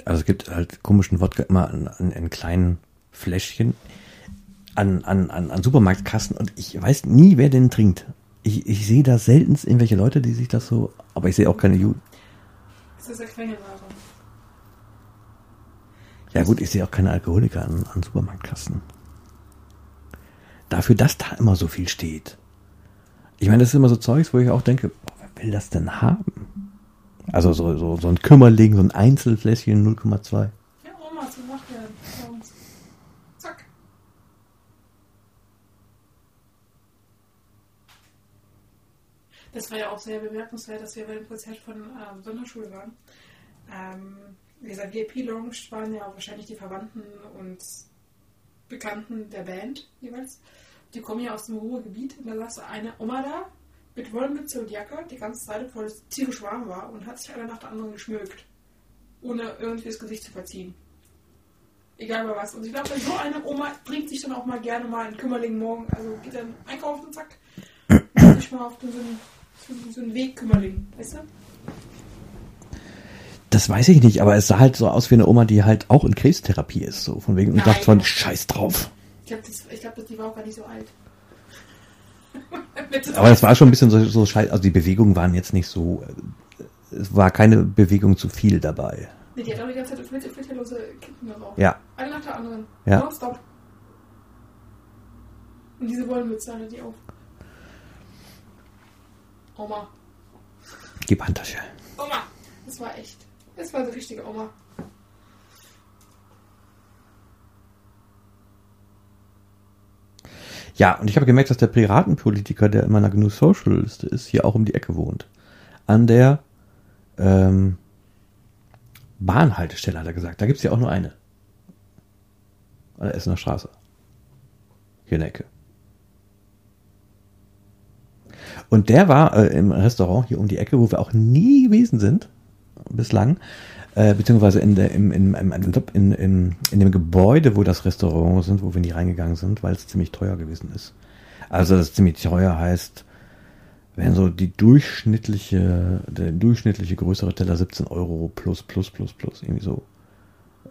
Also, 0.06 0.20
es 0.20 0.26
gibt 0.26 0.50
halt 0.50 0.82
komischen 0.84 1.20
Wodka 1.20 1.44
immer 1.44 1.72
in, 1.74 1.90
in, 2.00 2.12
in 2.12 2.30
kleinen 2.30 2.78
Fläschchen 3.12 3.76
an, 4.76 5.04
an, 5.04 5.30
an, 5.30 5.52
an 5.52 5.64
Supermarktkassen 5.64 6.38
und 6.38 6.54
ich 6.56 6.82
weiß 6.82 7.06
nie, 7.06 7.38
wer 7.38 7.50
den 7.50 7.70
trinkt. 7.70 8.06
Ich, 8.44 8.66
ich 8.68 8.88
sehe 8.88 9.04
da 9.04 9.18
selten 9.18 9.56
irgendwelche 9.56 9.96
Leute, 9.96 10.22
die 10.22 10.34
sich 10.34 10.48
das 10.48 10.68
so, 10.68 10.94
aber 11.14 11.30
ich 11.30 11.36
sehe 11.36 11.50
auch 11.50 11.58
keine 11.58 11.76
Ju 11.76 11.94
Das 12.98 13.10
ist 13.10 13.20
ja 13.20 13.26
Quengelware. 13.26 13.60
Ja 16.34 16.44
gut, 16.44 16.62
ich 16.62 16.70
sehe 16.70 16.84
auch 16.84 16.92
keine 16.92 17.12
Alkoholiker 17.12 17.64
an, 17.64 17.86
an 17.94 18.04
Supermarktkassen. 18.04 18.82
Dafür, 20.70 20.96
dass 20.96 21.18
da 21.18 21.36
immer 21.38 21.56
so 21.58 21.68
viel 21.68 21.90
steht. 21.90 22.38
Ich 23.40 23.48
meine, 23.50 23.60
das 23.60 23.70
ist 23.70 23.76
immer 23.76 23.90
so 23.90 23.98
Zeugs, 23.98 24.34
wo 24.34 24.38
ich 24.38 24.50
auch 24.50 24.62
denke, 24.62 24.90
boah, 24.90 25.16
wer 25.20 25.44
will 25.44 25.52
das 25.52 25.70
denn 25.70 26.02
haben? 26.02 26.24
Also 27.32 27.54
so, 27.54 27.78
so, 27.78 27.98
so 27.98 28.08
ein 28.08 28.20
Kümmerling, 28.20 28.76
so 28.76 28.82
ein 28.82 28.92
Einzelfläschchen 28.92 29.96
0,2. 29.96 30.34
Ja, 30.84 30.92
Oma, 31.00 31.28
so 31.30 31.42
macht 31.52 31.64
er 31.74 31.88
bei 32.28 32.34
uns. 32.34 32.52
Zack. 33.38 33.66
Das 39.54 39.70
war 39.70 39.78
ja 39.78 39.90
auch 39.90 40.00
sehr 40.00 40.20
bemerkenswert, 40.20 40.82
dass 40.82 40.96
wir 40.96 41.06
bei 41.06 41.16
dem 41.16 41.28
Konzert 41.28 41.58
von 41.58 41.76
ähm, 41.76 42.24
Sonderschule 42.24 42.72
waren. 42.72 42.96
Ähm, 43.72 44.18
dieser 44.62 44.92
VIP-Lounge 44.94 45.56
waren 45.72 45.94
ja 45.94 46.12
wahrscheinlich 46.14 46.46
die 46.46 46.56
Verwandten 46.56 47.04
und 47.38 47.60
Bekannten 48.70 49.30
der 49.30 49.44
Band 49.44 49.90
jeweils. 50.00 50.40
Die 50.94 51.02
kommen 51.02 51.22
ja 51.22 51.34
aus 51.34 51.48
dem 51.48 51.58
Ruhrgebiet 51.58 52.18
und 52.20 52.28
da 52.28 52.36
saß 52.36 52.60
eine 52.60 52.94
Oma 53.00 53.22
da 53.22 53.52
mit 53.96 54.14
Wollmütze 54.14 54.62
und 54.62 54.72
Jacke 54.72 55.06
die 55.10 55.18
ganze 55.18 55.46
Zeit, 55.46 55.76
es 55.76 56.08
tierisch 56.08 56.42
warm 56.42 56.68
war 56.68 56.92
und 56.92 57.06
hat 57.06 57.20
sich 57.20 57.34
eine 57.34 57.46
nach 57.46 57.58
der 57.58 57.70
anderen 57.70 57.92
geschmückt. 57.92 58.46
Ohne 59.22 59.56
irgendwie 59.60 59.90
das 59.90 60.00
Gesicht 60.00 60.24
zu 60.24 60.32
verziehen. 60.32 60.74
Egal 61.98 62.26
bei 62.26 62.36
was. 62.36 62.56
Und 62.56 62.66
ich 62.66 62.74
glaube, 62.74 62.90
so 62.90 63.14
eine 63.16 63.44
Oma 63.46 63.72
bringt 63.86 64.10
sich 64.10 64.22
dann 64.22 64.32
auch 64.32 64.46
mal 64.46 64.60
gerne 64.60 64.88
mal 64.88 65.12
in 65.12 65.18
Kümmerling 65.18 65.60
morgen, 65.60 65.88
also 65.92 66.18
geht 66.24 66.34
dann 66.34 66.56
einkaufen 66.66 67.14
zack, 67.14 67.38
sich 68.38 68.52
mal 68.52 68.66
auf 68.66 68.78
so 68.82 68.88
einen, 68.88 69.20
so 69.68 69.74
einen- 69.74 69.94
so 69.94 70.02
einen 70.02 70.14
Weg 70.14 70.36
Kümmerling, 70.36 70.88
weißt 70.98 71.14
du? 71.16 71.18
Das 73.50 73.68
weiß 73.68 73.90
ich 73.90 74.02
nicht, 74.02 74.22
aber 74.22 74.36
es 74.36 74.48
sah 74.48 74.60
halt 74.60 74.76
so 74.78 74.88
aus 74.90 75.12
wie 75.12 75.16
eine 75.16 75.28
Oma, 75.28 75.44
die 75.46 75.64
halt 75.64 75.90
auch 75.90 76.06
in 76.06 76.16
Krebstherapie 76.16 76.84
ist. 76.84 77.04
So 77.04 77.20
von 77.20 77.36
wegen 77.36 77.52
und 77.52 77.66
dachte 77.68 77.84
von 77.84 78.02
Scheiß 78.02 78.48
drauf. 78.48 78.90
Ich 79.26 79.28
glaube, 79.28 79.44
glaub, 79.96 80.08
die 80.08 80.18
war 80.18 80.28
auch 80.28 80.36
gar 80.36 80.46
nicht 80.46 80.56
so 80.56 80.64
alt. 80.64 80.86
Aber 83.18 83.30
das 83.30 83.44
war 83.44 83.54
schon 83.56 83.68
ein 83.68 83.72
bisschen 83.72 83.90
so, 83.90 84.04
so 84.06 84.26
scheiß. 84.26 84.50
Also 84.50 84.64
die 84.64 84.70
Bewegungen 84.70 85.16
waren 85.18 85.34
jetzt 85.34 85.54
nicht 85.54 85.68
so. 85.68 86.04
äh, 86.60 86.64
Es 86.96 87.14
war 87.16 87.30
keine 87.32 87.58
Bewegung 87.64 88.16
zu 88.18 88.30
viel 88.30 88.60
dabei. 88.60 89.10
Nee, 89.36 89.44
die 89.44 89.54
hat 89.54 89.62
auch 89.62 89.68
die 89.68 89.74
ganze 89.74 89.96
Zeit 89.96 90.06
flitterlose 90.06 90.78
Kippen 91.02 91.30
drauf. 91.30 91.58
Ja. 91.58 91.78
Eine 91.98 92.12
nach 92.12 92.22
der 92.22 92.36
anderen. 92.38 92.66
Ja. 92.86 93.00
Nonstop. 93.00 93.38
Und 95.80 95.88
diese 95.88 96.08
Wollmütze 96.08 96.54
hatte 96.54 96.68
die 96.68 96.82
auf. 96.82 96.94
Oma. 99.58 99.88
Gib 101.08 101.22
Handtasche. 101.22 101.58
Oma. 101.98 102.24
Das 102.66 102.80
war 102.80 102.98
echt. 102.98 103.18
Das 103.56 103.74
war 103.74 103.82
eine 103.82 103.94
richtige 103.94 104.26
Oma. 104.26 104.50
Ja, 110.76 111.00
und 111.00 111.10
ich 111.10 111.16
habe 111.16 111.26
gemerkt, 111.26 111.50
dass 111.50 111.58
der 111.58 111.68
Piratenpolitiker, 111.68 112.70
der 112.70 112.84
in 112.84 112.92
meiner 112.92 113.10
GNU 113.10 113.30
Social 113.30 113.82
Liste 113.82 114.08
ist, 114.08 114.28
hier 114.28 114.46
auch 114.46 114.56
um 114.56 114.66
die 114.66 114.74
Ecke 114.74 114.96
wohnt. 114.96 115.28
An 115.86 116.08
der 116.08 116.40
ähm, 117.18 117.78
Bahnhaltestelle, 119.20 120.00
hat 120.00 120.08
er 120.08 120.14
gesagt. 120.14 120.42
Da 120.42 120.46
gibt's 120.46 120.64
ja 120.64 120.72
auch 120.72 120.80
nur 120.80 120.90
eine. 120.90 121.14
An 122.98 123.08
der 123.08 123.16
Essener 123.16 123.38
Straße. 123.38 123.70
Hier 125.06 125.16
in 125.16 125.20
der 125.20 125.30
Ecke. 125.30 125.46
Und 128.72 128.88
der 128.88 129.10
war 129.10 129.36
äh, 129.36 129.48
im 129.48 129.72
Restaurant 129.72 130.30
hier 130.30 130.40
um 130.40 130.48
die 130.48 130.58
Ecke, 130.58 130.80
wo 130.80 130.90
wir 130.90 131.00
auch 131.00 131.12
nie 131.12 131.66
gewesen 131.66 132.00
sind, 132.00 132.30
bislang, 132.90 133.36
äh, 133.96 134.14
beziehungsweise 134.14 134.62
in, 134.62 134.76
der, 134.76 134.92
im, 134.92 135.12
in, 135.12 135.34
in, 135.34 135.74
in, 135.94 136.12
in, 136.14 136.56
in 136.72 136.80
dem 136.80 136.90
Gebäude, 136.90 137.58
wo 137.58 137.66
das 137.66 137.84
Restaurant 137.84 138.46
sind, 138.46 138.64
wo 138.64 138.74
wir 138.74 138.80
nie 138.80 138.92
reingegangen 138.92 139.36
sind, 139.36 139.62
weil 139.62 139.74
es 139.74 139.88
ziemlich 139.88 140.12
teuer 140.12 140.38
gewesen 140.38 140.72
ist. 140.74 140.94
Also 141.50 141.76
das 141.76 141.94
ziemlich 141.94 142.22
teuer 142.22 142.58
heißt, 142.58 143.04
wenn 143.98 144.16
so 144.16 144.30
die 144.30 144.54
durchschnittliche, 144.54 146.00
der 146.08 146.32
durchschnittliche 146.32 146.96
größere 146.96 147.36
Teller 147.36 147.58
17 147.58 147.88
Euro 147.88 148.32
plus, 148.34 148.64
plus, 148.64 148.90
plus, 148.90 149.12
plus, 149.12 149.44
irgendwie 149.44 149.66
so 149.66 149.84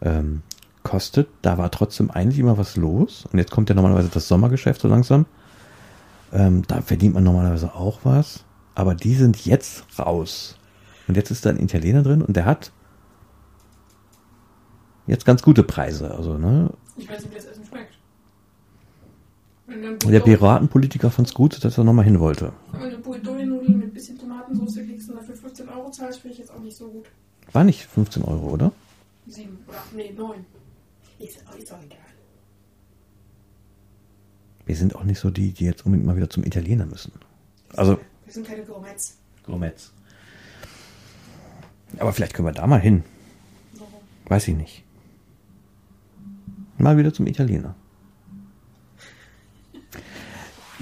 ähm, 0.00 0.40
kostet. 0.84 1.28
Da 1.42 1.58
war 1.58 1.70
trotzdem 1.70 2.10
eigentlich 2.10 2.38
immer 2.38 2.56
was 2.56 2.76
los. 2.76 3.26
Und 3.30 3.38
jetzt 3.38 3.50
kommt 3.50 3.68
ja 3.68 3.74
normalerweise 3.74 4.08
das 4.08 4.26
Sommergeschäft 4.26 4.80
so 4.80 4.88
langsam. 4.88 5.26
Ähm, 6.32 6.62
da 6.66 6.80
verdient 6.80 7.14
man 7.14 7.24
normalerweise 7.24 7.74
auch 7.74 8.00
was. 8.04 8.44
Aber 8.74 8.94
die 8.94 9.14
sind 9.14 9.44
jetzt 9.44 9.84
raus. 9.98 10.56
Und 11.08 11.16
jetzt 11.16 11.30
ist 11.30 11.44
da 11.44 11.50
ein 11.50 11.60
Italiener 11.60 12.02
drin 12.02 12.22
und 12.22 12.36
der 12.36 12.44
hat 12.44 12.72
jetzt 15.06 15.24
ganz 15.24 15.42
gute 15.42 15.62
Preise. 15.64 16.14
Also, 16.14 16.38
ne? 16.38 16.70
Ich 16.96 17.08
weiß 17.08 17.22
nicht, 17.22 17.32
wie 17.32 17.36
das 17.36 17.46
Essen 17.46 17.64
schmeckt. 17.64 17.98
Der 20.08 20.20
Piratenpolitiker 20.20 21.10
fand's 21.10 21.34
gut, 21.34 21.64
dass 21.64 21.78
er 21.78 21.84
nochmal 21.84 22.04
hin 22.04 22.20
wollte. 22.20 22.52
Wenn 22.72 22.90
du 22.90 22.98
Bouillon-Nudeln 22.98 23.78
mit 23.78 23.94
bisschen 23.94 24.18
Tomatensauce 24.18 24.76
kriegst 24.76 25.10
und 25.10 25.16
dafür 25.16 25.34
15 25.34 25.68
Euro 25.68 25.90
zahlst, 25.90 26.20
finde 26.20 26.34
ich 26.34 26.38
jetzt 26.38 26.52
auch 26.52 26.60
nicht 26.60 26.76
so 26.76 26.88
gut. 26.88 27.06
War 27.52 27.64
nicht 27.64 27.86
15 27.86 28.22
Euro, 28.24 28.50
oder? 28.50 28.72
Sieben 29.26 29.58
oder 29.66 29.78
nee, 29.94 30.12
neun. 30.16 30.44
Ist, 31.18 31.38
ist 31.58 31.72
auch 31.72 31.82
egal. 31.82 31.98
Wir 34.70 34.76
sind 34.76 34.94
auch 34.94 35.02
nicht 35.02 35.18
so 35.18 35.30
die, 35.30 35.50
die 35.50 35.64
jetzt 35.64 35.84
unbedingt 35.84 36.06
mal 36.06 36.14
wieder 36.14 36.30
zum 36.30 36.44
Italiener 36.44 36.86
müssen. 36.86 37.10
Also, 37.74 37.98
Wir 38.24 38.32
sind 38.32 38.46
keine 38.46 38.62
Gourmets. 38.62 39.16
Gourmets. 39.44 39.92
Aber 41.98 42.12
vielleicht 42.12 42.34
können 42.34 42.46
wir 42.46 42.52
da 42.52 42.68
mal 42.68 42.78
hin. 42.78 43.02
Warum? 43.72 43.94
Weiß 44.26 44.46
ich 44.46 44.54
nicht. 44.54 44.84
Mal 46.78 46.96
wieder 46.96 47.12
zum 47.12 47.26
Italiener. 47.26 47.74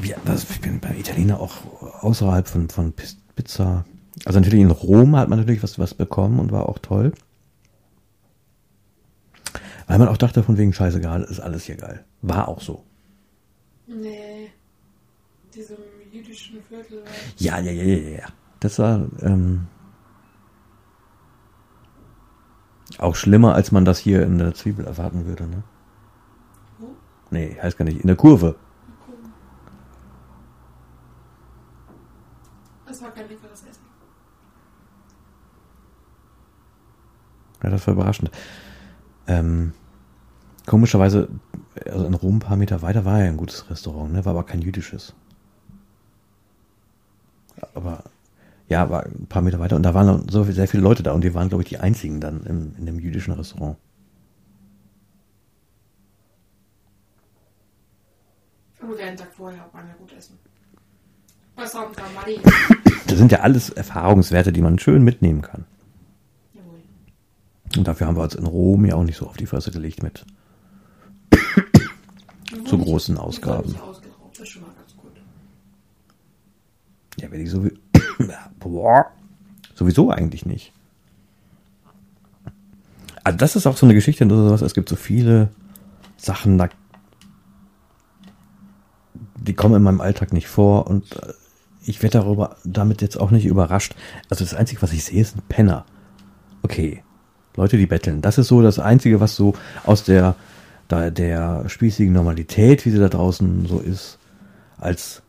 Ja, 0.03 0.17
das, 0.27 0.51
ich 0.51 0.61
bin 0.61 0.81
beim 0.81 0.99
Italiener 0.99 1.41
auch 1.41 2.03
außerhalb 2.03 2.47
von, 2.47 2.69
von 2.69 2.93
Pizza. 3.37 3.87
Also 4.27 4.39
natürlich 4.39 4.65
in 4.65 4.71
Rom 4.71 5.17
hat 5.17 5.31
man 5.31 5.39
natürlich 5.39 5.63
was, 5.63 5.79
was 5.79 5.95
bekommen 5.95 6.41
und 6.41 6.53
war 6.53 6.69
auch 6.69 6.79
toll. 6.79 7.15
Weil 9.87 9.99
man 9.99 10.09
auch 10.09 10.19
dachte, 10.19 10.43
von 10.43 10.59
wegen 10.59 10.75
scheißegal, 10.75 11.23
ist 11.23 11.41
alles 11.41 11.65
hier 11.65 11.77
geil. 11.77 12.05
War 12.21 12.49
auch 12.49 12.61
so. 12.61 12.85
Nee. 13.89 14.53
Diesem 15.55 15.79
jüdischen 16.13 16.63
Viertel. 16.63 17.03
Ja, 17.39 17.59
ja, 17.59 17.73
ja, 17.73 17.83
ja, 17.83 18.19
ja. 18.19 18.27
Das 18.61 18.79
war 18.79 19.07
ähm, 19.23 19.67
auch 22.99 23.17
schlimmer, 23.17 23.55
als 23.55 23.73
man 23.73 23.87
das 23.87 23.99
hier 23.99 24.23
in 24.23 24.39
der 24.39 24.53
Zwiebel 24.53 24.85
erwarten 24.85 25.25
würde, 25.25 25.47
ne? 25.47 25.63
Wo? 26.79 26.89
Nee, 27.31 27.57
heißt 27.61 27.79
gar 27.79 27.87
nicht. 27.87 28.01
In 28.01 28.07
der 28.07 28.17
Kurve. 28.17 28.57
Das 32.87 33.01
war 33.03 33.11
kein 33.11 33.29
leckeres 33.29 33.63
Essen. 33.63 33.83
Ja, 37.63 37.71
das 37.71 37.87
war 37.87 37.95
überraschend. 37.95 38.31
Ähm, 39.27 39.73
komischerweise, 40.69 41.29
also 41.87 42.07
in 42.07 42.15
Rom 42.15 42.37
ein 42.37 42.41
paar 42.41 42.57
Meter 42.57 42.83
weiter 42.83 43.05
war 43.05 43.19
ja 43.19 43.25
ein 43.27 43.37
gutes 43.37 43.69
Restaurant, 43.71 44.13
ne? 44.13 44.25
War 44.25 44.33
aber 44.35 44.45
kein 44.45 44.63
jüdisches. 44.63 45.15
Aber 47.75 48.05
ja, 48.69 48.89
war 48.91 49.05
ein 49.07 49.27
paar 49.29 49.43
Meter 49.43 49.59
weiter 49.59 49.75
und 49.77 49.83
da 49.83 49.95
waren 49.95 50.29
so 50.29 50.45
sehr 50.45 50.69
viele 50.69 50.83
Leute 50.83 51.03
da 51.03 51.13
und 51.13 51.25
wir 51.25 51.35
waren, 51.35 51.49
glaube 51.49 51.63
ich, 51.63 51.69
die 51.71 51.79
einzigen 51.79 52.21
dann 52.21 52.45
im, 52.45 52.75
in 52.79 52.87
dem 52.87 52.99
jüdischen 53.01 53.33
Restaurant. 53.33 53.77
Wir 58.81 59.07
einen 59.07 59.17
Tag 59.17 59.33
vorher 59.37 59.65
auch 59.65 59.73
mal 59.73 59.85
gut 59.99 60.13
essen. 60.17 60.39
Was 61.57 61.75
haben? 61.75 61.93
Das 63.07 63.19
sind 63.19 63.33
ja 63.33 63.41
alles 63.41 63.71
Erfahrungswerte, 63.71 64.53
die 64.53 64.63
man 64.63 64.79
schön 64.79 65.03
mitnehmen 65.03 65.43
kann. 65.43 65.65
Jawohl. 66.55 66.79
Und 67.77 67.89
dafür 67.89 68.07
haben 68.07 68.17
wir 68.17 68.23
uns 68.23 68.35
in 68.37 68.47
Rom 68.47 68.85
ja 68.87 68.95
auch 68.95 69.03
nicht 69.05 69.17
so 69.17 69.27
auf 69.27 69.37
die 69.37 69.47
Fresse 69.47 69.71
gelegt 69.73 70.03
mit. 70.03 70.25
Wir 71.31 71.39
Zu 71.41 71.41
wurden 71.41 71.41
großen 71.41 71.47
nicht- 71.47 71.47
wir 71.47 71.47
Ausgaben. 71.47 71.47
wurden 71.47 71.67
nicht 71.67 71.67
ausgeraubt, 71.67 72.07
das 72.15 72.25
ist 72.25 72.29
schon 72.29 72.38
mal 74.63 74.75
ganz 74.75 74.97
gut. 74.97 75.13
Ja, 77.21 77.31
wenn 77.31 77.41
ich 77.41 77.51
so 77.51 77.67
Boah. 78.59 79.07
Sowieso 79.75 80.11
eigentlich 80.11 80.45
nicht. 80.45 80.73
Also 83.23 83.37
das 83.37 83.57
ist 83.57 83.67
auch 83.67 83.77
so 83.77 83.87
eine 83.87 83.95
Geschichte 83.95 84.25
oder 84.25 84.37
sowas. 84.37 84.63
Es 84.63 84.75
gibt 84.75 84.89
so 84.89 84.97
viele 84.97 85.51
Sachen, 86.17 86.59
da, 86.59 86.69
die 89.37 89.55
kommen 89.55 89.77
in 89.77 89.83
meinem 89.83 90.01
Alltag 90.01 90.33
nicht 90.33 90.49
vor 90.49 90.87
und 90.87 91.15
äh, 91.17 91.33
ich 91.85 92.03
werde 92.03 92.19
darüber 92.19 92.57
damit 92.65 93.03
jetzt 93.03 93.19
auch 93.19 93.31
nicht 93.31 93.47
überrascht. 93.47 93.95
Also 94.29 94.45
das 94.45 94.55
Einzige, 94.55 94.83
was 94.83 94.93
ich 94.93 95.05
sehe, 95.05 95.21
ist 95.21 95.37
ein 95.37 95.43
Penner. 95.49 95.87
Okay, 96.63 97.03
Leute, 97.57 97.77
die 97.77 97.87
betteln. 97.87 98.21
Das 98.21 98.39
ist 98.39 98.49
so 98.49 98.63
das 98.63 98.79
Einzige, 98.79 99.21
was 99.21 99.37
so 99.37 99.55
aus 99.85 100.05
der, 100.05 100.35
da, 100.89 101.11
der 101.11 101.69
spießigen 101.69 102.13
Normalität, 102.13 102.85
wie 102.85 102.91
sie 102.91 102.99
da 102.99 103.09
draußen 103.09 103.67
so 103.67 103.79
ist, 103.79 104.19
als 104.79 105.23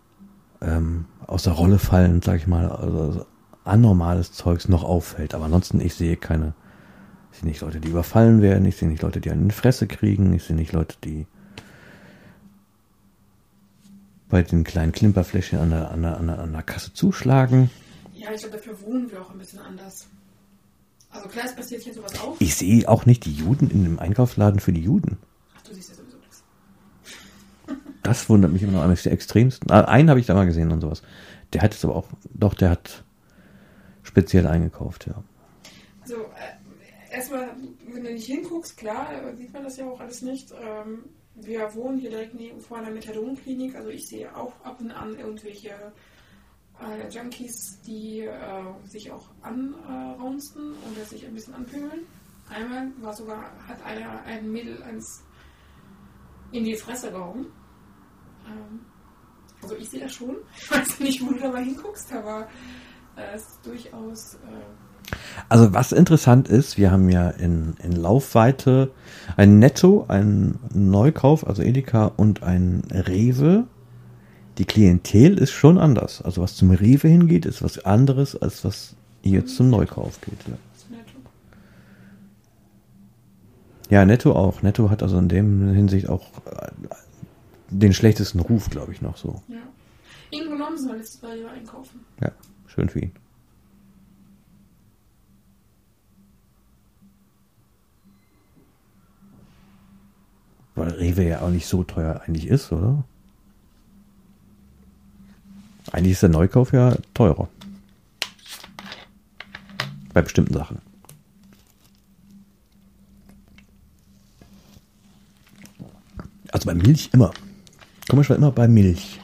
ähm, 0.62 1.06
aus 1.28 1.44
der 1.44 1.54
Rolle 1.54 1.80
fallen, 1.80 2.22
sag 2.22 2.38
ich 2.38 2.48
mal, 2.48 2.70
also 2.70 3.26
anormales 3.66 4.32
Zeugs 4.32 4.68
noch 4.68 4.84
auffällt. 4.84 5.36
Aber 5.36 5.46
ansonsten, 5.46 5.80
ich 5.80 5.94
sehe 5.94 6.18
keine 6.18 6.54
Ich 7.32 7.40
sehe 7.40 7.48
nicht 7.48 7.62
Leute, 7.62 7.80
die 7.80 7.90
überfallen 7.90 8.42
werden. 8.42 8.66
Ich 8.66 8.78
sehe 8.78 8.90
nicht 8.90 9.02
Leute, 9.02 9.22
die 9.22 9.32
eine 9.32 9.52
Fresse 9.52 9.86
kriegen. 9.88 10.34
Ich 10.34 10.44
sehe 10.44 10.56
nicht 10.56 10.72
Leute, 10.72 10.96
die 11.04 11.28
bei 14.30 14.44
den 14.44 14.64
kleinen 14.64 14.92
Klimperfläschchen 14.92 15.60
an 15.60 15.70
der, 15.72 15.92
an 15.92 16.02
der, 16.02 16.18
an 16.18 16.28
der, 16.28 16.40
an 16.40 16.52
der 16.54 16.64
Kasse 16.64 16.94
zuschlagen. 16.94 17.70
Ja, 18.14 18.32
ich 18.34 18.42
glaube, 18.42 18.58
dafür 18.58 18.80
wohnen 18.82 19.10
wir 19.12 19.22
auch 19.22 19.32
ein 19.32 19.38
bisschen 19.38 19.60
anders. 19.60 20.08
Also 21.12 21.28
klar, 21.28 21.46
es 21.46 21.56
passiert 21.56 21.82
hier 21.82 21.94
sowas 21.94 22.14
auch. 22.20 22.36
Ich 22.40 22.56
sehe 22.56 22.88
auch 22.88 23.06
nicht 23.06 23.26
die 23.26 23.34
Juden 23.34 23.70
in 23.72 23.84
dem 23.84 24.00
Einkaufsladen 24.00 24.60
für 24.60 24.74
die 24.74 24.84
Juden. 24.84 25.18
Du 25.70 25.76
siehst 25.76 25.90
ja 25.90 25.96
sowieso 25.96 26.18
das. 26.28 26.44
Das 28.02 28.28
wundert 28.28 28.52
mich 28.52 28.64
immer 28.64 28.72
noch 28.72 28.84
eines 28.84 29.04
der 29.04 29.12
extremsten. 29.12 29.70
Ah, 29.70 29.82
Einen 29.82 30.10
habe 30.10 30.20
ich 30.20 30.26
da 30.26 30.34
mal 30.34 30.46
gesehen 30.46 30.72
und 30.72 30.82
sowas. 30.82 31.04
Der 31.54 31.62
hat 31.62 31.76
es 31.76 31.86
aber 31.86 31.96
auch, 31.96 32.08
doch, 32.34 32.56
der 32.56 32.72
hat 32.72 33.04
speziell 34.02 34.48
eingekauft, 34.48 35.06
ja. 35.06 35.24
Also, 36.02 36.16
äh, 36.16 37.14
erstmal, 37.14 37.50
wenn 37.94 38.04
du 38.04 38.12
nicht 38.14 38.26
hinguckst, 38.26 38.78
klar, 38.78 39.12
äh, 39.14 39.36
sieht 39.36 39.54
man 39.54 39.64
das 39.64 39.78
ja 39.78 39.86
auch 39.86 40.00
alles 40.00 40.24
nicht. 40.24 40.52
Ähm, 40.52 41.06
wir 41.36 41.74
wohnen 41.76 42.00
hier 42.00 42.10
direkt 42.10 42.34
neben 42.34 42.60
vor 42.60 42.78
einer 42.78 42.90
Methadonklinik, 42.90 43.76
also 43.76 43.90
ich 43.90 44.08
sehe 44.08 44.36
auch 44.36 44.54
ab 44.64 44.82
und 44.82 44.92
an 44.92 45.18
irgendwelche 45.18 45.70
äh, 45.70 47.10
Junkies, 47.10 47.80
die 47.86 48.22
äh, 48.22 48.88
sich 48.88 49.12
auch 49.12 49.30
anraunsten 49.42 50.74
oder 50.92 51.06
sich 51.06 51.26
ein 51.26 51.34
bisschen 51.34 51.54
anpöbeln. 51.54 52.02
Einmal 52.50 52.88
war 53.02 53.14
sogar, 53.14 53.52
hat 53.68 53.84
einer 53.86 54.24
ein 54.24 54.52
Mädel 54.52 54.82
eins 54.84 55.24
in 56.52 56.64
die 56.64 56.76
Fresse 56.76 57.12
gehauen. 57.12 57.48
Ähm, 58.48 58.80
also 59.62 59.76
ich 59.76 59.90
sehe 59.90 60.02
das 60.02 60.14
schon. 60.14 60.36
Ich 60.58 60.72
weiß 60.72 61.00
nicht, 61.00 61.22
wo 61.26 61.32
du 61.34 61.40
dabei 61.40 61.64
hinguckst, 61.64 62.12
aber 62.14 62.48
äh, 63.16 63.36
es 63.36 63.42
ist 63.44 63.60
durchaus. 63.66 64.36
Äh, 64.36 65.16
Also 65.50 65.74
was 65.74 65.92
interessant 65.92 66.48
ist, 66.48 66.78
wir 66.78 66.92
haben 66.92 67.10
ja 67.10 67.30
in, 67.30 67.76
in 67.84 67.94
Laufweite 67.94 68.92
ein 69.38 69.60
Netto, 69.60 70.06
ein 70.08 70.60
Neukauf, 70.74 71.46
also 71.48 71.62
Edeka 71.62 72.12
und 72.18 72.44
ein 72.44 72.84
Rewe. 72.92 73.66
Die 74.58 74.66
Klientel 74.66 75.38
ist 75.38 75.52
schon 75.52 75.78
anders. 75.78 76.22
Also 76.22 76.42
was 76.42 76.56
zum 76.56 76.72
Rewe 76.72 77.08
hingeht, 77.08 77.46
ist 77.46 77.64
was 77.64 77.84
anderes, 77.86 78.36
als 78.36 78.64
was 78.66 78.96
hier 79.22 79.46
zum 79.46 79.70
Neukauf 79.70 80.20
geht. 80.22 80.40
Ja. 80.48 80.54
das 80.74 80.84
ist 80.84 80.90
nett. 80.92 81.06
Ja, 83.90 84.06
Netto 84.06 84.34
auch. 84.34 84.62
Netto 84.62 84.90
hat 84.90 85.04
also 85.04 85.18
in 85.18 85.30
dem 85.30 85.74
Hinsicht 85.74 86.10
auch 86.10 86.28
äh, 86.46 86.72
den 87.70 87.94
schlechtesten 87.94 88.40
Ruf, 88.40 88.70
glaube 88.70 88.92
ich, 88.94 89.02
noch 89.02 89.18
so. 89.18 89.42
Ja. 89.48 89.58
Ihn 90.32 90.50
genommen 90.50 90.78
soll 90.78 90.98
jetzt 90.98 91.22
bei 91.22 91.36
dir 91.36 91.50
einkaufen. 91.50 92.02
Ja, 92.22 92.32
schön 92.68 92.90
für 92.90 93.00
ihn. 93.00 93.12
Weil 100.76 100.92
Rewe 100.92 101.24
ja 101.24 101.42
auch 101.42 101.50
nicht 101.50 101.68
so 101.68 101.84
teuer 101.84 102.22
eigentlich 102.26 102.48
ist, 102.48 102.72
oder? 102.72 103.04
Eigentlich 105.92 106.14
ist 106.14 106.22
der 106.22 106.30
Neukauf 106.30 106.72
ja 106.72 106.96
teurer. 107.14 107.50
Bei 110.14 110.22
bestimmten 110.22 110.54
Sachen. 110.54 110.89
Also 116.52 116.66
bei 116.66 116.74
Milch 116.74 117.10
immer. 117.14 117.32
Komisch 118.10 118.30
war 118.30 118.38
immer 118.38 118.52
bei 118.52 118.68
Milch. 118.68 119.20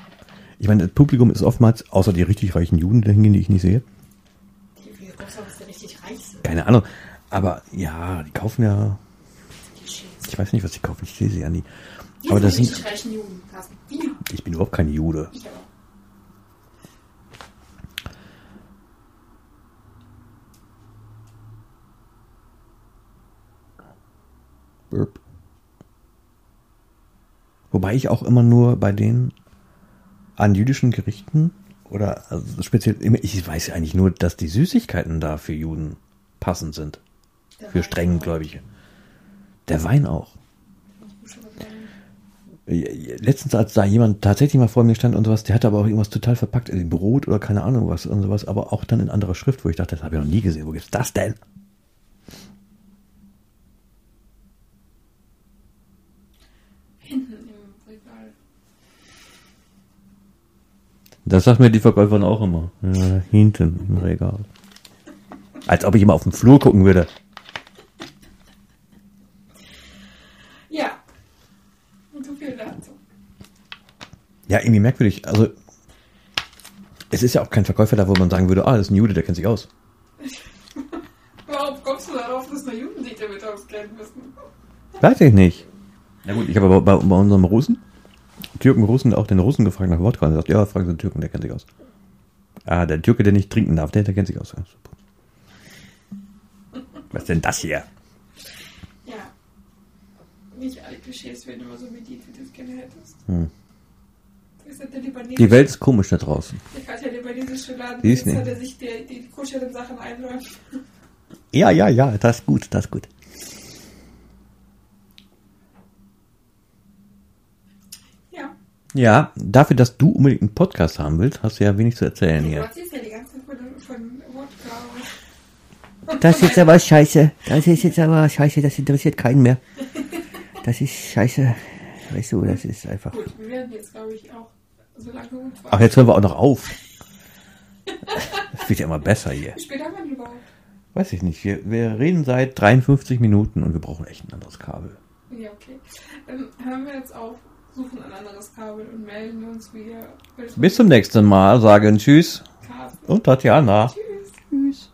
Ich 0.60 0.68
meine, 0.68 0.84
das 0.84 0.94
Publikum 0.94 1.32
ist 1.32 1.42
oftmals, 1.42 1.90
außer 1.92 2.14
die 2.14 2.22
richtig 2.22 2.56
reichen 2.56 2.78
Juden, 2.78 3.02
die 3.02 3.32
die 3.32 3.40
ich 3.40 3.50
nicht 3.50 3.62
sehe. 3.62 3.84
Die 4.78 5.00
wir 5.00 5.68
richtig 5.68 5.98
reich 6.04 6.20
sind. 6.20 6.44
Keine 6.44 6.66
Ahnung. 6.68 6.84
Aber 7.30 7.62
ja, 7.72 8.24
die 8.24 8.32
kaufen 8.32 8.64
ja. 8.64 8.98
Ich 10.28 10.40
weiß 10.40 10.54
nicht, 10.54 10.64
was 10.64 10.72
die 10.72 10.80
kaufen. 10.80 11.02
Ich 11.04 11.14
sehe 11.14 11.30
sie 11.30 11.42
ja 11.42 11.50
nie. 11.50 11.64
Die 12.24 12.30
Aber 12.30 12.40
das 12.40 12.56
sind 12.56 12.66
sind. 12.66 12.76
richtig 12.78 12.92
reichen 12.92 13.14
Juden, 13.14 13.42
Carsten. 13.52 13.78
Die. 13.90 14.12
Ich 14.34 14.44
bin 14.44 14.54
überhaupt 14.54 14.72
kein 14.72 14.92
Jude. 14.92 15.30
Ich 15.34 15.46
aber. 15.46 15.56
Burp. 24.90 25.25
Wobei 27.76 27.94
ich 27.94 28.08
auch 28.08 28.24
immer 28.24 28.42
nur 28.42 28.78
bei 28.78 28.94
den 28.94 29.34
an 30.38 30.56
jüdischen 30.56 30.92
Gerichten 30.92 31.52
oder 31.90 32.32
also 32.32 32.64
speziell, 32.64 32.96
ich 33.22 33.46
weiß 33.46 33.68
ja 33.68 33.76
eigentlich 33.76 33.94
nur, 33.94 34.12
dass 34.12 34.38
die 34.38 34.48
Süßigkeiten 34.48 35.20
da 35.20 35.36
für 35.36 35.52
Juden 35.52 35.98
passend 36.40 36.74
sind. 36.74 37.02
Der 37.60 37.72
Für 37.72 37.80
Wein 37.80 37.84
strengen 37.84 38.18
auch. 38.20 38.24
Gläubige. 38.24 38.62
Der 39.68 39.84
Wein 39.84 40.06
auch. 40.06 40.36
Sagen. 41.26 41.50
Letztens, 42.66 43.54
als 43.54 43.74
da 43.74 43.84
jemand 43.84 44.22
tatsächlich 44.22 44.58
mal 44.58 44.70
vor 44.70 44.86
mir 44.86 44.96
stand 44.96 45.14
und 45.14 45.26
sowas, 45.26 45.44
der 45.44 45.56
hatte 45.56 45.68
aber 45.68 45.80
auch 45.80 45.86
irgendwas 45.86 46.10
total 46.10 46.38
verpackt, 46.38 46.70
in 46.70 46.90
Brot 46.90 47.28
oder 47.28 47.40
keine 47.40 47.64
Ahnung 47.64 47.90
was 47.90 48.06
und 48.06 48.22
sowas, 48.22 48.46
aber 48.46 48.72
auch 48.72 48.86
dann 48.86 49.02
in 49.02 49.10
anderer 49.10 49.36
Schrift, 49.36 49.66
wo 49.66 49.70
ich 49.70 49.76
dachte, 49.76 49.98
das 49.98 50.04
habe 50.06 50.16
ich 50.16 50.22
noch 50.22 50.30
nie 50.30 50.40
gesehen. 50.40 50.66
Wo 50.66 50.72
gibt's 50.72 50.92
das 50.92 51.12
denn? 51.12 51.36
Hinten 57.06 57.34
im 57.34 57.88
Regal. 57.88 58.32
Das 61.36 61.44
sagt 61.44 61.60
mir 61.60 61.70
die 61.70 61.82
Verkäuferin 61.82 62.24
auch 62.24 62.42
immer. 62.42 62.72
Ja, 62.82 63.22
hinten 63.30 63.86
im 63.90 63.98
Regal. 63.98 64.40
Als 65.68 65.84
ob 65.84 65.94
ich 65.96 66.02
immer 66.02 66.14
auf 66.14 66.24
den 66.24 66.32
Flur 66.32 66.62
gucken 66.62 66.86
würde. 66.86 67.08
Ja. 70.70 70.92
Und 72.14 72.26
so 72.26 72.34
viel 72.36 72.56
dazu. 72.56 72.92
Ja, 74.48 74.60
irgendwie 74.60 74.80
merkwürdig. 74.80 75.28
Also, 75.28 75.50
es 77.12 77.22
ist 77.22 77.36
ja 77.36 77.42
auch 77.42 77.50
kein 77.50 77.66
Verkäufer 77.66 77.98
da, 77.98 78.08
wo 78.08 78.14
man 78.14 78.30
sagen 78.30 78.48
würde, 78.48 78.66
ah, 78.66 78.78
das 78.78 78.88
ist 78.88 78.92
ein 78.92 78.96
Jude, 78.96 79.14
der 79.14 79.24
kennt 79.24 79.36
sich 79.36 79.46
aus. 79.46 79.68
Warum 81.48 81.84
kommst 81.84 82.08
du 82.08 82.14
darauf, 82.14 82.50
dass 82.50 82.66
wir 82.66 82.76
Juden 82.76 83.04
sich 83.04 83.16
damit 83.16 83.44
auskennen 83.44 83.94
müssen? 83.98 84.22
Weiß 85.02 85.20
ich 85.20 85.34
nicht. 85.34 85.68
Na 86.24 86.34
gut, 86.34 86.48
ich 86.48 86.56
habe 86.56 86.68
aber 86.68 86.80
bei, 86.80 86.96
bei 86.96 87.16
unserem 87.18 87.44
Russen, 87.44 87.82
Türken 88.66 88.84
Russen, 88.84 89.14
auch 89.14 89.28
den 89.28 89.38
Russen 89.38 89.64
gefragt 89.64 89.92
nach 89.92 90.00
Wodka 90.00 90.26
und 90.26 90.32
er 90.32 90.38
sagt, 90.38 90.50
ja, 90.50 90.66
fragen 90.66 90.88
Sie 90.88 90.94
den 90.94 90.98
Türken, 90.98 91.22
der 91.22 91.30
kennt 91.30 91.44
sich 91.44 91.52
aus. 91.52 91.68
Ah, 92.66 92.88
der 92.88 93.00
Türke, 93.00 93.22
der 93.22 93.32
nicht 93.32 93.52
trinken 93.52 93.76
darf, 93.76 93.92
der, 93.92 94.02
der 94.02 94.16
kennt 94.16 94.26
sich 94.26 94.42
aus. 94.42 94.56
Ja, 94.58 94.64
super. 94.66 94.98
Was 97.12 97.22
ist 97.22 97.30
denn 97.30 97.42
das 97.42 97.60
hier? 97.60 97.84
Ja. 99.06 99.14
Nicht 100.58 100.84
alle 100.84 100.98
Klischees 100.98 101.46
werden 101.46 101.62
immer 101.62 101.78
so 101.78 101.86
bedient, 101.86 102.24
wie 102.28 102.36
du 102.36 102.44
es 102.44 102.52
gerne 102.54 102.72
hättest. 102.72 103.18
Hm. 103.28 103.52
Die 105.38 105.52
Welt 105.52 105.70
ist 105.70 105.80
komisch 105.80 106.10
da 106.10 106.18
draußen. 106.18 106.60
Der 106.76 106.92
hat 106.92 107.04
ja 107.04 107.12
libanesische 107.12 107.76
Laden, 107.76 108.02
er 108.04 108.56
sich 108.56 108.80
die, 108.80 109.06
die, 109.08 109.30
Sachen 109.72 110.00
einräumt. 110.00 110.50
Ja, 111.52 111.70
ja, 111.70 111.88
ja, 111.88 112.18
das 112.18 112.40
ist 112.40 112.48
gut, 112.48 112.66
das 112.72 112.86
ist 112.86 112.92
gut. 112.92 113.08
Ja. 118.96 119.32
Dafür, 119.36 119.76
dass 119.76 119.98
du 119.98 120.10
unbedingt 120.10 120.42
einen 120.42 120.54
Podcast 120.56 121.00
haben 121.00 121.20
willst, 121.20 121.44
hast 121.44 121.60
du 121.60 121.66
ja 121.66 121.78
wenig 121.78 121.98
zu 121.98 122.06
erzählen 122.06 122.44
hier. 122.46 122.62
erzählst 122.62 122.94
ja 122.94 123.00
die 123.00 123.10
ganze 123.10 123.34
Zeit 123.34 123.42
von, 123.46 123.58
von 123.80 124.22
Wodka. 124.34 126.20
Das 126.22 126.38
ist 126.38 126.42
jetzt 126.44 126.58
aber 126.60 126.80
scheiße. 126.80 127.32
Das 127.46 127.68
ist 127.68 127.84
jetzt 127.84 128.00
aber 128.00 128.30
scheiße, 128.30 128.62
das 128.62 128.80
interessiert 128.80 129.18
keinen 129.18 129.42
mehr. 129.42 129.58
Das 130.64 130.80
ist 130.80 130.94
scheiße. 130.94 131.54
Weißt 132.12 132.32
du, 132.32 132.42
das 132.44 132.64
ist 132.64 132.88
einfach. 132.88 133.12
Gut, 133.12 133.38
wir 133.38 133.50
werden 133.50 133.72
jetzt, 133.74 133.94
glaube 133.94 134.14
ich, 134.14 134.32
auch 134.32 134.48
so 134.98 135.12
lange 135.12 135.28
gut 135.28 135.52
Ach, 135.70 135.80
jetzt 135.82 135.98
hören 135.98 136.08
wir 136.08 136.16
auch 136.16 136.22
noch 136.22 136.38
auf. 136.38 136.70
Das 138.54 138.70
wird 138.70 138.80
ja 138.80 138.86
immer 138.86 139.00
besser 139.00 139.32
hier. 139.32 139.54
Wie 139.56 139.62
spät 139.62 139.84
haben 139.84 139.94
wir 139.94 140.04
denn 140.04 140.12
überhaupt? 140.12 140.36
Weiß 140.94 141.12
ich 141.12 141.22
nicht. 141.22 141.44
Wir, 141.44 141.70
wir 141.70 142.00
reden 142.00 142.24
seit 142.24 142.58
53 142.60 143.20
Minuten 143.20 143.62
und 143.62 143.74
wir 143.74 143.82
brauchen 143.82 144.08
echt 144.08 144.24
ein 144.24 144.34
anderes 144.34 144.58
Kabel. 144.58 144.96
Ja, 145.32 145.50
okay. 145.52 145.80
Dann 146.28 146.48
hören 146.64 146.86
wir 146.86 146.96
jetzt 146.96 147.14
auf, 147.14 147.36
suchen 147.76 148.04
ein 148.04 148.14
anderes 148.14 148.54
Kabel 148.56 148.86
und 148.94 149.06
melden 149.06 149.44
uns 149.50 149.74
wieder. 149.74 150.08
Bis 150.56 150.76
zum 150.76 150.88
nächsten 150.88 151.26
Mal. 151.26 151.60
Sagen 151.60 151.98
Tschüss. 151.98 152.44
Kabel. 152.68 152.98
Und 153.08 153.24
Tatjana. 153.24 153.88
Tschüss. 153.88 154.32
Tschüss. 154.50 154.92